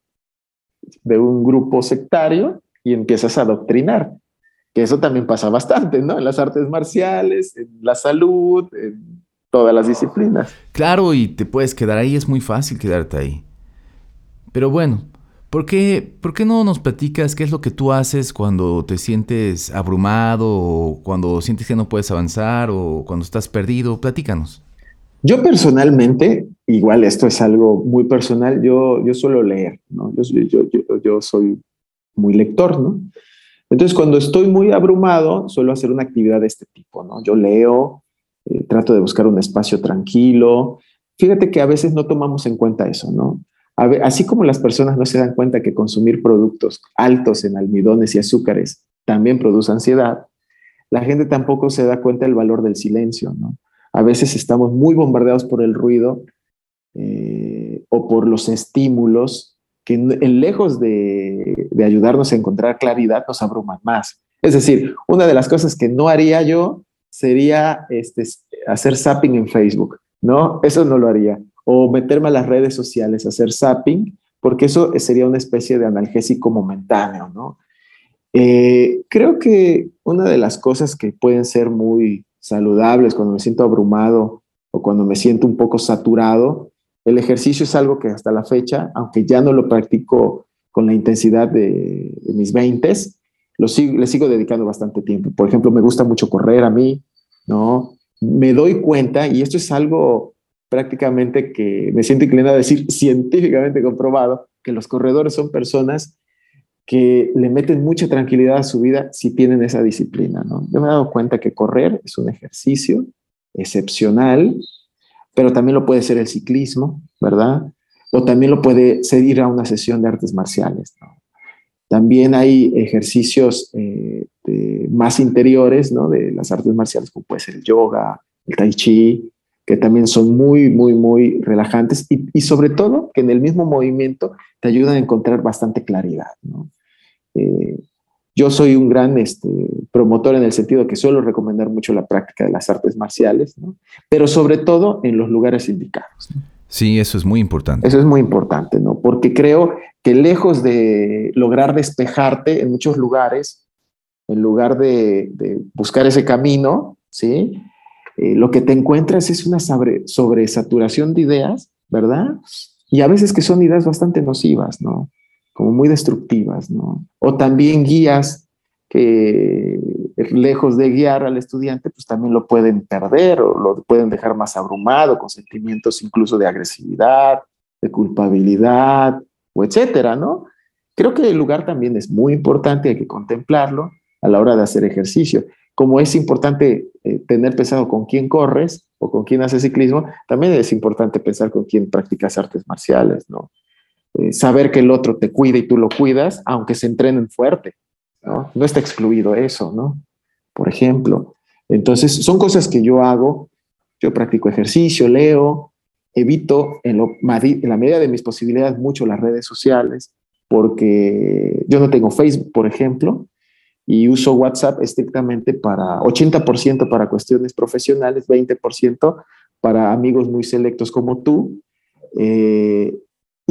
de 1.03 1.19
un 1.19 1.43
grupo 1.43 1.83
sectario 1.83 2.63
y 2.85 2.93
empiezas 2.93 3.37
a 3.37 3.43
adoctrinar. 3.43 4.13
Que 4.73 4.85
eso 4.85 5.01
también 5.01 5.27
pasa 5.27 5.49
bastante, 5.49 6.01
¿no? 6.01 6.19
En 6.19 6.25
las 6.25 6.39
artes 6.39 6.69
marciales, 6.69 7.57
en 7.57 7.81
la 7.83 7.97
salud, 7.97 8.69
en 8.75 9.25
todas 9.51 9.75
las 9.75 9.89
disciplinas. 9.89 10.55
Claro, 10.71 11.15
y 11.15 11.27
te 11.27 11.47
puedes 11.47 11.75
quedar 11.75 11.99
ahí, 11.99 12.15
es 12.15 12.29
muy 12.29 12.41
fácil 12.41 12.79
quedarte 12.79 13.17
ahí. 13.17 13.45
Pero 14.53 14.71
bueno, 14.71 15.03
¿por 15.51 15.67
qué, 15.67 16.15
¿por 16.21 16.33
qué 16.33 16.45
no 16.45 16.63
nos 16.63 16.79
platicas 16.79 17.35
qué 17.35 17.43
es 17.43 17.51
lo 17.51 17.61
que 17.61 17.73
tú 17.73 17.91
haces 17.91 18.33
cuando 18.33 18.85
te 18.85 18.99
sientes 18.99 19.75
abrumado 19.75 20.47
o 20.49 21.01
cuando 21.03 21.41
sientes 21.41 21.67
que 21.67 21.75
no 21.75 21.89
puedes 21.89 22.09
avanzar 22.13 22.71
o 22.71 23.03
cuando 23.05 23.25
estás 23.25 23.49
perdido? 23.49 24.01
Platícanos. 24.01 24.63
Yo 25.23 25.43
personalmente, 25.43 26.49
igual 26.67 27.05
esto 27.05 27.27
es 27.27 27.41
algo 27.43 27.83
muy 27.85 28.05
personal, 28.05 28.63
yo, 28.63 29.05
yo 29.05 29.13
suelo 29.15 29.43
leer, 29.43 29.81
¿no? 29.91 30.13
Yo, 30.15 30.23
yo, 30.23 30.63
yo, 30.71 31.03
yo 31.03 31.21
soy 31.21 31.61
muy 32.15 32.35
lector, 32.35 32.81
¿no? 32.81 33.01
Entonces, 33.69 33.95
cuando 33.95 34.19
estoy 34.19 34.49
muy 34.49 34.73
abrumado, 34.73 35.49
suelo 35.49 35.73
hacer 35.73 35.93
una 35.93 36.03
actividad 36.03 36.41
de 36.41 36.47
este 36.47 36.67
tipo, 36.73 37.05
¿no? 37.05 37.23
Yo 37.23 37.37
leo, 37.37 38.03
eh, 38.47 38.65
trato 38.65 38.95
de 38.95 39.01
buscar 39.01 39.27
un 39.27 39.39
espacio 39.39 39.81
tranquilo. 39.81 40.81
Fíjate 41.19 41.51
que 41.51 41.61
a 41.61 41.67
veces 41.67 41.93
no 41.95 42.07
tomamos 42.07 42.47
en 42.47 42.57
cuenta 42.57 42.89
eso, 42.89 43.11
¿no? 43.13 43.41
así 44.03 44.27
como 44.27 44.45
las 44.45 44.59
personas 44.59 44.99
no 44.99 45.07
se 45.07 45.17
dan 45.17 45.35
cuenta 45.35 45.63
que 45.63 45.73
consumir 45.73 46.23
productos 46.23 46.83
altos 46.97 47.47
en 47.47 47.57
almidones 47.57 48.15
y 48.15 48.19
azúcares 48.19 48.85
también 49.07 49.39
produce 49.39 49.73
ansiedad, 49.73 50.27
la 50.91 51.01
gente 51.01 51.25
tampoco 51.25 51.71
se 51.71 51.87
da 51.87 52.03
cuenta 52.03 52.27
del 52.27 52.35
valor 52.35 52.63
del 52.63 52.77
silencio, 52.77 53.33
¿no? 53.39 53.57
A 53.93 54.03
veces 54.03 54.37
estamos 54.37 54.73
muy 54.73 54.95
bombardeados 54.95 55.45
por 55.45 55.63
el 55.63 55.75
ruido 55.75 56.23
eh, 56.95 57.85
o 57.89 58.09
por 58.09 58.27
los 58.27 58.49
estímulos 58.49 59.57
que 59.85 59.95
en, 59.95 60.41
lejos 60.41 60.79
de, 60.79 61.69
ayudarnos 61.85 62.33
a 62.33 62.37
encontrar 62.37 62.79
claridad 62.79 63.25
nos 63.27 63.43
abruman 63.43 63.79
más. 63.83 64.21
Es 64.43 64.55
decir, 64.55 64.95
una 65.09 65.27
de 65.27 65.35
las 65.35 65.49
cosas 65.49 65.77
que 65.77 65.89
no 65.89 66.09
haría 66.09 66.43
yo 66.43 66.83
sería 67.11 67.87
este, 67.91 68.25
hacer 68.67 68.97
zapping 68.97 69.35
en 69.35 69.49
Facebook, 69.49 69.99
¿no? 70.21 70.61
Eso 70.63 70.85
no 70.85 70.99
lo 70.99 71.09
haría. 71.09 71.41
O 71.65 71.91
meterme 71.91 72.29
a 72.29 72.33
las 72.33 72.47
redes 72.47 72.75
sociales, 72.75 73.27
hacer 73.27 73.53
zapping, 73.53 74.19
porque 74.41 74.67
eso 74.67 74.93
sería 74.99 75.27
una 75.27 75.39
especie 75.39 75.79
de 75.79 75.87
analgésico 75.87 76.51
momentáneo, 76.51 77.31
¿no? 77.35 77.59
Eh, 78.33 79.03
creo 79.09 79.39
que 79.39 79.89
una 80.05 80.25
de 80.25 80.39
las 80.39 80.57
cosas 80.59 80.95
que 80.95 81.13
pueden 81.13 81.45
ser 81.45 81.69
muy 81.69 82.25
saludables 82.41 83.15
cuando 83.15 83.35
me 83.35 83.39
siento 83.39 83.63
abrumado 83.63 84.43
o 84.73 84.83
cuando 84.83 85.05
me 85.05 85.17
siento 85.17 85.47
un 85.47 85.57
poco 85.57 85.79
saturado, 85.79 86.73
el 87.05 87.19
ejercicio 87.19 87.65
es 87.65 87.75
algo 87.75 87.99
que 87.99 88.09
hasta 88.09 88.33
la 88.33 88.45
fecha, 88.45 88.91
aunque 88.95 89.25
ya 89.25 89.41
no 89.41 89.53
lo 89.53 89.69
practico 89.69 90.47
con 90.71 90.87
la 90.87 90.95
intensidad 90.95 91.49
de, 91.49 92.13
mis 92.35 92.53
20, 92.53 92.93
lo 93.59 93.69
sigo, 93.69 93.99
le 93.99 94.07
sigo 94.07 94.29
dedicando 94.29 94.65
bastante 94.65 95.03
tiempo. 95.03 95.31
Por 95.31 95.49
ejemplo, 95.49 95.71
me 95.71 95.81
gusta 95.81 96.05
mucho 96.05 96.31
correr 96.31 96.65
a 96.65 96.71
mí, 96.71 97.03
¿no? 97.47 97.95
Me 98.21 98.53
doy 98.53 98.81
cuenta, 98.81 99.27
y 99.27 99.43
esto 99.43 99.57
es 99.57 99.73
algo 99.73 100.35
prácticamente 100.69 101.53
que 101.53 101.91
me 101.93 102.03
siento 102.03 102.25
inclinado 102.25 102.55
a 102.55 102.59
decir 102.59 102.91
científicamente 102.91 103.83
comprobado, 103.83 104.47
que 104.63 104.73
los 104.73 104.87
corredores 104.87 105.35
son 105.35 105.51
personas 105.51 106.20
que 106.91 107.31
le 107.37 107.49
meten 107.51 107.85
mucha 107.85 108.09
tranquilidad 108.09 108.57
a 108.57 108.63
su 108.65 108.81
vida 108.81 109.11
si 109.13 109.31
tienen 109.37 109.63
esa 109.63 109.81
disciplina, 109.81 110.43
¿no? 110.43 110.67
Yo 110.73 110.81
me 110.81 110.89
he 110.89 110.91
dado 110.91 111.09
cuenta 111.09 111.39
que 111.39 111.55
correr 111.55 112.01
es 112.05 112.19
un 112.19 112.29
ejercicio 112.29 113.07
excepcional, 113.55 114.57
pero 115.33 115.53
también 115.53 115.77
lo 115.77 115.87
puede 115.87 116.03
ser 116.03 116.19
el 116.19 116.27
ciclismo, 116.27 117.01
¿verdad? 117.21 117.73
O 118.11 118.25
también 118.25 118.51
lo 118.51 118.61
puede 118.61 119.05
ser 119.05 119.41
a 119.41 119.47
una 119.47 119.65
sesión 119.67 120.03
de 120.03 120.09
artes 120.09 120.35
marciales, 120.35 120.97
¿no? 121.01 121.17
También 121.87 122.35
hay 122.35 122.73
ejercicios 122.75 123.71
eh, 123.75 124.27
más 124.91 125.21
interiores, 125.21 125.93
¿no? 125.93 126.09
De 126.09 126.33
las 126.33 126.51
artes 126.51 126.75
marciales, 126.75 127.13
como 127.13 127.25
puede 127.25 127.39
ser 127.39 127.55
el 127.55 127.63
yoga, 127.63 128.21
el 128.47 128.57
tai 128.57 128.71
chi, 128.71 129.31
que 129.65 129.77
también 129.77 130.09
son 130.09 130.37
muy, 130.37 130.71
muy, 130.71 130.95
muy 130.95 131.41
relajantes 131.43 132.05
y, 132.09 132.41
sobre 132.41 132.71
todo 132.71 133.13
que 133.15 133.21
en 133.21 133.31
el 133.31 133.41
mismo 133.41 133.65
movimiento 133.65 134.33
te 134.59 134.67
ayudan 134.67 134.97
a 134.97 134.99
encontrar 134.99 135.41
bastante 135.41 135.85
claridad. 135.85 136.27
Eh, 137.35 137.79
yo 138.35 138.51
soy 138.51 138.77
un 138.77 138.89
gran 138.89 139.19
este, 139.19 139.49
promotor 139.91 140.35
en 140.35 140.45
el 140.45 140.53
sentido 140.53 140.87
que 140.87 140.97
suelo 140.97 141.21
recomendar 141.21 141.69
mucho 141.69 141.93
la 141.93 142.07
práctica 142.07 142.45
de 142.45 142.51
las 142.51 142.71
artes 142.71 142.97
marciales, 142.97 143.55
pero 144.09 144.27
sobre 144.27 144.59
todo 144.59 145.01
en 145.03 145.17
los 145.17 145.29
lugares 145.29 145.69
indicados. 145.69 146.29
Sí, 146.69 147.01
eso 147.01 147.19
es 147.19 147.25
muy 147.25 147.41
importante. 147.41 147.87
Eso 147.87 147.99
es 147.99 148.05
muy 148.05 148.21
importante, 148.21 148.79
¿no? 148.79 149.01
Porque 149.01 149.35
creo 149.35 149.75
que 150.03 150.15
lejos 150.15 150.63
de 150.63 151.33
lograr 151.35 151.75
despejarte 151.75 152.63
en 152.63 152.71
muchos 152.71 152.97
lugares, 152.97 153.67
en 154.29 154.41
lugar 154.41 154.79
de, 154.79 155.31
de 155.35 155.59
buscar 155.75 156.07
ese 156.07 156.25
camino, 156.25 156.97
¿sí? 157.11 157.61
Eh, 158.17 158.35
lo 158.35 158.51
que 158.51 158.61
te 158.61 158.73
encuentras 158.73 159.31
es 159.31 159.47
una 159.47 159.59
sobre, 159.59 160.07
sobresaturación 160.07 161.15
de 161.15 161.23
ideas, 161.23 161.71
¿verdad? 161.89 162.37
Y 162.91 163.01
a 163.01 163.07
veces 163.07 163.33
que 163.33 163.41
son 163.41 163.63
ideas 163.63 163.85
bastante 163.87 164.21
nocivas, 164.21 164.83
¿no? 164.83 165.11
Como 165.53 165.73
muy 165.73 165.89
destructivas, 165.89 166.71
¿no? 166.71 167.05
O 167.19 167.37
también 167.37 167.85
guías 167.85 168.49
que 168.89 169.79
lejos 170.17 170.77
de 170.77 170.91
guiar 170.91 171.25
al 171.25 171.37
estudiante, 171.37 171.91
pues 171.91 172.05
también 172.07 172.35
lo 172.35 172.47
pueden 172.47 172.87
perder 172.87 173.41
o 173.41 173.59
lo 173.59 173.83
pueden 173.85 174.11
dejar 174.11 174.35
más 174.35 174.57
abrumado 174.57 175.19
con 175.19 175.31
sentimientos 175.31 176.03
incluso 176.03 176.37
de 176.39 176.47
agresividad, 176.47 177.41
de 177.81 177.91
culpabilidad 177.91 179.23
o 179.55 179.65
etcétera, 179.65 180.17
¿no? 180.17 180.47
Creo 180.97 181.15
que 181.15 181.29
el 181.31 181.37
lugar 181.37 181.65
también 181.65 181.97
es 181.97 182.11
muy 182.11 182.33
importante, 182.35 182.91
hay 182.91 182.99
que 182.99 183.07
contemplarlo 183.07 183.91
a 184.23 184.29
la 184.29 184.41
hora 184.41 184.57
de 184.57 184.63
hacer 184.63 184.85
ejercicio 184.85 185.45
como 185.81 185.99
es 185.99 186.15
importante 186.15 186.91
eh, 187.05 187.21
tener 187.27 187.57
pensado 187.57 187.89
con 187.89 188.05
quién 188.05 188.29
corres 188.29 188.87
o 188.99 189.11
con 189.11 189.25
quién 189.25 189.41
haces 189.41 189.63
ciclismo, 189.63 190.05
también 190.29 190.53
es 190.53 190.73
importante 190.73 191.21
pensar 191.21 191.51
con 191.51 191.65
quién 191.65 191.89
practicas 191.89 192.37
artes 192.37 192.65
marciales, 192.67 193.25
¿no? 193.31 193.51
Eh, 194.21 194.33
saber 194.33 194.71
que 194.71 194.81
el 194.81 194.91
otro 194.91 195.17
te 195.17 195.31
cuida 195.31 195.59
y 195.59 195.67
tú 195.67 195.77
lo 195.77 195.89
cuidas, 195.89 196.43
aunque 196.47 196.75
se 196.75 196.87
entrenen 196.87 197.31
fuerte, 197.31 197.75
¿no? 198.23 198.51
No 198.55 198.65
está 198.65 198.81
excluido 198.81 199.35
eso, 199.35 199.73
¿no? 199.73 200.01
Por 200.53 200.69
ejemplo. 200.69 201.35
Entonces, 201.69 202.25
son 202.25 202.39
cosas 202.39 202.69
que 202.69 202.83
yo 202.83 203.03
hago. 203.03 203.49
Yo 204.01 204.13
practico 204.15 204.49
ejercicio, 204.49 205.09
leo, 205.09 205.73
evito 206.15 206.81
en, 206.83 207.01
en 207.01 207.69
la 207.69 207.77
medida 207.77 207.99
de 207.99 208.09
mis 208.09 208.23
posibilidades 208.23 208.79
mucho 208.79 209.07
las 209.07 209.21
redes 209.21 209.45
sociales, 209.45 210.13
porque 210.49 211.65
yo 211.69 211.79
no 211.81 211.91
tengo 211.91 212.11
Facebook, 212.11 212.51
por 212.53 212.67
ejemplo, 212.67 213.27
y 213.87 214.09
uso 214.09 214.33
WhatsApp 214.35 214.83
estrictamente 214.83 215.53
para 215.53 216.01
80% 216.01 216.89
para 216.89 217.09
cuestiones 217.09 217.53
profesionales, 217.53 218.27
20% 218.27 219.23
para 219.61 219.93
amigos 219.93 220.29
muy 220.29 220.45
selectos 220.45 220.91
como 220.91 221.23
tú. 221.23 221.61
Eh, 222.19 222.97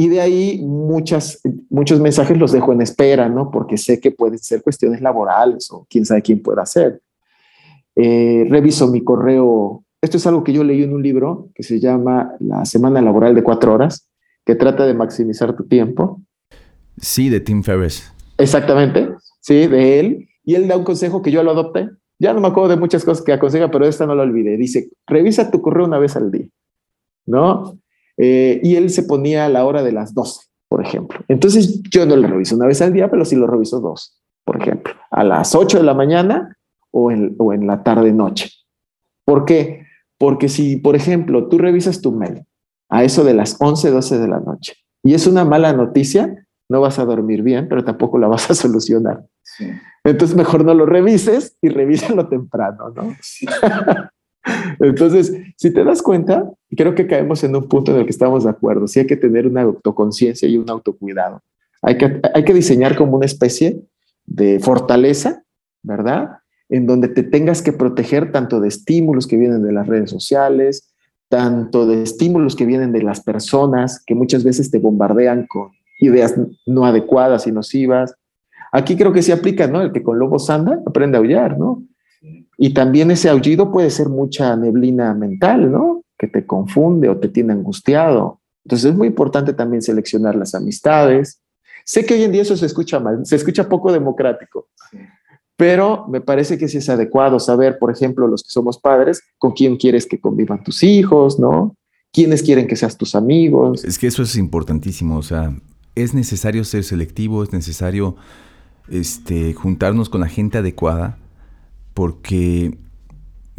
y 0.00 0.08
de 0.08 0.18
ahí 0.22 0.62
muchas, 0.62 1.42
muchos 1.68 2.00
mensajes 2.00 2.38
los 2.38 2.52
dejo 2.52 2.72
en 2.72 2.80
espera, 2.80 3.28
¿no? 3.28 3.50
Porque 3.50 3.76
sé 3.76 4.00
que 4.00 4.10
pueden 4.10 4.38
ser 4.38 4.62
cuestiones 4.62 5.02
laborales 5.02 5.70
o 5.70 5.86
quién 5.90 6.06
sabe 6.06 6.22
quién 6.22 6.40
pueda 6.40 6.62
hacer. 6.62 7.02
Eh, 7.96 8.46
reviso 8.48 8.90
mi 8.90 9.04
correo. 9.04 9.84
Esto 10.00 10.16
es 10.16 10.26
algo 10.26 10.42
que 10.42 10.54
yo 10.54 10.64
leí 10.64 10.82
en 10.84 10.94
un 10.94 11.02
libro 11.02 11.50
que 11.54 11.62
se 11.62 11.80
llama 11.80 12.32
La 12.38 12.64
Semana 12.64 13.02
Laboral 13.02 13.34
de 13.34 13.42
Cuatro 13.42 13.74
Horas, 13.74 14.08
que 14.46 14.54
trata 14.54 14.86
de 14.86 14.94
maximizar 14.94 15.54
tu 15.54 15.64
tiempo. 15.64 16.22
Sí, 16.96 17.28
de 17.28 17.40
Tim 17.40 17.62
Ferriss. 17.62 18.10
Exactamente, 18.38 19.10
sí, 19.42 19.66
de 19.66 20.00
él 20.00 20.28
y 20.44 20.54
él 20.54 20.66
da 20.66 20.78
un 20.78 20.84
consejo 20.84 21.20
que 21.20 21.30
yo 21.30 21.42
lo 21.42 21.50
adopté. 21.50 21.90
Ya 22.18 22.32
no 22.32 22.40
me 22.40 22.48
acuerdo 22.48 22.70
de 22.70 22.76
muchas 22.76 23.04
cosas 23.04 23.22
que 23.22 23.34
aconseja, 23.34 23.70
pero 23.70 23.84
esta 23.84 24.06
no 24.06 24.14
la 24.14 24.22
olvidé. 24.22 24.56
Dice, 24.56 24.88
revisa 25.06 25.50
tu 25.50 25.60
correo 25.60 25.84
una 25.84 25.98
vez 25.98 26.16
al 26.16 26.30
día, 26.30 26.48
¿no? 27.26 27.78
Eh, 28.22 28.60
y 28.62 28.76
él 28.76 28.90
se 28.90 29.04
ponía 29.04 29.46
a 29.46 29.48
la 29.48 29.64
hora 29.64 29.82
de 29.82 29.92
las 29.92 30.12
12, 30.12 30.42
por 30.68 30.84
ejemplo. 30.84 31.20
Entonces 31.26 31.82
yo 31.84 32.04
no 32.04 32.16
lo 32.16 32.28
reviso 32.28 32.54
una 32.54 32.66
vez 32.66 32.82
al 32.82 32.92
día, 32.92 33.10
pero 33.10 33.24
sí 33.24 33.34
lo 33.34 33.46
reviso 33.46 33.80
dos, 33.80 34.20
por 34.44 34.60
ejemplo, 34.60 34.92
a 35.10 35.24
las 35.24 35.54
8 35.54 35.78
de 35.78 35.84
la 35.84 35.94
mañana 35.94 36.58
o 36.90 37.10
en, 37.10 37.34
o 37.38 37.54
en 37.54 37.66
la 37.66 37.82
tarde-noche. 37.82 38.50
¿Por 39.24 39.46
qué? 39.46 39.86
Porque 40.18 40.50
si, 40.50 40.76
por 40.76 40.96
ejemplo, 40.96 41.48
tú 41.48 41.56
revisas 41.56 42.02
tu 42.02 42.12
mail 42.12 42.44
a 42.90 43.04
eso 43.04 43.24
de 43.24 43.32
las 43.32 43.56
11, 43.58 43.90
12 43.90 44.18
de 44.18 44.28
la 44.28 44.40
noche 44.40 44.74
y 45.02 45.14
es 45.14 45.26
una 45.26 45.46
mala 45.46 45.72
noticia, 45.72 46.46
no 46.68 46.82
vas 46.82 46.98
a 46.98 47.06
dormir 47.06 47.42
bien, 47.42 47.68
pero 47.68 47.84
tampoco 47.84 48.18
la 48.18 48.28
vas 48.28 48.50
a 48.50 48.54
solucionar. 48.54 49.24
Entonces 50.04 50.36
mejor 50.36 50.64
no 50.64 50.74
lo 50.74 50.84
revises 50.84 51.56
y 51.62 51.70
revísalo 51.70 52.28
temprano, 52.28 52.90
¿no? 52.94 53.16
Entonces, 54.80 55.32
si 55.56 55.72
te 55.72 55.84
das 55.84 56.02
cuenta, 56.02 56.50
creo 56.76 56.94
que 56.94 57.06
caemos 57.06 57.42
en 57.44 57.56
un 57.56 57.68
punto 57.68 57.92
en 57.92 57.98
el 57.98 58.04
que 58.04 58.10
estamos 58.10 58.44
de 58.44 58.50
acuerdo. 58.50 58.86
Sí 58.86 59.00
hay 59.00 59.06
que 59.06 59.16
tener 59.16 59.46
una 59.46 59.62
autoconciencia 59.62 60.48
y 60.48 60.56
un 60.56 60.68
autocuidado. 60.70 61.42
Hay 61.82 61.96
que, 61.96 62.20
hay 62.34 62.44
que 62.44 62.54
diseñar 62.54 62.96
como 62.96 63.16
una 63.16 63.26
especie 63.26 63.80
de 64.26 64.60
fortaleza, 64.60 65.42
¿verdad? 65.82 66.38
En 66.68 66.86
donde 66.86 67.08
te 67.08 67.22
tengas 67.22 67.62
que 67.62 67.72
proteger 67.72 68.32
tanto 68.32 68.60
de 68.60 68.68
estímulos 68.68 69.26
que 69.26 69.36
vienen 69.36 69.62
de 69.62 69.72
las 69.72 69.86
redes 69.86 70.10
sociales, 70.10 70.92
tanto 71.28 71.86
de 71.86 72.02
estímulos 72.02 72.54
que 72.54 72.66
vienen 72.66 72.92
de 72.92 73.02
las 73.02 73.20
personas 73.20 74.02
que 74.04 74.14
muchas 74.14 74.44
veces 74.44 74.70
te 74.70 74.78
bombardean 74.78 75.46
con 75.46 75.70
ideas 76.00 76.34
no 76.66 76.84
adecuadas 76.86 77.46
y 77.46 77.52
nocivas, 77.52 78.14
Aquí 78.72 78.96
creo 78.96 79.12
que 79.12 79.22
se 79.22 79.32
aplica, 79.32 79.66
¿no? 79.66 79.82
El 79.82 79.92
que 79.92 80.02
con 80.02 80.18
lobos 80.18 80.48
anda, 80.48 80.80
aprende 80.86 81.16
a 81.16 81.20
aullar, 81.20 81.58
¿no? 81.58 81.82
Y 82.56 82.72
también 82.74 83.10
ese 83.10 83.28
aullido 83.28 83.72
puede 83.72 83.90
ser 83.90 84.08
mucha 84.08 84.56
neblina 84.56 85.14
mental, 85.14 85.72
¿no? 85.72 85.99
Que 86.20 86.28
te 86.28 86.44
confunde 86.44 87.08
o 87.08 87.16
te 87.16 87.28
tiene 87.28 87.54
angustiado. 87.54 88.40
Entonces 88.64 88.90
es 88.90 88.96
muy 88.96 89.08
importante 89.08 89.54
también 89.54 89.80
seleccionar 89.80 90.36
las 90.36 90.54
amistades. 90.54 91.40
Sé 91.86 92.04
que 92.04 92.12
hoy 92.12 92.24
en 92.24 92.32
día 92.32 92.42
eso 92.42 92.58
se 92.58 92.66
escucha 92.66 93.00
mal, 93.00 93.24
se 93.24 93.36
escucha 93.36 93.70
poco 93.70 93.90
democrático, 93.90 94.68
pero 95.56 96.06
me 96.08 96.20
parece 96.20 96.58
que 96.58 96.68
sí 96.68 96.76
es 96.76 96.88
adecuado 96.90 97.40
saber, 97.40 97.78
por 97.78 97.90
ejemplo, 97.90 98.26
los 98.26 98.42
que 98.42 98.50
somos 98.50 98.78
padres, 98.78 99.22
con 99.38 99.52
quién 99.52 99.78
quieres 99.78 100.06
que 100.06 100.20
convivan 100.20 100.62
tus 100.62 100.82
hijos, 100.82 101.38
¿no? 101.38 101.74
¿Quiénes 102.12 102.42
quieren 102.42 102.66
que 102.66 102.76
seas 102.76 102.98
tus 102.98 103.14
amigos? 103.14 103.82
Es 103.82 103.98
que 103.98 104.08
eso 104.08 104.22
es 104.22 104.36
importantísimo, 104.36 105.16
o 105.16 105.22
sea, 105.22 105.56
es 105.94 106.12
necesario 106.12 106.64
ser 106.64 106.84
selectivo, 106.84 107.42
es 107.42 107.52
necesario 107.52 108.16
este, 108.88 109.54
juntarnos 109.54 110.10
con 110.10 110.20
la 110.20 110.28
gente 110.28 110.58
adecuada, 110.58 111.18
porque 111.94 112.78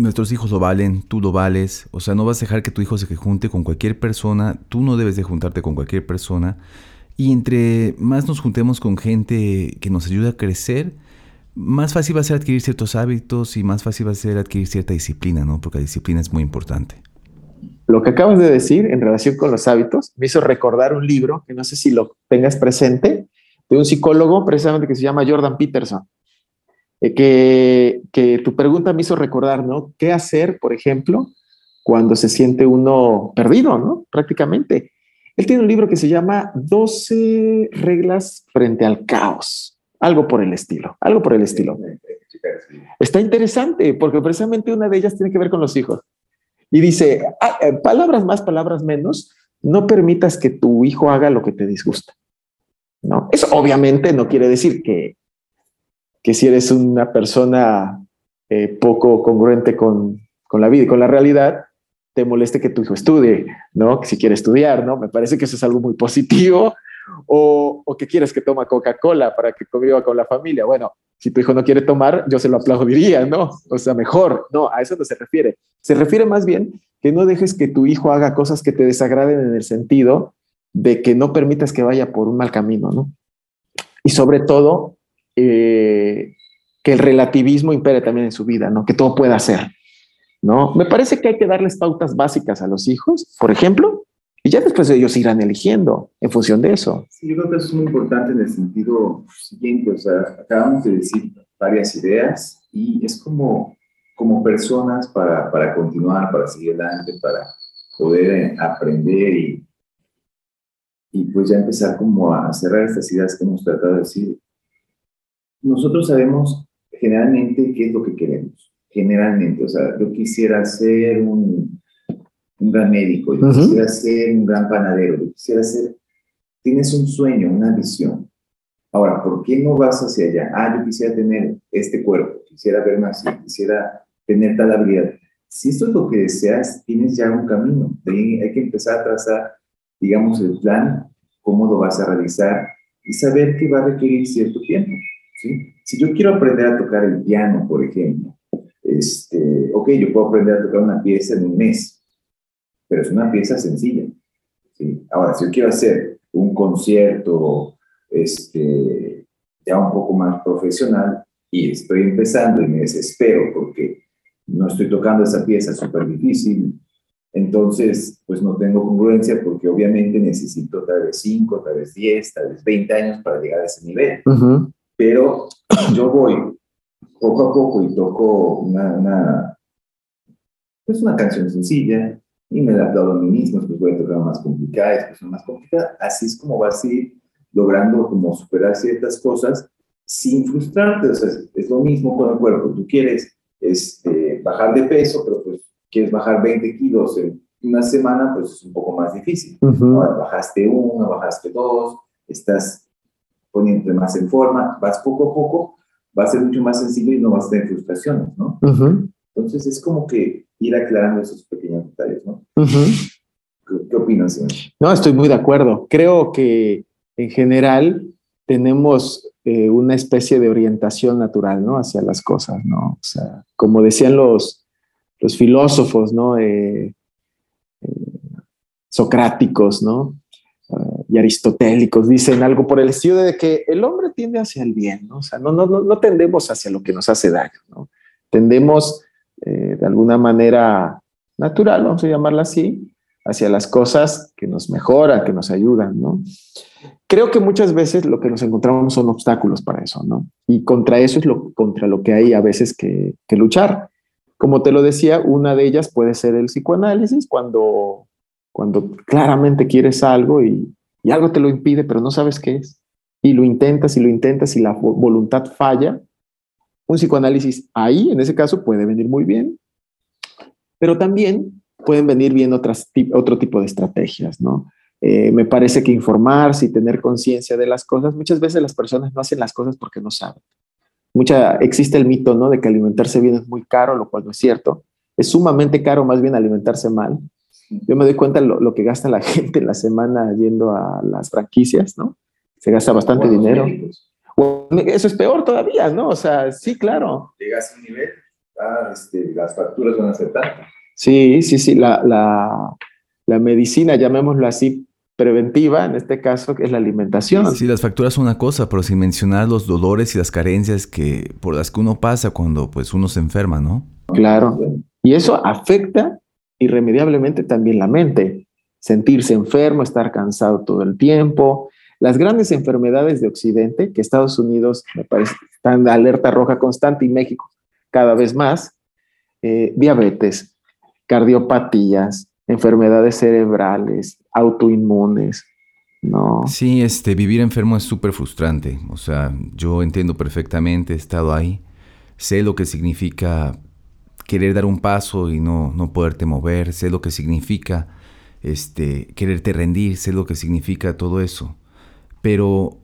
nuestros 0.02 0.32
hijos 0.32 0.52
lo 0.52 0.60
valen, 0.60 1.04
tú 1.04 1.22
lo 1.22 1.32
vales, 1.32 1.88
o 1.92 2.00
sea, 2.00 2.16
no 2.16 2.26
vas 2.26 2.38
a 2.38 2.46
dejar 2.46 2.64
que 2.64 2.72
tu 2.72 2.82
hijo 2.82 2.98
se 2.98 3.16
junte 3.16 3.50
con 3.50 3.64
cualquier 3.64 4.00
persona, 4.00 4.60
tú 4.70 4.82
no 4.82 4.98
debes 4.98 5.16
de 5.16 5.24
juntarte 5.24 5.62
con 5.62 5.76
cualquier 5.76 6.06
persona, 6.06 6.58
y 7.18 7.32
entre 7.32 7.96
más 7.98 8.28
nos 8.28 8.40
juntemos 8.40 8.80
con 8.80 8.98
gente 8.98 9.78
que 9.80 9.90
nos 9.90 10.08
ayuda 10.08 10.30
a 10.30 10.34
crecer, 10.34 10.94
más 11.54 11.94
fácil 11.94 12.16
va 12.16 12.22
a 12.22 12.24
ser 12.24 12.38
adquirir 12.38 12.62
ciertos 12.62 12.96
hábitos 12.96 13.58
y 13.58 13.64
más 13.64 13.84
fácil 13.84 14.08
va 14.08 14.12
a 14.12 14.16
ser 14.16 14.38
adquirir 14.38 14.68
cierta 14.68 14.94
disciplina, 14.94 15.46
¿no? 15.46 15.60
Porque 15.60 15.80
la 15.80 15.84
disciplina 15.84 16.22
es 16.22 16.32
muy 16.32 16.42
importante. 16.42 16.96
Lo 17.88 18.02
que 18.02 18.12
acabas 18.12 18.40
de 18.40 18.50
decir 18.50 18.86
en 18.86 19.02
relación 19.02 19.36
con 19.36 19.52
los 19.52 19.68
hábitos 19.68 20.14
me 20.16 20.28
hizo 20.28 20.40
recordar 20.40 20.94
un 20.96 21.06
libro 21.06 21.44
que 21.46 21.54
no 21.54 21.64
sé 21.64 21.76
si 21.76 21.92
lo 21.92 22.16
tengas 22.30 22.56
presente, 22.56 23.28
de 23.70 23.78
un 23.78 23.86
psicólogo 23.86 24.46
precisamente 24.46 24.88
que 24.88 24.96
se 24.96 25.02
llama 25.02 25.26
Jordan 25.28 25.58
Peterson, 25.58 26.08
eh, 27.02 27.14
que, 27.14 28.02
que 28.12 28.40
tu 28.40 28.56
pregunta 28.56 28.94
me 28.94 29.02
hizo 29.02 29.16
recordar, 29.16 29.66
¿no? 29.66 29.94
¿Qué 29.98 30.12
hacer, 30.14 30.60
por 30.60 30.74
ejemplo, 30.74 31.28
cuando 31.84 32.16
se 32.16 32.30
siente 32.30 32.66
uno 32.66 33.34
perdido, 33.36 33.78
¿no? 33.78 34.06
Prácticamente. 34.12 34.92
Él 35.36 35.46
tiene 35.46 35.64
un 35.64 35.68
libro 35.68 35.88
que 35.88 35.96
se 35.96 36.08
llama 36.08 36.52
12 36.56 37.70
reglas 37.72 38.46
frente 38.54 38.86
al 38.86 39.06
caos, 39.06 39.78
algo 40.00 40.28
por 40.28 40.44
el 40.44 40.54
estilo, 40.54 40.98
algo 41.00 41.22
por 41.22 41.34
el 41.34 41.42
estilo. 41.42 41.78
Está 43.00 43.20
interesante 43.20 43.94
porque 43.94 44.22
precisamente 44.22 44.74
una 44.74 44.90
de 44.90 44.98
ellas 44.98 45.16
tiene 45.16 45.32
que 45.32 45.40
ver 45.40 45.50
con 45.50 45.60
los 45.60 45.76
hijos. 45.76 46.02
Y 46.70 46.80
dice, 46.80 47.24
ah, 47.42 47.58
eh, 47.62 47.74
palabras 47.74 48.24
más, 48.24 48.42
palabras 48.42 48.84
menos, 48.84 49.32
no 49.62 49.88
permitas 49.88 50.38
que 50.38 50.50
tu 50.50 50.86
hijo 50.86 51.12
haga 51.12 51.30
lo 51.30 51.42
que 51.42 51.52
te 51.52 51.66
disgusta. 51.66 52.14
¿no? 53.02 53.30
Eso 53.32 53.48
obviamente 53.52 54.14
no 54.14 54.28
quiere 54.28 54.48
decir 54.48 54.84
que, 54.84 55.16
que 56.24 56.34
si 56.34 56.48
eres 56.48 56.72
una 56.72 57.12
persona 57.12 58.06
eh, 58.50 58.68
poco 58.68 59.24
congruente 59.24 59.76
con, 59.76 60.20
con 60.48 60.62
la 60.62 60.70
vida 60.70 60.84
y 60.84 60.88
con 60.88 61.00
la 61.00 61.08
realidad, 61.08 61.66
te 62.14 62.26
moleste 62.26 62.60
que 62.60 62.70
tu 62.70 62.84
hijo 62.84 62.94
estudie, 62.94 63.48
¿no? 63.74 64.02
Que 64.02 64.08
si 64.08 64.18
quiere 64.18 64.36
estudiar, 64.36 64.86
¿no? 64.86 64.98
Me 64.98 65.10
parece 65.10 65.38
que 65.38 65.46
eso 65.46 65.56
es 65.56 65.64
algo 65.64 65.80
muy 65.80 65.94
positivo. 65.94 66.74
O, 67.26 67.82
o 67.84 67.98
que 67.98 68.08
quieres 68.08 68.32
que 68.32 68.42
toma 68.42 68.66
Coca-Cola 68.66 69.36
para 69.36 69.52
que 69.52 69.66
conviva 69.66 70.04
con 70.04 70.16
la 70.16 70.26
familia. 70.26 70.66
Bueno, 70.66 70.94
si 71.18 71.32
tu 71.32 71.42
hijo 71.42 71.54
no 71.54 71.64
quiere 71.64 71.82
tomar, 71.82 72.26
yo 72.30 72.40
se 72.40 72.48
lo 72.48 72.58
aplaudiría, 72.58 73.26
¿no? 73.26 73.50
O 73.70 73.78
sea, 73.78 73.94
mejor. 73.94 74.48
No, 74.52 74.72
a 74.72 74.82
eso 74.82 74.96
no 74.96 75.04
se 75.04 75.16
refiere. 75.16 75.58
Se 75.82 75.94
refiere 75.94 76.26
más 76.26 76.46
bien 76.46 76.80
que 77.02 77.12
no 77.12 77.26
dejes 77.26 77.54
que 77.54 77.68
tu 77.68 77.86
hijo 77.86 78.12
haga 78.12 78.34
cosas 78.34 78.62
que 78.62 78.72
te 78.72 78.86
desagraden 78.86 79.40
en 79.40 79.56
el 79.56 79.64
sentido 79.64 80.34
de 80.74 81.02
que 81.02 81.16
no 81.16 81.34
permitas 81.34 81.74
que 81.74 81.84
vaya 81.84 82.12
por 82.14 82.28
un 82.28 82.38
mal 82.38 82.52
camino, 82.52 82.92
¿no? 82.92 83.12
Y 84.04 84.12
sobre 84.12 84.40
todo, 84.40 84.96
eh, 85.36 86.36
que 86.84 86.94
el 86.94 87.00
relativismo 87.00 87.74
impere 87.74 88.02
también 88.02 88.26
en 88.26 88.32
su 88.32 88.46
vida, 88.46 88.70
¿no? 88.70 88.86
Que 88.86 88.94
todo 88.94 89.16
pueda 89.16 89.38
ser, 89.40 89.68
¿no? 90.42 90.74
Me 90.76 90.86
parece 90.86 91.20
que 91.22 91.30
hay 91.30 91.38
que 91.38 91.48
darles 91.48 91.78
pautas 91.78 92.16
básicas 92.16 92.62
a 92.62 92.68
los 92.68 92.88
hijos, 92.88 93.36
por 93.40 93.52
ejemplo, 93.52 94.06
y 94.44 94.50
ya 94.50 94.60
después 94.60 94.90
ellos 94.90 95.16
irán 95.18 95.42
eligiendo 95.42 96.12
en 96.20 96.32
función 96.32 96.62
de 96.62 96.74
eso. 96.74 97.06
Sí, 97.10 97.28
yo 97.30 97.36
creo 97.36 97.52
que 97.52 97.58
eso 97.58 97.68
es 97.68 97.74
muy 97.74 97.86
importante 97.86 98.32
en 98.32 98.40
el 98.40 98.50
sentido 98.50 99.26
siguiente, 99.38 99.92
o 99.92 99.98
sea, 99.98 100.20
acabamos 100.40 100.84
de 100.84 100.98
decir 100.98 101.32
varias 101.60 101.96
ideas 101.96 102.68
y 102.72 103.06
es 103.06 103.22
como, 103.22 103.78
como 104.16 104.44
personas 104.44 105.08
para, 105.10 105.52
para 105.52 105.76
continuar, 105.76 106.32
para 106.32 106.48
seguir 106.48 106.74
adelante, 106.82 107.14
para 107.22 107.46
poder 108.00 108.60
aprender 108.60 109.36
y, 109.36 109.68
y 111.12 111.26
pues 111.26 111.50
ya 111.52 111.58
empezar 111.58 111.98
como 111.98 112.34
a 112.34 112.52
cerrar 112.52 112.86
estas 112.86 113.12
ideas 113.12 113.38
que 113.38 113.44
hemos 113.44 113.64
tratado 113.64 113.94
de 113.94 114.00
decir. 114.00 114.40
Nosotros 115.62 116.08
sabemos 116.08 116.68
generalmente 116.92 117.74
qué 117.74 117.88
es 117.88 117.94
lo 117.94 118.04
que 118.04 118.16
queremos, 118.16 118.74
generalmente, 118.90 119.64
o 119.64 119.68
sea, 119.68 119.98
yo 120.00 120.12
quisiera 120.12 120.64
ser 120.66 121.22
un 121.22 121.82
un 122.62 122.72
gran 122.72 122.92
médico, 122.92 123.34
yo 123.34 123.50
quisiera 123.50 123.88
ser 123.88 124.36
un 124.36 124.46
gran 124.46 124.70
panadero, 124.70 125.18
yo 125.18 125.32
quisiera 125.34 125.64
ser, 125.64 125.96
tienes 126.62 126.94
un 126.94 127.08
sueño, 127.08 127.50
una 127.50 127.76
visión. 127.76 128.30
Ahora, 128.92 129.24
¿por 129.24 129.44
qué 129.44 129.58
no 129.58 129.76
vas 129.76 130.00
hacia 130.02 130.26
allá? 130.26 130.52
Ah, 130.54 130.78
yo 130.78 130.86
quisiera 130.86 131.16
tener 131.16 131.58
este 131.72 132.04
cuerpo, 132.04 132.42
quisiera 132.46 132.84
verme 132.84 133.08
así, 133.08 133.28
quisiera 133.44 134.04
tener 134.28 134.56
tal 134.58 134.72
habilidad. 134.72 135.12
Si 135.48 135.70
esto 135.70 135.88
es 135.88 135.94
lo 135.94 136.08
que 136.08 136.18
deseas, 136.18 136.86
tienes 136.86 137.18
ya 137.18 137.32
un 137.32 137.48
camino. 137.48 137.98
Hay 138.06 138.54
que 138.54 138.62
empezar 138.62 139.00
a 139.00 139.04
trazar, 139.04 139.52
digamos, 140.00 140.40
el 140.40 140.60
plan, 140.60 141.08
cómo 141.42 141.66
lo 141.66 141.80
vas 141.80 142.00
a 142.00 142.14
realizar 142.14 142.68
y 143.04 143.14
saber 143.14 143.58
que 143.58 143.70
va 143.70 143.80
a 143.80 143.86
requerir 143.86 144.28
cierto 144.28 144.62
tiempo. 144.62 144.92
¿Sí? 145.42 145.74
Si 145.84 146.00
yo 146.00 146.14
quiero 146.14 146.36
aprender 146.36 146.68
a 146.68 146.78
tocar 146.78 147.04
el 147.04 147.24
piano, 147.24 147.68
por 147.68 147.84
ejemplo, 147.84 148.38
este, 148.84 149.72
ok, 149.74 149.90
yo 149.92 150.14
puedo 150.14 150.28
aprender 150.28 150.56
a 150.56 150.64
tocar 150.64 150.82
una 150.82 151.02
pieza 151.02 151.36
en 151.36 151.46
un 151.46 151.58
mes, 151.58 152.04
pero 152.88 153.02
es 153.02 153.12
una 153.12 153.32
pieza 153.32 153.58
sencilla. 153.58 154.06
¿sí? 154.74 155.06
Ahora, 155.12 155.34
si 155.34 155.46
yo 155.46 155.52
quiero 155.52 155.70
hacer 155.70 156.20
un 156.34 156.54
concierto 156.54 157.78
este, 158.10 159.26
ya 159.66 159.80
un 159.80 159.92
poco 159.92 160.14
más 160.14 160.42
profesional 160.44 161.24
y 161.50 161.72
estoy 161.72 162.04
empezando 162.04 162.62
y 162.62 162.68
me 162.68 162.80
desespero 162.80 163.54
porque 163.54 164.04
no 164.48 164.68
estoy 164.68 164.90
tocando 164.90 165.24
esa 165.24 165.46
pieza 165.46 165.74
súper 165.74 166.08
difícil, 166.08 166.80
entonces 167.34 168.22
pues 168.26 168.42
no 168.42 168.58
tengo 168.58 168.86
congruencia 168.86 169.42
porque 169.42 169.70
obviamente 169.70 170.20
necesito 170.20 170.84
tal 170.84 171.04
vez 171.04 171.20
5, 171.20 171.62
tal 171.62 171.76
vez 171.76 171.94
10, 171.94 172.34
tal 172.34 172.50
vez 172.50 172.64
20 172.64 172.94
años 172.94 173.24
para 173.24 173.42
llegar 173.42 173.62
a 173.62 173.66
ese 173.66 173.86
nivel. 173.86 174.22
Pero 175.02 175.50
yo 175.96 176.12
voy 176.12 176.36
poco 177.20 177.50
a 177.50 177.54
poco 177.54 177.82
y 177.82 177.96
toco 177.96 178.60
una, 178.60 178.94
una, 178.94 179.58
pues 180.86 181.02
una 181.02 181.16
canción 181.16 181.50
sencilla, 181.50 182.22
y 182.52 182.62
me 182.62 182.74
la 182.74 182.86
aplaudo 182.86 183.14
a 183.14 183.16
mí 183.16 183.32
mismo, 183.32 183.66
pues 183.66 183.80
voy 183.80 183.94
a 183.94 183.98
tocar 183.98 184.18
más 184.20 184.40
complicadas, 184.42 185.06
pues 185.08 185.24
más 185.24 185.44
complicadas. 185.44 185.98
Así 186.00 186.28
es 186.28 186.38
como 186.38 186.60
vas 186.60 186.84
a 186.84 186.88
ir 186.88 187.18
logrando 187.52 188.08
como 188.10 188.32
superar 188.36 188.76
ciertas 188.76 189.20
cosas 189.20 189.68
sin 190.06 190.46
frustrarte. 190.46 191.10
O 191.10 191.16
sea, 191.16 191.30
es, 191.56 191.68
lo 191.68 191.80
mismo 191.80 192.16
con 192.16 192.34
el 192.34 192.38
cuerpo. 192.38 192.70
Tú 192.70 192.86
quieres 192.86 193.36
este, 193.60 194.40
bajar 194.44 194.76
de 194.76 194.84
peso, 194.84 195.24
pero 195.26 195.44
pues 195.44 195.62
quieres 195.90 196.12
bajar 196.12 196.44
20 196.44 196.78
kilos 196.78 197.18
en 197.18 197.42
una 197.64 197.82
semana, 197.82 198.36
pues 198.36 198.52
es 198.52 198.64
un 198.66 198.74
poco 198.74 198.96
más 198.96 199.16
difícil. 199.16 199.58
Ahora 199.64 200.14
bajaste 200.18 200.68
uno, 200.68 201.10
bajaste 201.10 201.50
dos, 201.50 201.98
estás 202.28 202.91
poniéndote 203.52 203.94
más 203.94 204.16
en 204.16 204.30
forma, 204.30 204.78
vas 204.82 205.00
poco 205.00 205.32
a 205.32 205.34
poco, 205.34 205.76
va 206.18 206.24
a 206.24 206.28
ser 206.28 206.42
mucho 206.42 206.62
más 206.62 206.80
sencillo 206.80 207.14
y 207.14 207.20
no 207.20 207.32
vas 207.32 207.48
a 207.48 207.50
tener 207.52 207.68
frustraciones, 207.68 208.38
¿no? 208.38 208.60
Entonces 209.36 209.66
es 209.66 209.82
como 209.82 210.08
que 210.08 210.46
ir 210.60 210.76
aclarando 210.76 211.22
esos 211.22 211.44
pequeños 211.46 211.86
detalles, 211.86 212.26
¿no? 212.26 212.44
¿Qué, 213.90 213.96
opinas? 213.96 214.42
No, 214.80 214.92
estoy 214.92 215.14
muy 215.14 215.28
de 215.28 215.34
acuerdo. 215.34 215.88
Creo 215.90 216.32
que 216.32 216.86
en 217.16 217.30
general 217.30 218.06
tenemos 218.46 219.30
eh, 219.44 219.70
una 219.70 219.96
especie 219.96 220.40
de 220.40 220.50
orientación 220.50 221.20
natural, 221.20 221.66
¿no? 221.66 221.78
Hacia 221.78 222.02
las 222.02 222.22
cosas, 222.22 222.64
¿no? 222.66 222.92
O 222.92 223.00
sea, 223.02 223.44
como 223.56 223.82
decían 223.82 224.16
los, 224.16 224.66
los 225.20 225.38
filósofos, 225.38 226.14
¿no? 226.14 226.38
Eh, 226.38 226.94
eh, 227.82 228.18
socráticos, 228.90 229.82
¿no? 229.82 230.21
Y 231.08 231.18
aristotélicos 231.18 232.08
dicen 232.08 232.44
algo 232.44 232.68
por 232.68 232.80
el 232.80 232.90
estilo 232.90 233.18
de 233.18 233.38
que 233.38 233.66
el 233.68 233.84
hombre 233.84 234.10
tiende 234.16 234.40
hacia 234.40 234.64
el 234.64 234.74
bien, 234.74 235.08
¿no? 235.08 235.18
O 235.18 235.24
sea, 235.24 235.40
no, 235.40 235.52
no, 235.52 235.66
no 235.66 236.00
tendemos 236.00 236.50
hacia 236.50 236.72
lo 236.72 236.82
que 236.82 236.94
nos 236.94 237.10
hace 237.10 237.30
daño, 237.30 237.60
¿no? 237.68 237.90
Tendemos 238.30 239.04
eh, 239.46 239.78
de 239.80 239.86
alguna 239.86 240.18
manera 240.18 241.02
natural, 241.38 241.84
vamos 241.84 242.04
a 242.04 242.08
llamarla 242.08 242.44
así, 242.44 242.94
hacia 243.26 243.50
las 243.50 243.68
cosas 243.68 244.34
que 244.36 244.48
nos 244.48 244.70
mejoran, 244.70 245.24
que 245.24 245.34
nos 245.34 245.52
ayudan, 245.52 246.00
¿no? 246.00 246.22
Creo 247.08 247.30
que 247.30 247.40
muchas 247.40 247.74
veces 247.74 248.06
lo 248.06 248.20
que 248.20 248.30
nos 248.30 248.42
encontramos 248.42 248.94
son 248.94 249.10
obstáculos 249.10 249.62
para 249.62 249.84
eso, 249.84 250.04
¿no? 250.04 250.28
Y 250.48 250.64
contra 250.64 251.00
eso 251.00 251.20
es 251.20 251.26
lo, 251.26 251.54
contra 251.54 251.88
lo 251.88 252.04
que 252.04 252.14
hay 252.14 252.34
a 252.34 252.42
veces 252.42 252.76
que, 252.76 253.16
luchar. 253.32 253.90
Como 254.38 254.62
te 254.62 254.72
lo 254.72 254.82
decía, 254.82 255.20
una 255.20 255.56
de 255.56 255.66
ellas 255.66 255.92
puede 255.92 256.14
ser 256.14 256.36
el 256.36 256.46
psicoanálisis, 256.46 257.28
cuando, 257.28 258.08
cuando 258.52 258.92
claramente 259.06 259.68
quieres 259.68 260.04
algo 260.04 260.44
y, 260.44 260.74
y 261.04 261.12
algo 261.12 261.32
te 261.32 261.40
lo 261.40 261.50
impide, 261.50 261.84
pero 261.84 262.02
no 262.02 262.12
sabes 262.12 262.40
qué 262.40 262.58
es. 262.58 262.80
Y 263.22 263.34
lo 263.34 263.44
intentas 263.44 263.98
y 263.98 264.00
lo 264.00 264.10
intentas 264.10 264.56
y 264.56 264.62
la 264.62 264.72
voluntad 264.74 265.46
falla, 265.46 266.02
un 266.88 266.98
psicoanálisis 266.98 267.70
ahí, 267.74 268.12
en 268.12 268.20
ese 268.20 268.36
caso, 268.36 268.64
puede 268.64 268.86
venir 268.86 269.08
muy 269.08 269.24
bien, 269.24 269.58
pero 270.78 270.98
también 270.98 271.62
pueden 271.86 272.08
venir 272.08 272.34
bien 272.34 272.54
otras, 272.54 272.92
otro 273.14 273.38
tipo 273.38 273.60
de 273.60 273.66
estrategias, 273.68 274.42
¿no? 274.42 274.72
Eh, 275.00 275.32
me 275.32 275.46
parece 275.46 275.82
que 275.82 275.92
informarse 275.92 276.66
y 276.66 276.72
tener 276.72 277.02
conciencia 277.02 277.58
de 277.58 277.66
las 277.66 277.86
cosas, 277.86 278.14
muchas 278.14 278.40
veces 278.40 278.62
las 278.62 278.76
personas 278.76 279.14
no 279.14 279.22
hacen 279.22 279.40
las 279.40 279.54
cosas 279.54 279.78
porque 279.78 280.02
no 280.02 280.12
saben. 280.12 280.42
Mucha, 281.14 281.56
existe 281.56 281.98
el 281.98 282.06
mito, 282.06 282.36
¿no? 282.36 282.50
De 282.50 282.62
que 282.62 282.68
alimentarse 282.68 283.20
bien 283.20 283.36
es 283.36 283.48
muy 283.48 283.64
caro, 283.64 283.96
lo 283.96 284.10
cual 284.10 284.26
no 284.26 284.32
es 284.32 284.38
cierto. 284.38 284.84
Es 285.18 285.30
sumamente 285.30 285.84
caro 285.84 286.06
más 286.06 286.22
bien 286.22 286.36
alimentarse 286.36 286.90
mal. 286.90 287.18
Yo 287.88 287.96
me 287.96 288.06
doy 288.06 288.16
cuenta 288.16 288.42
lo, 288.42 288.60
lo 288.60 288.74
que 288.74 288.84
gasta 288.84 289.10
la 289.10 289.22
gente 289.22 289.60
en 289.60 289.68
la 289.68 289.74
semana 289.74 290.34
yendo 290.38 290.72
a 290.72 291.02
las 291.04 291.30
franquicias, 291.30 291.98
¿no? 291.98 292.18
Se 292.58 292.72
gasta 292.72 292.92
bastante 292.92 293.28
dinero 293.28 293.66
eso 294.88 295.08
es 295.08 295.14
peor 295.14 295.44
todavía, 295.44 295.90
¿no? 295.90 296.10
O 296.10 296.16
sea, 296.16 296.52
sí, 296.52 296.78
claro. 296.78 297.34
Llegas 297.40 297.74
a 297.74 297.78
un 297.78 297.84
nivel, 297.84 298.10
ah, 298.60 298.90
este, 298.94 299.34
las 299.34 299.56
facturas 299.56 299.98
van 299.98 300.10
a 300.10 300.14
ser 300.14 300.32
tantas. 300.32 300.68
Sí, 300.96 301.42
sí, 301.42 301.58
sí, 301.58 301.76
la, 301.76 302.04
la, 302.04 302.76
la 303.26 303.40
medicina, 303.40 303.96
llamémoslo 303.96 304.48
así, 304.48 304.88
preventiva, 305.16 305.86
en 305.86 305.96
este 305.96 306.22
caso, 306.22 306.56
que 306.56 306.64
es 306.64 306.72
la 306.72 306.78
alimentación. 306.78 307.52
Sí, 307.56 307.66
las 307.66 307.82
facturas 307.82 308.14
son 308.14 308.24
una 308.24 308.38
cosa, 308.38 308.70
pero 308.70 308.84
sin 308.84 309.00
mencionar 309.00 309.48
los 309.48 309.68
dolores 309.68 310.16
y 310.16 310.18
las 310.18 310.32
carencias 310.32 310.88
que, 310.88 311.34
por 311.40 311.56
las 311.56 311.72
que 311.72 311.80
uno 311.80 312.00
pasa 312.00 312.32
cuando 312.32 312.70
pues, 312.70 312.94
uno 312.94 313.08
se 313.08 313.20
enferma, 313.20 313.60
¿no? 313.60 313.86
Claro. 314.08 314.60
Y 315.04 315.14
eso 315.14 315.44
afecta 315.46 316.20
irremediablemente 316.62 317.44
también 317.44 317.80
la 317.80 317.88
mente. 317.88 318.48
Sentirse 318.80 319.34
enfermo, 319.34 319.84
estar 319.84 320.12
cansado 320.12 320.64
todo 320.64 320.82
el 320.82 320.98
tiempo, 320.98 321.70
las 322.00 322.18
grandes 322.18 322.52
enfermedades 322.52 323.22
de 323.22 323.28
Occidente, 323.28 323.92
que 323.94 324.02
Estados 324.02 324.40
Unidos 324.40 324.84
me 324.96 325.04
parece 325.04 325.36
están 325.54 325.84
de 325.84 325.92
alerta 325.92 326.32
roja 326.32 326.58
constante 326.58 327.06
y 327.06 327.10
México 327.10 327.50
cada 327.92 328.16
vez 328.16 328.34
más, 328.34 328.74
eh, 329.42 329.74
diabetes, 329.76 330.56
cardiopatías, 331.06 332.28
enfermedades 332.48 333.18
cerebrales, 333.18 334.18
autoinmunes, 334.34 335.44
no. 336.02 336.44
Sí, 336.48 336.82
este, 336.82 337.14
vivir 337.14 337.42
enfermo 337.42 337.78
es 337.78 337.84
súper 337.84 338.12
frustrante. 338.12 338.80
O 338.90 338.98
sea, 338.98 339.32
yo 339.54 339.84
entiendo 339.84 340.18
perfectamente, 340.18 340.94
he 340.94 340.96
estado 340.96 341.34
ahí, 341.34 341.62
sé 342.18 342.42
lo 342.42 342.56
que 342.56 342.66
significa 342.66 343.60
querer 344.32 344.54
dar 344.54 344.64
un 344.64 344.80
paso 344.80 345.30
y 345.30 345.42
no, 345.42 345.74
no 345.76 345.92
poderte 345.92 346.26
mover, 346.26 346.72
sé 346.72 346.90
lo 346.90 347.02
que 347.02 347.12
significa 347.12 347.90
este, 348.42 349.08
quererte 349.08 349.52
rendir, 349.52 349.98
sé 349.98 350.14
lo 350.14 350.26
que 350.26 350.36
significa 350.36 350.96
todo 350.96 351.20
eso. 351.20 351.58
Pero 352.22 352.80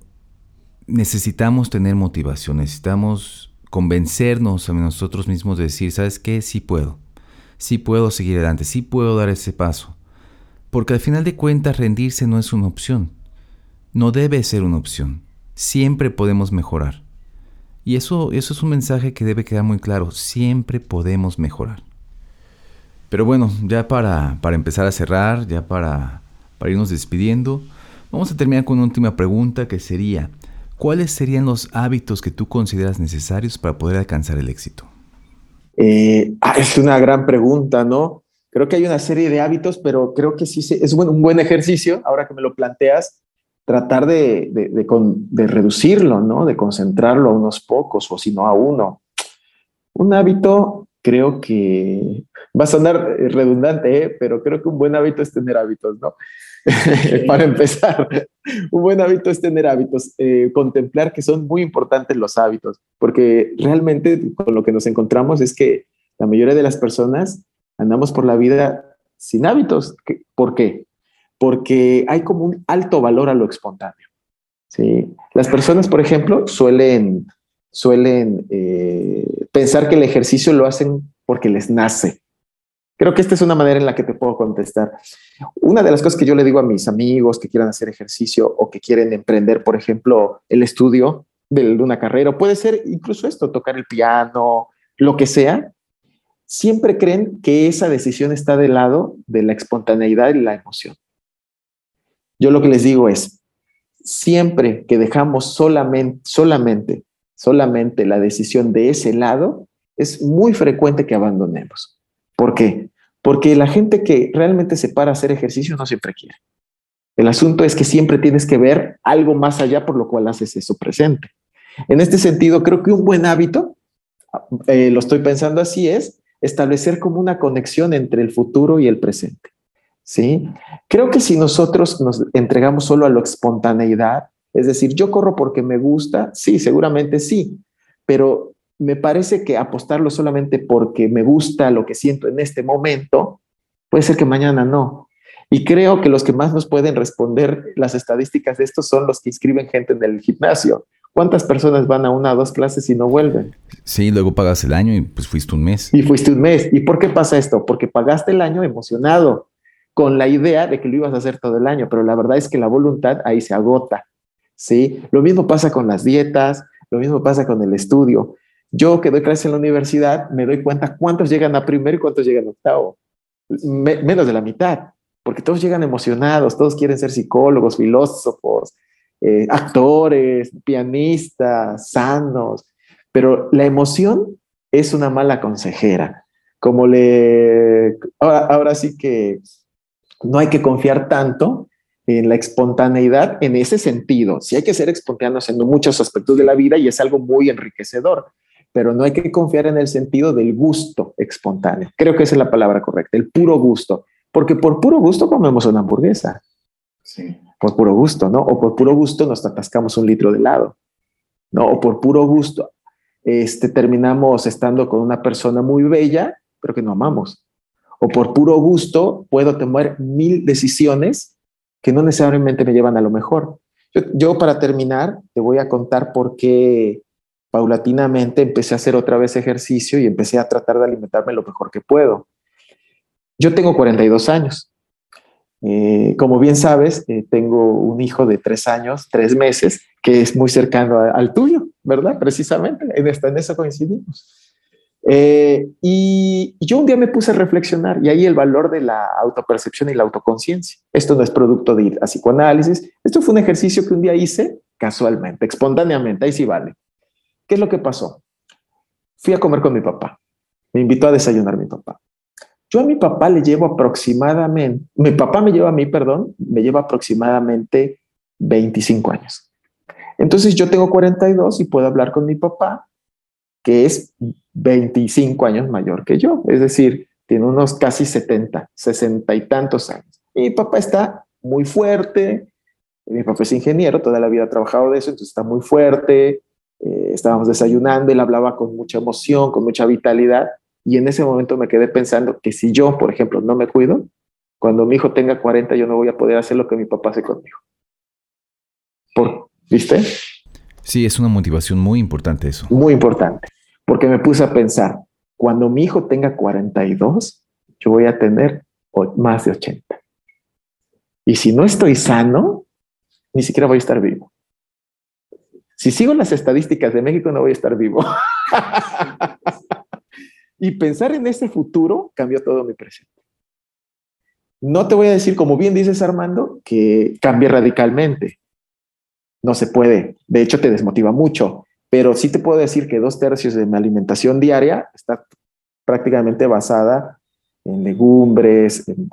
necesitamos 0.88 1.70
tener 1.70 1.95
motivación, 1.95 2.58
necesitamos 2.58 3.54
convencernos 3.70 4.68
a 4.68 4.74
nosotros 4.74 5.30
mismos 5.30 5.58
de 5.58 5.64
decir, 5.64 5.93
¿sabes 5.93 6.20
qué? 6.20 6.41
Sí 6.41 6.60
puedo, 6.60 7.00
sí 7.58 7.78
puedo 7.78 8.12
seguir 8.12 8.36
adelante, 8.36 8.66
sí 8.66 8.82
puedo 8.82 9.16
dar 9.16 9.30
ese 9.30 9.54
paso. 9.54 9.95
Porque 10.70 10.95
al 10.95 11.00
final 11.00 11.24
de 11.24 11.38
cuentas 11.38 11.78
rendirse 11.78 12.28
no 12.28 12.39
es 12.39 12.52
una 12.52 12.68
opción, 12.68 13.14
no 13.93 14.12
debe 14.12 14.43
ser 14.43 14.64
una 14.64 14.76
opción, 14.76 15.22
siempre 15.56 16.10
podemos 16.10 16.52
mejorar. 16.52 17.07
Y 17.88 17.96
eso, 17.96 18.34
eso 18.34 18.52
es 18.54 18.62
un 18.62 18.68
mensaje 18.68 19.14
que 19.14 19.24
debe 19.24 19.46
quedar 19.46 19.64
muy 19.64 19.80
claro, 19.80 20.12
siempre 20.12 20.82
podemos 20.82 21.40
mejorar. 21.40 21.84
Pero 23.08 23.24
bueno, 23.24 23.50
ya 23.64 23.88
para, 23.88 24.40
para 24.42 24.58
empezar 24.58 24.86
a 24.86 24.92
cerrar, 24.92 25.48
ya 25.48 25.70
para, 25.70 26.22
para 26.58 26.70
irnos 26.70 26.90
despidiendo, 26.90 27.62
vamos 28.12 28.30
a 28.30 28.36
terminar 28.36 28.66
con 28.66 28.78
una 28.78 28.88
última 28.88 29.16
pregunta 29.16 29.70
que 29.70 29.80
sería, 29.80 30.30
¿cuáles 30.76 31.12
serían 31.12 31.46
los 31.46 31.70
hábitos 31.72 32.22
que 32.22 32.30
tú 32.30 32.50
consideras 32.50 33.00
necesarios 33.00 33.58
para 33.58 33.78
poder 33.78 33.96
alcanzar 33.96 34.38
el 34.38 34.50
éxito? 34.50 34.84
Eh, 35.78 36.34
ah, 36.42 36.56
es 36.58 36.78
una 36.78 37.00
gran 37.00 37.26
pregunta, 37.26 37.86
¿no? 37.86 38.26
Creo 38.50 38.68
que 38.68 38.76
hay 38.76 38.86
una 38.86 39.00
serie 39.00 39.30
de 39.30 39.40
hábitos, 39.40 39.78
pero 39.78 40.14
creo 40.14 40.36
que 40.36 40.46
sí 40.46 40.60
es 40.60 40.92
un 40.92 41.22
buen 41.22 41.40
ejercicio, 41.40 42.02
ahora 42.04 42.28
que 42.28 42.34
me 42.34 42.42
lo 42.42 42.54
planteas, 42.54 43.24
tratar 43.68 44.05
de, 44.05 44.49
de, 44.53 44.70
de, 44.72 45.47
reducirlo, 45.47 46.22
¿no? 46.22 46.45
De 46.45 46.55
concentrarlo 46.55 47.30
a 47.30 47.34
unos 47.34 47.59
pocos 47.59 48.09
o 48.09 48.18
si 48.18 48.34
no 48.34 48.47
a 48.47 48.53
uno. 48.53 49.01
Un 49.93 50.13
hábito, 50.13 50.88
creo 51.03 51.41
que 51.41 52.24
va 52.57 52.63
a 52.63 52.68
sonar 52.68 52.95
redundante, 53.20 54.03
¿eh? 54.03 54.09
pero 54.18 54.41
creo 54.41 54.61
que 54.61 54.70
un 54.70 54.78
buen 54.78 54.95
hábito 54.95 55.22
es 55.22 55.34
tener 55.34 55.57
hábitos, 55.57 55.97
¿no? 55.99 56.15
Para 57.28 57.43
empezar, 57.43 58.07
un 58.72 58.82
buen 58.82 59.01
hábito 59.01 59.30
es 59.30 59.41
tener 59.41 59.68
hábitos, 59.68 60.13
eh, 60.18 60.49
contemplar 60.53 61.11
que 61.11 61.22
son 61.22 61.45
muy 61.45 61.61
importantes 61.61 62.15
los 62.15 62.38
hábitos, 62.38 62.80
porque 62.97 63.53
realmente 63.57 64.34
con 64.34 64.55
lo 64.55 64.63
que 64.63 64.72
nos 64.72 64.88
encontramos 64.88 65.41
es 65.41 65.53
que 65.53 65.88
la 66.18 66.26
mayoría 66.26 66.55
de 66.55 66.63
las 66.63 66.78
personas 66.78 67.43
andamos 67.78 68.13
por 68.13 68.24
la 68.24 68.38
vida 68.38 68.95
sin 69.18 69.45
hábitos. 69.45 69.97
¿Por 70.36 70.55
qué? 70.55 70.87
Porque 71.38 72.06
hay 72.08 72.22
como 72.22 72.46
un 72.46 72.64
alto 72.68 73.02
valor 73.02 73.30
a 73.30 73.34
lo 73.34 73.50
espontáneo. 73.50 74.08
¿sí? 74.68 75.14
Las 75.34 75.48
personas, 75.48 75.88
por 75.88 76.02
ejemplo, 76.02 76.48
suelen, 76.48 77.28
suelen 77.72 78.46
eh, 78.50 79.26
pensar 79.52 79.90
que 79.90 79.96
el 79.96 80.04
ejercicio 80.04 80.54
lo 80.54 80.66
hacen 80.66 81.14
porque 81.26 81.50
les 81.50 81.70
nace. 81.70 82.22
Creo 82.98 83.14
que 83.14 83.22
esta 83.22 83.36
es 83.36 83.42
una 83.42 83.54
manera 83.54 83.80
en 83.80 83.86
la 83.86 83.94
que 83.94 84.04
te 84.04 84.16
puedo 84.16 84.36
contestar. 84.36 84.92
Una 85.62 85.84
de 85.84 85.92
las 85.92 86.02
cosas 86.02 86.18
que 86.20 86.26
yo 86.26 86.34
le 86.34 86.44
digo 86.44 86.58
a 86.58 86.64
mis 86.64 86.88
amigos 86.88 87.38
que 87.38 87.48
quieran 87.48 87.70
hacer 87.70 87.90
ejercicio 87.90 88.48
o 88.48 88.72
que 88.72 88.80
quieren 88.80 89.14
emprender, 89.14 89.64
por 89.64 89.76
ejemplo, 89.76 90.42
el 90.50 90.64
estudio 90.64 91.28
de 91.50 91.74
una 91.74 92.00
carrera, 92.00 92.38
puede 92.38 92.56
ser 92.56 92.82
incluso 92.86 93.28
esto, 93.28 93.52
tocar 93.52 93.78
el 93.78 93.86
piano, 93.86 94.70
lo 94.98 95.16
que 95.16 95.28
sea, 95.28 95.72
siempre 96.48 96.98
creen 96.98 97.40
que 97.42 97.68
esa 97.68 97.88
decisión 97.88 98.32
está 98.32 98.58
del 98.58 98.74
lado 98.74 99.16
de 99.28 99.44
la 99.44 99.54
espontaneidad 99.54 100.34
y 100.34 100.42
la 100.42 100.56
emoción. 100.56 100.96
Yo 102.40 102.52
lo 102.52 102.62
que 102.62 102.68
les 102.68 102.84
digo 102.84 103.10
es, 103.10 103.42
siempre 104.04 104.86
que 104.86 104.98
dejamos 104.98 105.54
solamente, 105.54 106.22
solamente, 106.24 107.04
solamente 107.36 108.06
la 108.06 108.20
decisión 108.20 108.74
de 108.74 108.90
ese 108.90 109.14
lado, 109.14 109.68
es 109.98 110.22
muy 110.22 110.54
frecuente 110.54 111.06
que 111.06 111.16
abandonemos. 111.16 112.00
¿Por 112.36 112.54
qué? 112.54 112.90
Porque 113.22 113.56
la 113.56 113.68
gente 113.68 114.04
que 114.04 114.32
realmente 114.34 114.78
se 114.78 114.90
para 114.90 115.12
a 115.12 115.14
hacer 115.14 115.32
ejercicio 115.32 115.76
no 115.76 115.86
siempre 115.86 116.14
quiere. 116.14 116.36
El 117.16 117.28
asunto 117.28 117.64
es 117.64 117.76
que 117.76 117.84
siempre 117.84 118.20
tienes 118.20 118.46
que 118.46 118.60
ver 118.60 119.00
algo 119.04 119.34
más 119.34 119.60
allá 119.60 119.86
por 119.86 119.98
lo 119.98 120.08
cual 120.08 120.28
haces 120.28 120.56
eso 120.56 120.78
presente. 120.78 121.32
En 121.88 122.00
este 122.00 122.18
sentido, 122.18 122.64
creo 122.64 122.84
que 122.84 122.92
un 122.92 123.04
buen 123.04 123.26
hábito, 123.26 123.76
eh, 124.68 124.92
lo 124.92 125.00
estoy 125.00 125.20
pensando 125.20 125.60
así, 125.60 125.90
es 125.90 126.20
establecer 126.42 127.00
como 127.00 127.20
una 127.20 127.40
conexión 127.40 127.94
entre 127.94 128.22
el 128.22 128.32
futuro 128.32 128.80
y 128.80 128.88
el 128.88 129.00
presente. 129.00 129.50
¿Sí? 130.08 130.49
Creo 130.88 131.10
que 131.10 131.20
si 131.20 131.38
nosotros 131.38 131.99
nos 131.99 132.26
entregamos 132.34 132.86
solo 132.86 133.05
a 133.05 133.10
la 133.10 133.20
espontaneidad, 133.20 134.30
es 134.53 134.66
decir, 134.66 134.95
yo 134.95 135.12
corro 135.12 135.36
porque 135.36 135.62
me 135.62 135.78
gusta, 135.78 136.32
sí, 136.34 136.60
seguramente 136.60 137.20
sí, 137.20 137.60
pero 138.05 138.53
me 138.80 138.95
parece 138.95 139.43
que 139.43 139.58
apostarlo 139.58 140.10
solamente 140.10 140.60
porque 140.60 141.10
me 141.10 141.24
gusta 141.24 141.70
lo 141.72 141.86
que 141.86 141.93
siento 141.93 142.30
en 142.30 142.39
este 142.39 142.64
momento, 142.64 143.41
puede 143.89 144.01
ser 144.01 144.16
que 144.16 144.24
mañana 144.24 144.64
no. 144.64 145.10
Y 145.49 145.66
creo 145.66 145.99
que 145.99 146.10
los 146.10 146.24
que 146.24 146.34
más 146.34 146.53
nos 146.53 146.68
pueden 146.68 146.95
responder 146.95 147.66
las 147.76 147.93
estadísticas 147.93 148.58
de 148.58 148.64
esto 148.64 148.82
son 148.84 149.08
los 149.08 149.20
que 149.22 149.30
inscriben 149.30 149.68
gente 149.68 149.91
en 149.91 150.03
el 150.03 150.22
gimnasio. 150.22 150.86
¿Cuántas 151.12 151.43
personas 151.43 151.86
van 151.88 152.05
a 152.05 152.12
una 152.12 152.32
o 152.34 152.36
dos 152.38 152.53
clases 152.53 152.89
y 152.89 152.95
no 152.95 153.10
vuelven? 153.10 153.55
Sí, 153.84 154.12
luego 154.12 154.34
pagas 154.34 154.64
el 154.64 154.74
año 154.74 154.93
y 154.93 155.01
pues 155.01 155.28
fuiste 155.28 155.55
un 155.55 155.64
mes. 155.64 155.93
Y 155.93 156.03
fuiste 156.03 156.32
un 156.32 156.39
mes. 156.39 156.70
¿Y 156.72 156.82
por 156.82 156.99
qué 156.99 157.10
pasa 157.10 157.38
esto? 157.38 157.66
Porque 157.66 157.88
pagaste 157.88 158.32
el 158.32 158.41
año 158.41 158.64
emocionado, 158.64 159.47
con 159.98 160.20
la 160.20 160.28
idea 160.28 160.68
de 160.68 160.80
que 160.80 160.88
lo 160.88 160.98
ibas 160.98 161.12
a 161.16 161.18
hacer 161.18 161.39
todo 161.39 161.58
el 161.58 161.66
año, 161.66 161.88
pero 161.89 162.04
la 162.04 162.14
verdad 162.14 162.38
es 162.38 162.48
que 162.48 162.60
la 162.60 162.68
voluntad 162.68 163.18
ahí 163.26 163.41
se 163.41 163.56
agota, 163.56 164.06
¿sí? 164.54 165.02
Lo 165.10 165.24
mismo 165.24 165.48
pasa 165.48 165.72
con 165.72 165.88
las 165.88 166.04
dietas, 166.04 166.64
lo 166.91 167.00
mismo 167.00 167.24
pasa 167.24 167.48
con 167.48 167.64
el 167.64 167.74
estudio. 167.74 168.36
Yo 168.70 169.02
que 169.02 169.10
doy 169.10 169.24
clases 169.24 169.45
en 169.45 169.54
la 169.54 169.58
universidad, 169.58 170.30
me 170.30 170.45
doy 170.45 170.62
cuenta 170.62 170.95
cuántos 170.98 171.32
llegan 171.32 171.56
a 171.56 171.66
primero 171.66 171.98
y 171.98 172.00
cuántos 172.00 172.28
llegan 172.28 172.45
a 172.45 172.50
octavo. 172.52 173.00
menos 173.64 174.28
de 174.28 174.34
la 174.34 174.41
mitad, 174.41 174.82
porque 175.24 175.41
todos 175.41 175.60
llegan 175.64 175.82
emocionados, 175.82 176.56
todos 176.56 176.76
quieren 176.76 177.00
ser 177.00 177.10
psicólogos, 177.10 177.78
filósofos, 177.78 178.76
eh, 179.20 179.48
actores, 179.50 180.52
pianistas, 180.64 181.89
sanos, 181.89 182.68
pero 183.12 183.50
la 183.52 183.66
emoción 183.66 184.38
es 184.72 184.93
una 184.93 185.10
mala 185.10 185.41
consejera. 185.41 186.24
Como 186.60 186.86
le... 186.86 187.98
ahora 188.20 188.76
sí 188.76 188.95
que 188.95 189.39
no 190.24 190.39
hay 190.39 190.47
que 190.47 190.61
confiar 190.61 191.07
tanto 191.07 191.70
en 192.05 192.30
la 192.30 192.36
espontaneidad 192.36 193.38
en 193.41 193.55
ese 193.55 193.78
sentido. 193.78 194.39
Sí 194.41 194.55
hay 194.55 194.63
que 194.63 194.74
ser 194.74 194.89
espontáneos 194.89 195.49
en 195.49 195.57
muchos 195.57 195.99
aspectos 195.99 196.38
de 196.38 196.45
la 196.45 196.55
vida 196.55 196.78
y 196.78 196.88
es 196.88 196.99
algo 196.99 197.20
muy 197.20 197.49
enriquecedor, 197.49 198.28
pero 198.72 198.93
no 198.93 199.03
hay 199.03 199.11
que 199.11 199.32
confiar 199.32 199.68
en 199.68 199.78
el 199.78 199.88
sentido 199.88 200.34
del 200.34 200.53
gusto 200.55 201.13
espontáneo. 201.18 201.89
Creo 201.97 202.15
que 202.15 202.24
esa 202.24 202.36
es 202.36 202.39
la 202.39 202.49
palabra 202.49 202.82
correcta, 202.82 203.18
el 203.18 203.30
puro 203.30 203.59
gusto, 203.59 204.05
porque 204.32 204.55
por 204.55 204.80
puro 204.80 204.99
gusto 204.99 205.28
comemos 205.28 205.65
una 205.65 205.80
hamburguesa. 205.80 206.41
Sí. 207.03 207.38
Por 207.59 207.76
puro 207.76 207.93
gusto, 207.93 208.30
¿no? 208.30 208.39
O 208.39 208.59
por 208.59 208.76
puro 208.76 208.93
gusto 208.95 209.26
nos 209.26 209.45
atascamos 209.45 209.97
un 209.97 210.05
litro 210.05 210.32
de 210.32 210.38
helado, 210.38 210.78
¿no? 211.51 211.68
O 211.72 211.80
por 211.80 211.99
puro 211.99 212.26
gusto 212.26 212.72
este, 213.24 213.68
terminamos 213.68 214.47
estando 214.47 214.88
con 214.88 215.01
una 215.01 215.22
persona 215.22 215.61
muy 215.61 215.84
bella, 215.84 216.38
pero 216.61 216.74
que 216.74 216.82
no 216.82 216.93
amamos 216.93 217.47
o 218.00 218.08
por 218.08 218.34
puro 218.34 218.58
gusto 218.58 219.26
puedo 219.30 219.58
tomar 219.58 220.00
mil 220.00 220.45
decisiones 220.45 221.36
que 221.82 221.93
no 221.93 222.04
necesariamente 222.04 222.66
me 222.66 222.74
llevan 222.74 222.98
a 222.98 223.02
lo 223.02 223.10
mejor. 223.10 223.60
Yo, 224.14 224.38
para 224.38 224.60
terminar 224.60 225.20
te 225.34 225.41
voy 225.41 225.58
a 225.58 225.70
contar 225.70 226.12
por 226.14 226.36
qué 226.36 227.02
paulatinamente 227.50 228.41
empecé 228.41 228.76
a 228.76 228.78
hacer 228.78 228.95
otra 228.95 229.18
vez 229.18 229.36
ejercicio 229.36 230.00
y 230.00 230.06
empecé 230.06 230.38
a 230.38 230.48
tratar 230.48 230.78
de 230.78 230.86
alimentarme 230.86 231.34
lo 231.34 231.43
mejor 231.43 231.72
que 231.72 231.82
puedo. 231.82 232.28
Yo 233.39 233.54
tengo 233.56 233.76
42 233.76 234.30
años. 234.30 234.72
Eh, 235.62 236.16
como 236.20 236.38
bien 236.39 236.56
sabes, 236.56 237.04
eh, 237.08 237.26
tengo 237.30 237.74
un 237.74 238.00
hijo 238.02 238.26
de 238.26 238.38
tres 238.38 238.68
años, 238.68 239.08
tres 239.10 239.36
meses, 239.36 239.82
que 240.04 240.22
es 240.22 240.36
muy 240.36 240.50
cercano 240.50 241.00
al 241.00 241.34
tuyo, 241.34 241.68
¿verdad? 241.84 242.20
Precisamente, 242.20 242.86
en, 242.95 243.08
en 243.08 243.38
eso 243.38 243.56
coincidimos. 243.56 244.37
Eh, 245.10 245.70
y, 245.82 246.58
yo 246.60 246.80
un 246.80 246.86
día 246.86 246.97
me 246.97 247.08
puse 247.08 247.32
a 247.32 247.34
reflexionar 247.34 247.99
y 248.03 248.10
ahí 248.10 248.26
el 248.26 248.34
valor 248.34 248.70
de 248.70 248.82
la 248.82 249.05
autopercepción 249.22 249.89
y 249.89 249.93
la 249.93 250.03
autoconciencia. 250.03 250.80
Esto 250.91 251.16
no 251.16 251.24
es 251.24 251.32
producto 251.32 251.76
de 251.76 251.84
ir 251.84 251.99
a 252.01 252.05
psicoanálisis, 252.05 252.91
esto 253.05 253.22
fue 253.22 253.32
un 253.32 253.38
ejercicio 253.38 253.88
que 253.88 253.93
un 253.93 254.01
día 254.01 254.14
hice 254.14 254.60
casualmente, 254.78 255.45
espontáneamente, 255.45 256.26
ahí 256.26 256.34
sí 256.34 256.43
vale. 256.43 256.74
¿Qué 257.47 257.55
es 257.55 257.60
lo 257.60 257.70
que 257.70 257.78
pasó? 257.78 258.22
Fui 259.16 259.34
a 259.34 259.39
comer 259.39 259.62
con 259.62 259.74
mi 259.74 259.80
papá, 259.80 260.20
me 260.74 260.82
invitó 260.82 261.08
a 261.08 261.14
desayunar 261.14 261.55
mi 261.55 261.68
papá. 261.68 262.01
Yo 262.70 262.82
a 262.82 262.84
mi 262.84 262.97
papá 262.97 263.30
le 263.30 263.41
llevo 263.41 263.66
aproximadamente, 263.66 264.89
mi 264.95 265.12
papá 265.12 265.39
me 265.39 265.53
lleva 265.53 265.70
a 265.70 265.72
mí, 265.72 265.86
perdón, 265.86 266.36
me 266.38 266.62
lleva 266.62 266.82
aproximadamente 266.82 268.01
25 268.39 269.12
años. 269.12 269.49
Entonces 270.18 270.53
yo 270.53 270.70
tengo 270.70 270.89
42 270.89 271.62
y 271.62 271.66
puedo 271.66 271.88
hablar 271.88 272.12
con 272.12 272.26
mi 272.26 272.36
papá 272.36 272.87
que 273.68 273.84
es 273.84 274.13
25 274.53 275.45
años 275.45 275.68
mayor 275.68 276.05
que 276.05 276.18
yo, 276.18 276.41
es 276.47 276.61
decir, 276.61 277.09
tiene 277.26 277.43
unos 277.43 277.74
casi 277.74 278.05
70, 278.05 278.70
60 278.74 279.36
y 279.36 279.41
tantos 279.45 279.89
años. 279.89 280.22
mi 280.34 280.51
papá 280.51 280.78
está 280.78 281.26
muy 281.41 281.65
fuerte, 281.65 282.47
mi 283.07 283.24
papá 283.24 283.43
es 283.43 283.51
ingeniero, 283.51 284.01
toda 284.01 284.22
la 284.22 284.30
vida 284.30 284.45
ha 284.45 284.49
trabajado 284.49 284.91
de 284.91 284.99
eso, 284.99 285.09
entonces 285.09 285.28
está 285.28 285.43
muy 285.43 285.59
fuerte, 285.59 286.43
eh, 286.80 287.11
estábamos 287.13 287.49
desayunando, 287.49 288.13
él 288.13 288.22
hablaba 288.22 288.55
con 288.55 288.74
mucha 288.74 288.99
emoción, 288.99 289.51
con 289.51 289.65
mucha 289.65 289.86
vitalidad, 289.86 290.47
Y 290.86 290.95
en 290.95 291.09
ese 291.09 291.26
momento 291.26 291.57
me 291.57 291.68
quedé 291.68 291.89
pensando 291.89 292.39
que 292.39 292.53
si 292.53 292.72
yo, 292.72 292.97
por 292.97 293.11
ejemplo, 293.11 293.41
no 293.41 293.53
me 293.53 293.68
cuido, 293.68 294.05
cuando 294.59 294.86
mi 294.86 294.95
hijo 294.95 295.11
tenga 295.11 295.41
40 295.41 295.76
yo 295.76 295.88
no 295.88 295.97
voy 295.97 296.07
a 296.07 296.15
poder 296.15 296.38
hacer 296.38 296.55
lo 296.55 296.70
que 296.70 296.78
mi 296.78 296.86
papá 296.86 297.09
hace 297.09 297.22
conmigo. 297.22 297.57
¿Por, 299.13 299.49
¿Viste? 299.70 300.01
Sí, 300.84 301.05
es 301.05 301.20
una 301.20 301.28
motivación 301.28 301.80
muy 301.80 301.99
importante 301.99 302.47
eso. 302.47 302.65
Muy 302.70 302.93
importante, 302.93 303.49
porque 303.88 304.08
me 304.08 304.20
puse 304.20 304.44
a 304.44 304.54
pensar, 304.54 305.00
cuando 305.38 305.70
mi 305.70 305.86
hijo 305.86 306.08
tenga 306.08 306.36
42, 306.36 307.42
yo 307.80 307.92
voy 307.92 308.06
a 308.06 308.20
tener 308.20 308.66
más 309.16 309.46
de 309.46 309.52
80. 309.52 310.02
Y 311.26 311.38
si 311.38 311.56
no 311.56 311.64
estoy 311.64 311.96
sano, 311.96 312.66
ni 313.34 313.44
siquiera 313.44 313.66
voy 313.66 313.76
a 313.76 313.78
estar 313.78 314.02
vivo. 314.02 314.34
Si 315.78 315.92
sigo 315.92 316.14
las 316.14 316.34
estadísticas 316.34 316.94
de 316.94 317.02
México, 317.02 317.32
no 317.32 317.42
voy 317.42 317.52
a 317.52 317.54
estar 317.54 317.78
vivo. 317.78 318.04
y 320.60 320.72
pensar 320.72 321.14
en 321.14 321.26
ese 321.26 321.48
futuro 321.48 322.12
cambió 322.14 322.44
todo 322.44 322.66
mi 322.66 322.74
presente. 322.74 323.24
No 324.60 324.90
te 324.90 324.96
voy 324.96 325.08
a 325.08 325.12
decir, 325.12 325.38
como 325.38 325.56
bien 325.56 325.74
dices 325.74 326.02
Armando, 326.02 326.60
que 326.66 327.18
cambie 327.22 327.48
radicalmente. 327.48 328.38
No 329.44 329.54
se 329.54 329.68
puede. 329.68 330.18
De 330.28 330.42
hecho, 330.42 330.60
te 330.60 330.72
desmotiva 330.72 331.14
mucho. 331.14 331.66
Pero 331.90 332.16
sí 332.16 332.30
te 332.30 332.40
puedo 332.40 332.60
decir 332.60 332.88
que 332.88 333.00
dos 333.00 333.20
tercios 333.20 333.54
de 333.54 333.66
mi 333.66 333.78
alimentación 333.78 334.40
diaria 334.40 334.90
está 334.94 335.26
prácticamente 335.86 336.48
basada 336.48 337.20
en 337.64 337.84
legumbres, 337.84 338.88
en, 338.88 339.10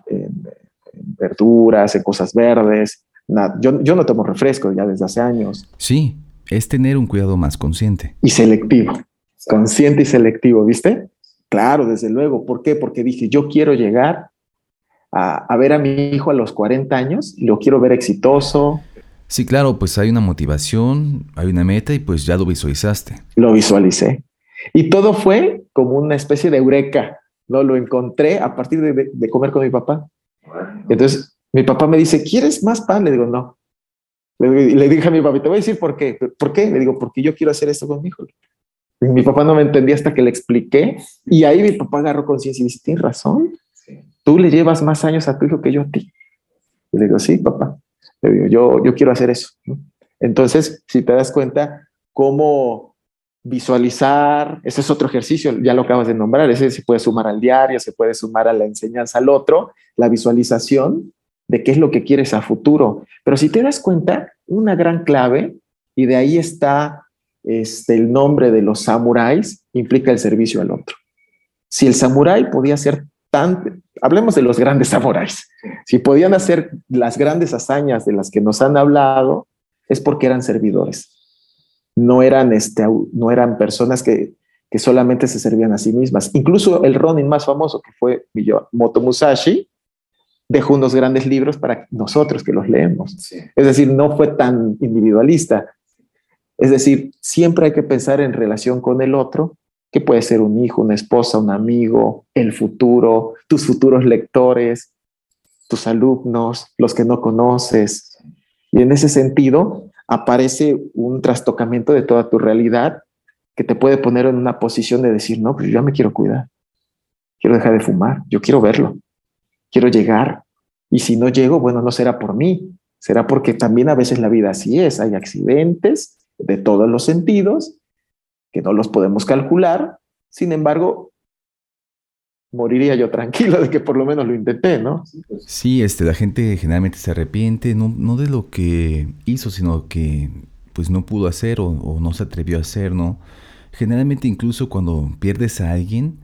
verduras, 1.19 1.95
en 1.95 2.03
cosas 2.03 2.35
verdes. 2.35 3.05
yo, 3.61 3.81
yo 3.83 3.97
no 3.97 4.07
tomo 4.07 4.25
refresco 4.25 4.73
ya 4.73 4.87
desde 4.87 5.05
hace 5.05 5.21
años. 5.21 5.69
Sí, 5.77 6.17
es 6.51 6.69
tener 6.69 6.97
un 6.97 7.07
cuidado 7.07 7.37
más 7.37 7.57
consciente. 7.57 8.17
Y 8.23 8.31
selectivo. 8.31 8.93
Consciente 9.47 10.03
y 10.03 10.07
selectivo, 10.07 10.65
¿viste? 10.65 11.09
Claro, 11.49 11.87
desde 11.87 12.11
luego. 12.11 12.45
¿Por 12.47 12.63
qué? 12.63 12.75
Porque 12.75 13.05
dije, 13.05 13.29
yo 13.29 13.49
quiero 13.49 13.75
llegar 13.75 14.31
a, 15.13 15.57
ver 15.57 15.73
a 15.73 15.79
mi 15.79 16.09
hijo 16.09 16.31
a 16.31 16.35
los 16.35 16.53
40 16.53 16.97
años 16.97 17.35
y 17.37 17.47
lo 17.47 17.59
quiero 17.59 17.79
ver 17.79 17.93
exitoso. 17.93 18.81
Sí, 19.27 19.47
claro, 19.47 19.79
pues 19.79 19.99
hay 19.99 20.11
una 20.11 20.21
motivación, 20.21 21.27
hay 21.35 21.49
una 21.49 21.65
meta 21.65 21.93
y 21.93 21.99
pues 21.99 22.27
ya 22.27 22.37
lo 22.37 22.45
visualizaste. 22.45 23.15
Lo 23.37 23.53
visualicé. 23.53 24.25
Y 24.73 24.91
todo 24.91 25.13
fue 25.13 25.65
como 25.73 25.99
una 25.99 26.15
especie 26.15 26.51
de 26.51 26.59
eureka, 26.59 27.19
¿no? 27.49 27.63
Lo 27.63 27.77
encontré 27.77 28.39
a 28.39 28.55
partir 28.55 28.81
de, 28.81 29.11
de 29.13 29.31
comer 29.31 29.51
con 29.51 29.63
mi 29.63 29.71
papá. 29.71 30.07
Entonces, 30.89 31.37
mi 31.53 31.63
papá 31.63 31.87
me 31.87 31.97
dice, 31.97 32.23
¿quieres 32.23 32.63
más 32.63 32.81
pan? 32.81 33.05
Le 33.05 33.13
digo, 33.13 33.27
no. 33.27 33.59
Le, 34.39 34.89
dije 34.89 35.07
a 35.07 35.11
mi 35.11 35.23
papá, 35.23 35.41
te 35.41 35.49
voy 35.49 35.57
a 35.57 35.61
decir 35.61 35.79
por 35.79 35.97
qué. 35.97 36.19
¿Por 36.39 36.53
qué? 36.53 36.71
Le 36.71 36.81
digo, 36.81 36.99
porque 36.99 37.23
yo 37.23 37.35
quiero 37.35 37.51
hacer 37.51 37.69
esto 37.69 37.87
con 37.87 38.03
mi 38.03 38.09
hijo. 38.09 38.27
mi 39.01 39.23
papá 39.23 39.45
no 39.45 39.55
me 39.55 39.63
entendía 39.63 39.95
hasta 39.95 40.13
que 40.13 40.23
le 40.23 40.31
expliqué. 40.31 40.99
Y 41.27 41.45
ahí 41.45 41.63
mi 41.63 41.73
papá 41.73 42.01
agarró 42.01 42.25
conciencia 42.25 42.63
y 42.63 42.65
dice, 42.65 42.81
tienes 42.83 43.03
razón. 43.03 43.53
Tú 44.25 44.39
le 44.39 44.51
llevas 44.51 44.83
más 44.83 45.05
años 45.05 45.29
a 45.29 45.39
tu 45.39 45.47
hijo 45.47 45.61
que 45.61 45.73
yo 45.73 45.83
a 45.83 45.87
ti. 45.87 46.11
le 46.93 47.05
digo, 47.05 47.19
sí, 47.19 47.39
papá. 47.39 47.79
Yo, 48.51 48.85
yo 48.85 48.95
quiero 48.95 49.13
hacer 49.13 49.31
eso. 49.31 49.51
Entonces, 50.21 50.83
si 50.87 51.03
te 51.03 51.13
das 51.13 51.31
cuenta, 51.33 51.89
cómo 52.13 52.95
visualizar, 53.43 54.61
ese 54.65 54.81
es 54.81 54.91
otro 54.91 55.07
ejercicio, 55.07 55.53
ya 55.61 55.75
lo 55.75 55.83
acabas 55.83 56.07
de 56.07 56.15
nombrar, 56.15 56.49
ese 56.51 56.71
se 56.71 56.83
puede 56.83 56.99
sumar 56.99 57.27
al 57.27 57.41
diario, 57.41 57.79
se 57.79 57.93
puede 57.93 58.15
sumar 58.15 58.49
a 58.49 58.55
la 58.55 58.65
enseñanza 58.65 59.19
al 59.19 59.29
otro, 59.29 59.73
la 59.97 60.09
visualización 60.09 61.13
de 61.47 61.63
qué 61.63 61.73
es 61.73 61.79
lo 61.79 61.91
que 61.91 62.05
quieres 62.05 62.33
a 62.33 62.41
futuro. 62.41 63.05
Pero 63.23 63.37
si 63.37 63.51
te 63.51 63.63
das 63.63 63.81
cuenta, 63.81 64.33
una 64.47 64.75
gran 64.75 65.05
clave, 65.05 65.57
y 65.95 66.07
de 66.07 66.17
ahí 66.17 66.39
está 66.39 67.07
este, 67.43 67.95
el 67.95 68.11
nombre 68.11 68.51
de 68.51 68.63
los 68.63 68.81
samuráis, 68.81 69.63
implica 69.75 70.11
el 70.11 70.19
servicio 70.19 70.63
al 70.63 70.71
otro. 70.71 70.97
Si 71.69 71.87
el 71.87 71.95
samurái 71.95 72.51
podía 72.51 72.77
ser 72.79 73.05
tan, 73.31 73.83
hablemos 74.05 74.35
de 74.35 74.43
los 74.43 74.59
grandes 74.59 74.89
samuráis, 74.89 75.49
si 75.87 75.99
podían 75.99 76.35
hacer 76.35 76.73
las 76.91 77.17
grandes 77.17 77.55
hazañas 77.55 78.05
de 78.05 78.13
las 78.13 78.31
que 78.31 78.43
nos 78.43 78.61
han 78.61 78.77
hablado, 78.77 79.49
es 79.89 79.99
porque 79.99 80.27
eran 80.27 80.43
servidores. 80.43 81.11
No 81.97 82.23
eran, 82.23 82.53
este, 82.53 82.85
no 83.15 83.31
eran 83.31 83.57
personas 83.57 84.03
que, 84.03 84.35
que 84.71 84.79
solamente 84.79 85.27
se 85.27 85.39
servían 85.39 85.73
a 85.73 85.79
sí 85.79 85.95
mismas. 85.95 86.31
Incluso 86.35 86.85
el 86.85 86.95
Ronin 86.95 87.29
más 87.29 87.47
famoso, 87.47 87.81
que 87.81 87.93
fue 87.99 88.27
Miyamoto 88.35 89.01
Musashi, 89.01 89.71
dejó 90.51 90.75
unos 90.75 90.95
grandes 90.95 91.25
libros 91.27 91.57
para 91.57 91.87
nosotros 91.91 92.45
que 92.45 92.53
los 92.53 92.69
leemos. 92.69 93.33
Es 93.33 93.67
decir, 93.67 93.89
no 93.89 94.19
fue 94.19 94.29
tan 94.29 94.77
individualista. 94.81 95.75
Es 96.59 96.71
decir, 96.71 97.13
siempre 97.21 97.67
hay 97.67 97.73
que 97.73 97.83
pensar 97.83 98.21
en 98.21 98.35
relación 98.35 98.83
con 98.83 99.01
el 99.01 99.15
otro, 99.15 99.57
que 99.95 100.01
puede 100.01 100.23
ser 100.23 100.41
un 100.41 100.59
hijo, 100.59 100.83
una 100.83 100.97
esposa, 100.97 101.39
un 101.39 101.51
amigo, 101.51 102.27
el 102.35 102.53
futuro, 102.53 103.35
tus 103.47 103.65
futuros 103.65 104.05
lectores, 104.05 104.93
tus 105.69 105.87
alumnos, 105.87 106.67
los 106.79 106.95
que 106.95 107.05
no 107.05 107.21
conoces. 107.21 108.19
Y 108.73 108.83
en 108.83 108.91
ese 108.91 109.09
sentido, 109.09 109.93
aparece 110.09 110.83
un 110.95 111.23
trastocamiento 111.23 111.93
de 111.93 112.03
toda 112.03 112.29
tu 112.29 112.41
realidad 112.41 113.05
que 113.55 113.63
te 113.63 113.77
puede 113.77 113.97
poner 113.97 114.27
en 114.27 114.35
una 114.35 114.59
posición 114.59 115.01
de 115.01 115.13
decir, 115.13 115.41
no, 115.41 115.55
pues 115.55 115.69
yo 115.69 115.81
me 115.81 115.93
quiero 115.93 116.13
cuidar, 116.13 116.49
quiero 117.41 117.55
dejar 117.55 117.75
de 117.75 117.85
fumar, 117.85 118.23
yo 118.29 118.41
quiero 118.41 118.61
verlo, 118.61 118.97
quiero 119.71 119.87
llegar. 119.87 120.43
Y 120.91 120.99
si 120.99 121.17
no 121.17 121.29
llego, 121.29 121.61
bueno, 121.61 121.83
no 121.83 121.93
será 121.93 122.19
por 122.19 122.35
mí, 122.35 122.69
será 122.99 123.29
porque 123.29 123.55
también 123.55 123.89
a 123.89 123.95
veces 123.95 124.19
la 124.19 124.29
vida 124.29 124.51
así 124.51 124.81
es, 124.81 124.99
hay 124.99 125.15
accidentes 125.15 126.19
de 126.37 126.57
todos 126.57 126.89
los 126.89 127.05
sentidos 127.05 127.77
que 128.55 128.63
no 128.63 128.73
los 128.73 128.87
podemos 128.87 129.27
calcular, 129.27 129.99
sin 130.31 130.53
embargo, 130.53 131.11
moriría 132.53 132.95
yo 132.95 133.11
tranquilo 133.11 133.61
de 133.61 133.69
que 133.69 133.81
por 133.81 133.97
lo 133.97 134.07
menos 134.07 134.27
lo 134.29 134.33
intenté, 134.33 134.79
¿no? 134.79 135.03
Sí, 135.45 135.83
este, 135.83 136.05
la 136.05 136.15
gente 136.15 136.57
generalmente 136.57 136.97
se 136.99 137.11
arrepiente, 137.11 137.75
no, 137.75 137.93
no 137.95 138.17
de 138.17 138.29
lo 138.29 138.51
que 138.51 139.09
hizo, 139.25 139.51
sino 139.51 139.89
que 139.89 140.31
pues 140.73 140.89
no 140.89 141.05
pudo 141.05 141.27
hacer 141.27 141.59
o, 141.61 141.99
no 142.01 142.13
se 142.13 142.23
atrevió 142.23 142.59
a 142.59 142.61
hacer, 142.61 142.93
¿no? 142.93 143.19
Generalmente 143.73 144.29
incluso 144.29 144.69
cuando 144.69 145.11
pierdes 145.19 145.61
a 145.61 145.73
alguien, 145.73 146.21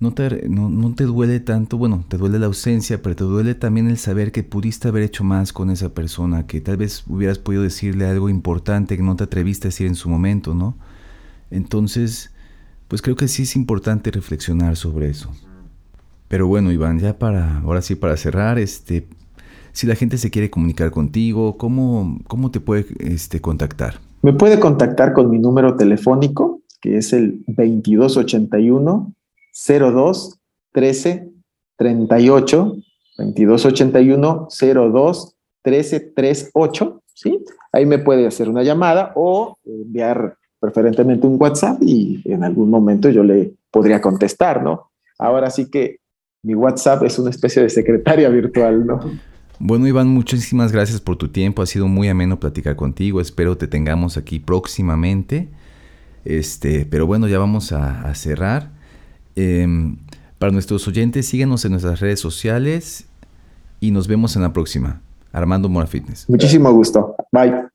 no 0.00 0.14
te, 0.14 0.48
no, 0.48 0.94
te 0.96 1.04
duele 1.04 1.38
tanto, 1.38 1.78
bueno, 1.78 2.04
te 2.08 2.16
duele 2.16 2.40
la 2.40 2.46
ausencia, 2.46 3.02
pero 3.02 3.14
te 3.14 3.22
duele 3.22 3.54
también 3.54 3.88
el 3.88 3.98
saber 3.98 4.32
que 4.32 4.42
pudiste 4.42 4.88
haber 4.88 5.04
hecho 5.04 5.22
más 5.22 5.52
con 5.52 5.70
esa 5.70 5.94
persona, 5.94 6.44
que 6.48 6.60
tal 6.60 6.76
vez 6.76 7.04
hubieras 7.06 7.38
podido 7.38 7.62
decirle 7.62 8.06
algo 8.06 8.28
importante 8.28 8.96
que 8.96 9.02
no 9.04 9.14
te 9.14 9.24
atreviste 9.24 9.68
a 9.68 9.70
decir 9.70 9.86
en 9.86 9.94
su 9.94 10.08
momento, 10.08 10.56
¿no? 10.56 10.76
Entonces, 11.50 12.32
pues 12.88 13.02
creo 13.02 13.16
que 13.16 13.28
sí 13.28 13.42
es 13.42 13.56
importante 13.56 14.10
reflexionar 14.10 14.76
sobre 14.76 15.10
eso. 15.10 15.30
Pero 16.28 16.46
bueno, 16.46 16.72
Iván, 16.72 16.98
ya 16.98 17.18
para, 17.18 17.58
ahora 17.58 17.82
sí 17.82 17.94
para 17.94 18.16
cerrar, 18.16 18.58
este, 18.58 19.06
si 19.72 19.86
la 19.86 19.94
gente 19.94 20.18
se 20.18 20.30
quiere 20.30 20.50
comunicar 20.50 20.90
contigo, 20.90 21.56
¿cómo, 21.56 22.18
cómo 22.26 22.50
te 22.50 22.60
puede 22.60 22.86
este, 22.98 23.40
contactar? 23.40 23.94
Me 24.22 24.32
puede 24.32 24.58
contactar 24.58 25.12
con 25.12 25.30
mi 25.30 25.38
número 25.38 25.76
telefónico, 25.76 26.62
que 26.80 26.98
es 26.98 27.12
el 27.12 27.44
2281 27.46 29.14
02 29.52 30.38
13 30.72 31.30
38 31.76 32.76
2281 33.18 34.48
02 34.50 35.36
13 35.62 36.00
38, 36.00 37.02
¿sí? 37.14 37.44
Ahí 37.72 37.86
me 37.86 37.98
puede 37.98 38.26
hacer 38.26 38.48
una 38.48 38.62
llamada 38.62 39.12
o 39.14 39.58
enviar 39.64 40.37
preferentemente 40.60 41.26
un 41.26 41.36
WhatsApp 41.40 41.82
y 41.82 42.22
en 42.24 42.44
algún 42.44 42.70
momento 42.70 43.10
yo 43.10 43.22
le 43.22 43.54
podría 43.70 44.00
contestar, 44.00 44.62
¿no? 44.62 44.90
Ahora 45.18 45.50
sí 45.50 45.70
que 45.70 45.98
mi 46.42 46.54
WhatsApp 46.54 47.02
es 47.04 47.18
una 47.18 47.30
especie 47.30 47.62
de 47.62 47.70
secretaria 47.70 48.28
virtual, 48.28 48.86
¿no? 48.86 49.00
Bueno, 49.58 49.86
Iván, 49.88 50.08
muchísimas 50.08 50.70
gracias 50.70 51.00
por 51.00 51.16
tu 51.16 51.28
tiempo. 51.28 51.62
Ha 51.62 51.66
sido 51.66 51.88
muy 51.88 52.08
ameno 52.08 52.38
platicar 52.38 52.76
contigo. 52.76 53.20
Espero 53.20 53.56
te 53.56 53.66
tengamos 53.66 54.16
aquí 54.16 54.38
próximamente. 54.38 55.48
Este, 56.24 56.86
pero 56.86 57.06
bueno, 57.06 57.26
ya 57.26 57.38
vamos 57.38 57.72
a, 57.72 58.02
a 58.02 58.14
cerrar. 58.14 58.70
Em, 59.34 59.96
para 60.38 60.52
nuestros 60.52 60.86
oyentes, 60.86 61.26
síguenos 61.26 61.64
en 61.64 61.72
nuestras 61.72 61.98
redes 62.00 62.20
sociales 62.20 63.08
y 63.80 63.90
nos 63.90 64.06
vemos 64.06 64.36
en 64.36 64.42
la 64.42 64.52
próxima. 64.52 65.00
Armando 65.32 65.68
Mora 65.68 65.86
Fitness. 65.86 66.28
Muchísimo 66.28 66.72
gusto. 66.72 67.16
Bye. 67.32 67.68